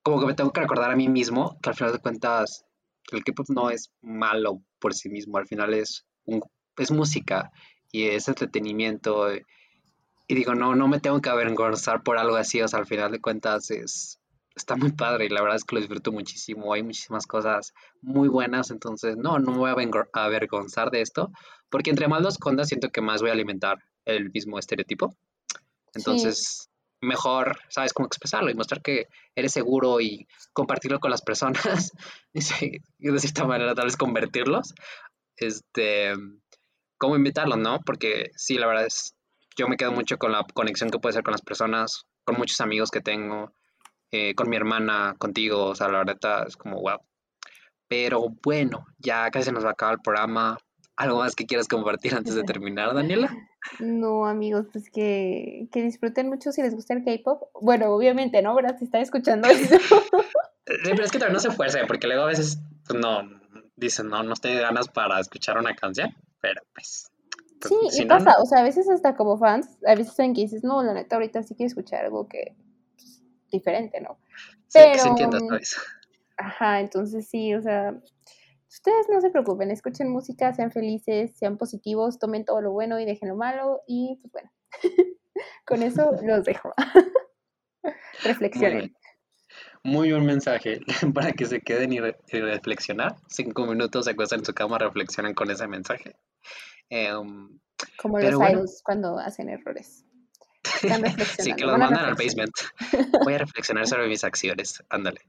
como 0.02 0.20
que 0.20 0.26
me 0.26 0.34
tengo 0.34 0.52
que 0.52 0.62
recordar 0.62 0.90
a 0.90 0.96
mí 0.96 1.10
mismo 1.10 1.60
que 1.62 1.70
al 1.70 1.76
final 1.76 1.94
de 1.94 2.00
cuentas 2.00 2.66
el 3.12 3.24
K-pop 3.24 3.50
no 3.50 3.70
es 3.70 3.92
malo 4.02 4.64
por 4.80 4.96
sí 4.96 5.10
mismo, 5.10 5.38
al 5.38 5.46
final 5.46 5.76
es, 5.76 6.04
un, 6.26 6.42
es 6.78 6.90
música 6.90 7.52
y 7.92 8.08
es 8.08 8.28
entretenimiento. 8.28 9.32
Y 9.32 10.34
digo, 10.34 10.56
no, 10.56 10.74
no 10.74 10.88
me 10.88 11.00
tengo 11.00 11.22
que 11.22 11.30
avergonzar 11.30 12.02
por 12.02 12.18
algo 12.18 12.36
así, 12.38 12.60
o 12.64 12.68
sea, 12.68 12.80
al 12.80 12.88
final 12.88 13.12
de 13.12 13.22
cuentas 13.22 13.70
es, 13.70 14.20
está 14.56 14.76
muy 14.76 14.92
padre 14.92 15.26
y 15.26 15.30
la 15.30 15.42
verdad 15.42 15.58
es 15.58 15.64
que 15.64 15.76
lo 15.76 15.82
disfruto 15.82 16.12
muchísimo, 16.12 16.74
hay 16.74 16.84
muchísimas 16.84 17.26
cosas 17.26 17.74
muy 18.02 18.28
buenas, 18.28 18.72
entonces 18.72 19.18
no, 19.18 19.40
no 19.40 19.52
me 19.52 19.58
voy 19.58 19.70
a 19.70 20.24
avergonzar 20.24 20.92
de 20.92 21.02
esto, 21.02 21.32
porque 21.70 21.90
entre 21.90 22.08
más 22.08 22.22
los 22.22 22.38
condas 22.38 22.68
siento 22.68 22.90
que 22.90 23.02
más 23.02 23.22
voy 23.22 23.30
a 23.30 23.34
alimentar 23.34 23.80
el 24.06 24.32
mismo 24.32 24.60
estereotipo. 24.60 25.16
Entonces, 25.94 26.70
mejor, 27.02 27.60
¿sabes? 27.70 27.94
cómo 27.94 28.08
expresarlo 28.08 28.50
y 28.50 28.56
mostrar 28.56 28.82
que 28.82 29.08
eres 29.36 29.52
seguro 29.52 30.02
y 30.02 30.28
compartirlo 30.54 31.00
con 31.00 31.12
las 31.12 31.22
personas 31.22 31.92
y 32.34 33.10
de 33.10 33.20
cierta 33.20 33.46
manera 33.46 33.76
tal 33.76 33.86
vez 33.86 33.98
convertirlos. 33.98 34.74
Este, 35.36 36.14
cómo 36.98 37.16
invitarlos, 37.16 37.58
¿no? 37.58 37.82
Porque 37.82 38.32
sí, 38.36 38.58
la 38.58 38.68
verdad 38.68 38.86
es, 38.86 39.16
yo 39.58 39.68
me 39.68 39.78
quedo 39.78 39.92
mucho 39.92 40.18
con 40.18 40.32
la 40.32 40.46
conexión 40.54 40.90
que 40.90 41.00
puede 41.00 41.14
ser 41.14 41.24
con 41.24 41.34
las 41.34 41.42
personas, 41.42 42.06
con 42.24 42.38
muchos 42.38 42.62
amigos 42.62 42.92
que 42.92 43.02
tengo, 43.02 43.52
eh, 44.14 44.36
con 44.36 44.48
mi 44.50 44.56
hermana, 44.56 45.16
contigo, 45.18 45.66
o 45.66 45.76
sea, 45.76 45.90
la 45.90 45.98
verdad 45.98 46.46
es 46.48 46.56
como, 46.56 46.80
wow. 46.80 47.00
Pero 47.88 48.28
bueno, 48.44 48.86
ya 49.00 49.30
casi 49.32 49.46
se 49.46 49.52
nos 49.52 49.66
va 49.66 49.70
a 49.70 49.72
acabar 49.72 49.96
el 49.96 50.02
programa. 50.02 50.58
¿Algo 50.96 51.18
más 51.18 51.36
que 51.36 51.48
quieras 51.48 51.68
compartir 51.68 52.14
antes 52.14 52.36
de 52.36 52.44
terminar, 52.44 52.94
Daniela? 52.94 53.36
No, 53.80 54.28
amigos, 54.28 54.68
pues 54.72 54.90
que, 54.92 55.68
que 55.72 55.82
disfruten 55.82 56.30
mucho 56.30 56.52
si 56.52 56.62
les 56.62 56.76
gusta 56.76 56.94
el 56.94 57.04
K-pop. 57.04 57.50
Bueno, 57.60 57.88
obviamente, 57.88 58.42
¿no? 58.42 58.54
¿Verdad? 58.54 58.78
Si 58.78 58.86
están 58.86 59.02
escuchando 59.02 59.48
eso. 59.50 59.78
Sí, 59.78 60.92
pero 60.92 61.04
es 61.04 61.12
que 61.12 61.20
también 61.20 61.34
no 61.34 61.40
se 61.40 61.52
fuerce, 61.52 61.86
porque 61.88 62.08
luego 62.08 62.24
a 62.24 62.28
veces 62.28 62.60
pues, 62.88 63.00
no 63.00 63.24
dicen, 63.76 64.10
no, 64.10 64.22
no 64.22 64.34
estoy 64.34 64.54
ganas 64.56 64.88
para 64.88 65.20
escuchar 65.20 65.58
una 65.58 65.76
canción 65.76 66.16
pero 66.44 66.62
pues... 66.76 67.10
pues 67.62 67.74
sí, 67.94 68.02
y 68.02 68.06
pasa, 68.06 68.36
o 68.42 68.46
sea, 68.46 68.60
a 68.60 68.64
veces 68.64 68.90
hasta 68.90 69.16
como 69.16 69.38
fans, 69.38 69.78
a 69.88 69.96
veces 69.96 70.14
saben 70.14 70.34
que 70.34 70.42
dices, 70.42 70.62
no, 70.62 70.84
la 70.84 70.94
neta, 70.94 71.16
ahorita 71.16 71.42
sí 71.42 71.56
quiero 71.56 71.70
escuchar 71.70 72.04
algo 72.04 72.28
que 72.28 72.54
diferente, 73.54 74.02
¿no? 74.02 74.18
Pero... 74.74 75.00
se 75.02 75.08
entienda 75.08 75.40
todo 75.40 75.58
eso. 75.58 75.80
Ajá, 76.38 76.80
entonces 76.80 77.28
sí, 77.30 77.54
o 77.54 77.62
sea, 77.62 77.96
ustedes 78.68 79.08
no 79.10 79.22
se 79.22 79.30
preocupen, 79.30 79.72
escuchen 79.72 80.10
música, 80.10 80.54
sean 80.54 80.72
felices, 80.72 81.36
sean 81.38 81.58
positivos, 81.58 82.20
tomen 82.20 82.44
todo 82.44 82.60
lo 82.62 82.72
bueno 82.72 83.00
y 83.00 83.06
dejen 83.06 83.30
lo 83.30 83.36
malo 83.36 83.82
y 83.88 84.20
pues 84.22 84.32
bueno, 84.34 84.52
con 85.66 85.84
eso 85.84 86.12
los 86.24 86.44
dejo. 86.44 86.74
Reflexionen. 88.24 88.96
Muy 89.84 90.12
buen 90.12 90.26
mensaje 90.26 90.80
para 91.14 91.34
que 91.34 91.46
se 91.46 91.60
queden 91.60 91.92
y, 91.94 92.00
reflexionar. 92.00 93.16
Cinco 93.28 93.66
minutos 93.66 94.06
se 94.06 94.12
acuestan 94.12 94.40
en 94.40 94.46
su 94.46 94.54
cama, 94.54 94.78
reflexionan 94.78 95.34
con 95.34 95.52
ese 95.52 95.68
mensaje. 95.68 96.16
Em, 96.90 97.60
Como 97.98 98.20
los 98.20 98.36
bueno. 98.36 98.64
cuando 98.84 99.20
hacen 99.20 99.50
errores. 99.50 100.03
sí, 101.40 101.54
que 101.54 101.66
los 101.66 101.78
mandan 101.78 102.06
al 102.06 102.16
basement. 102.16 102.54
Voy 103.24 103.34
a 103.34 103.40
reflexionar 103.40 103.88
sobre 103.88 104.08
mis 104.08 104.24
acciones. 104.24 104.84
Ándale. 104.90 105.22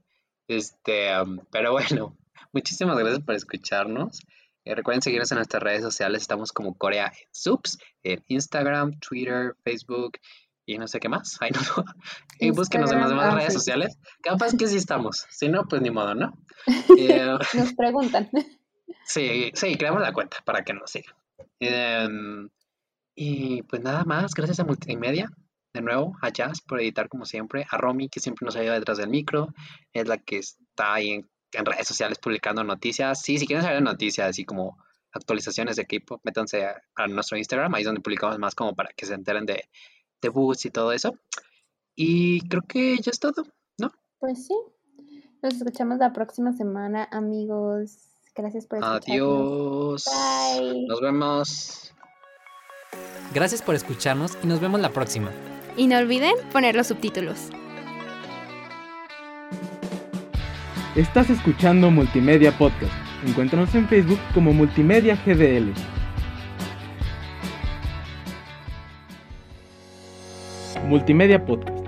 Este, 0.47 1.11
pero 1.51 1.71
bueno, 1.71 2.15
muchísimas 2.53 2.97
gracias 2.97 3.23
por 3.23 3.35
escucharnos. 3.35 4.21
Eh, 4.65 4.75
recuerden 4.75 5.01
seguirnos 5.01 5.31
en 5.31 5.37
nuestras 5.37 5.61
redes 5.61 5.81
sociales. 5.81 6.21
Estamos 6.21 6.51
como 6.51 6.75
Corea 6.75 7.07
en 7.07 7.27
Subs, 7.31 7.77
en 8.03 8.23
Instagram, 8.27 8.99
Twitter, 8.99 9.55
Facebook 9.63 10.13
y 10.65 10.77
no 10.77 10.87
sé 10.87 10.99
qué 10.99 11.09
más. 11.09 11.37
Ahí 11.41 11.51
no, 11.51 11.85
y 12.39 12.51
búsquenos 12.51 12.91
en 12.91 12.99
las 12.99 13.09
demás 13.09 13.33
ah, 13.33 13.35
redes 13.35 13.53
sociales. 13.53 13.97
Capaz 14.21 14.55
que 14.57 14.67
sí 14.67 14.77
estamos. 14.77 15.25
Si 15.29 15.49
no, 15.49 15.67
pues 15.67 15.81
ni 15.81 15.91
modo, 15.91 16.15
¿no? 16.15 16.33
Eh, 16.97 17.37
nos 17.53 17.73
preguntan. 17.73 18.29
Sí, 19.05 19.51
sí, 19.53 19.77
creamos 19.77 20.01
la 20.01 20.13
cuenta 20.13 20.37
para 20.43 20.63
que 20.63 20.73
nos 20.73 20.89
sigan. 20.89 21.13
Em, 21.59 22.49
y 23.15 23.61
pues 23.63 23.81
nada 23.81 24.03
más, 24.03 24.33
gracias 24.33 24.59
a 24.59 24.65
Multimedia, 24.65 25.31
de 25.75 25.81
nuevo, 25.81 26.17
a 26.21 26.29
Jazz 26.29 26.61
por 26.61 26.81
editar 26.81 27.07
como 27.07 27.25
siempre, 27.25 27.65
a 27.69 27.77
Romy 27.77 28.09
que 28.09 28.19
siempre 28.19 28.45
nos 28.45 28.55
ayuda 28.55 28.73
detrás 28.73 28.97
del 28.97 29.09
micro, 29.09 29.53
es 29.93 30.07
la 30.07 30.17
que 30.17 30.37
está 30.37 30.95
ahí 30.95 31.11
en, 31.11 31.29
redes 31.53 31.87
sociales 31.87 32.17
publicando 32.17 32.63
noticias. 32.63 33.21
Sí, 33.21 33.37
si 33.37 33.47
quieren 33.47 33.63
saber 33.63 33.81
noticias, 33.81 34.27
así 34.27 34.43
como 34.43 34.77
actualizaciones 35.13 35.77
de 35.77 35.83
equipo, 35.83 36.19
métanse 36.23 36.65
a 36.65 37.07
nuestro 37.07 37.37
Instagram, 37.37 37.73
ahí 37.73 37.81
es 37.81 37.85
donde 37.85 38.01
publicamos 38.01 38.37
más 38.39 38.55
como 38.55 38.75
para 38.75 38.89
que 38.93 39.05
se 39.05 39.13
enteren 39.13 39.45
de 39.45 39.69
debuts 40.21 40.65
y 40.65 40.71
todo 40.71 40.91
eso. 40.91 41.17
Y 41.95 42.45
creo 42.49 42.63
que 42.67 42.97
ya 42.97 43.11
es 43.11 43.19
todo, 43.19 43.45
¿no? 43.77 43.93
Pues 44.19 44.47
sí. 44.47 44.55
Nos 45.41 45.53
escuchamos 45.55 45.99
la 45.99 46.11
próxima 46.11 46.51
semana, 46.53 47.07
amigos. 47.11 47.97
Gracias 48.35 48.65
por 48.65 48.79
escucharnos. 48.79 49.07
Adiós. 49.07 50.05
Bye. 50.05 50.85
Nos 50.87 51.01
vemos. 51.01 51.93
Gracias 53.33 53.61
por 53.61 53.75
escucharnos 53.75 54.37
y 54.43 54.47
nos 54.47 54.59
vemos 54.59 54.81
la 54.81 54.89
próxima. 54.89 55.31
Y 55.77 55.87
no 55.87 55.97
olviden 55.97 56.33
poner 56.51 56.75
los 56.75 56.87
subtítulos. 56.87 57.49
Estás 60.95 61.29
escuchando 61.29 61.91
Multimedia 61.91 62.57
Podcast. 62.57 62.93
Encuéntranos 63.27 63.75
en 63.75 63.85
Facebook 63.87 64.19
como 64.33 64.53
Multimedia 64.53 65.17
GDL. 65.25 65.73
Multimedia 70.87 71.45
Podcast. 71.45 71.85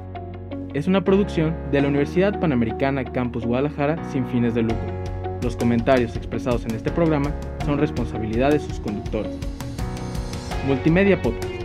Es 0.73 0.87
una 0.87 1.03
producción 1.03 1.55
de 1.71 1.81
la 1.81 1.87
Universidad 1.87 2.37
Panamericana 2.39 3.05
Campus 3.05 3.45
Guadalajara 3.45 3.97
sin 4.11 4.27
fines 4.27 4.53
de 4.53 4.63
lucro. 4.63 4.97
Los 5.41 5.55
comentarios 5.55 6.15
expresados 6.17 6.65
en 6.65 6.75
este 6.75 6.91
programa 6.91 7.31
son 7.63 7.77
responsabilidad 7.77 8.51
de 8.51 8.59
sus 8.59 8.81
conductores. 8.81 9.31
Multimedia 10.67 11.21
Podcast. 11.21 11.56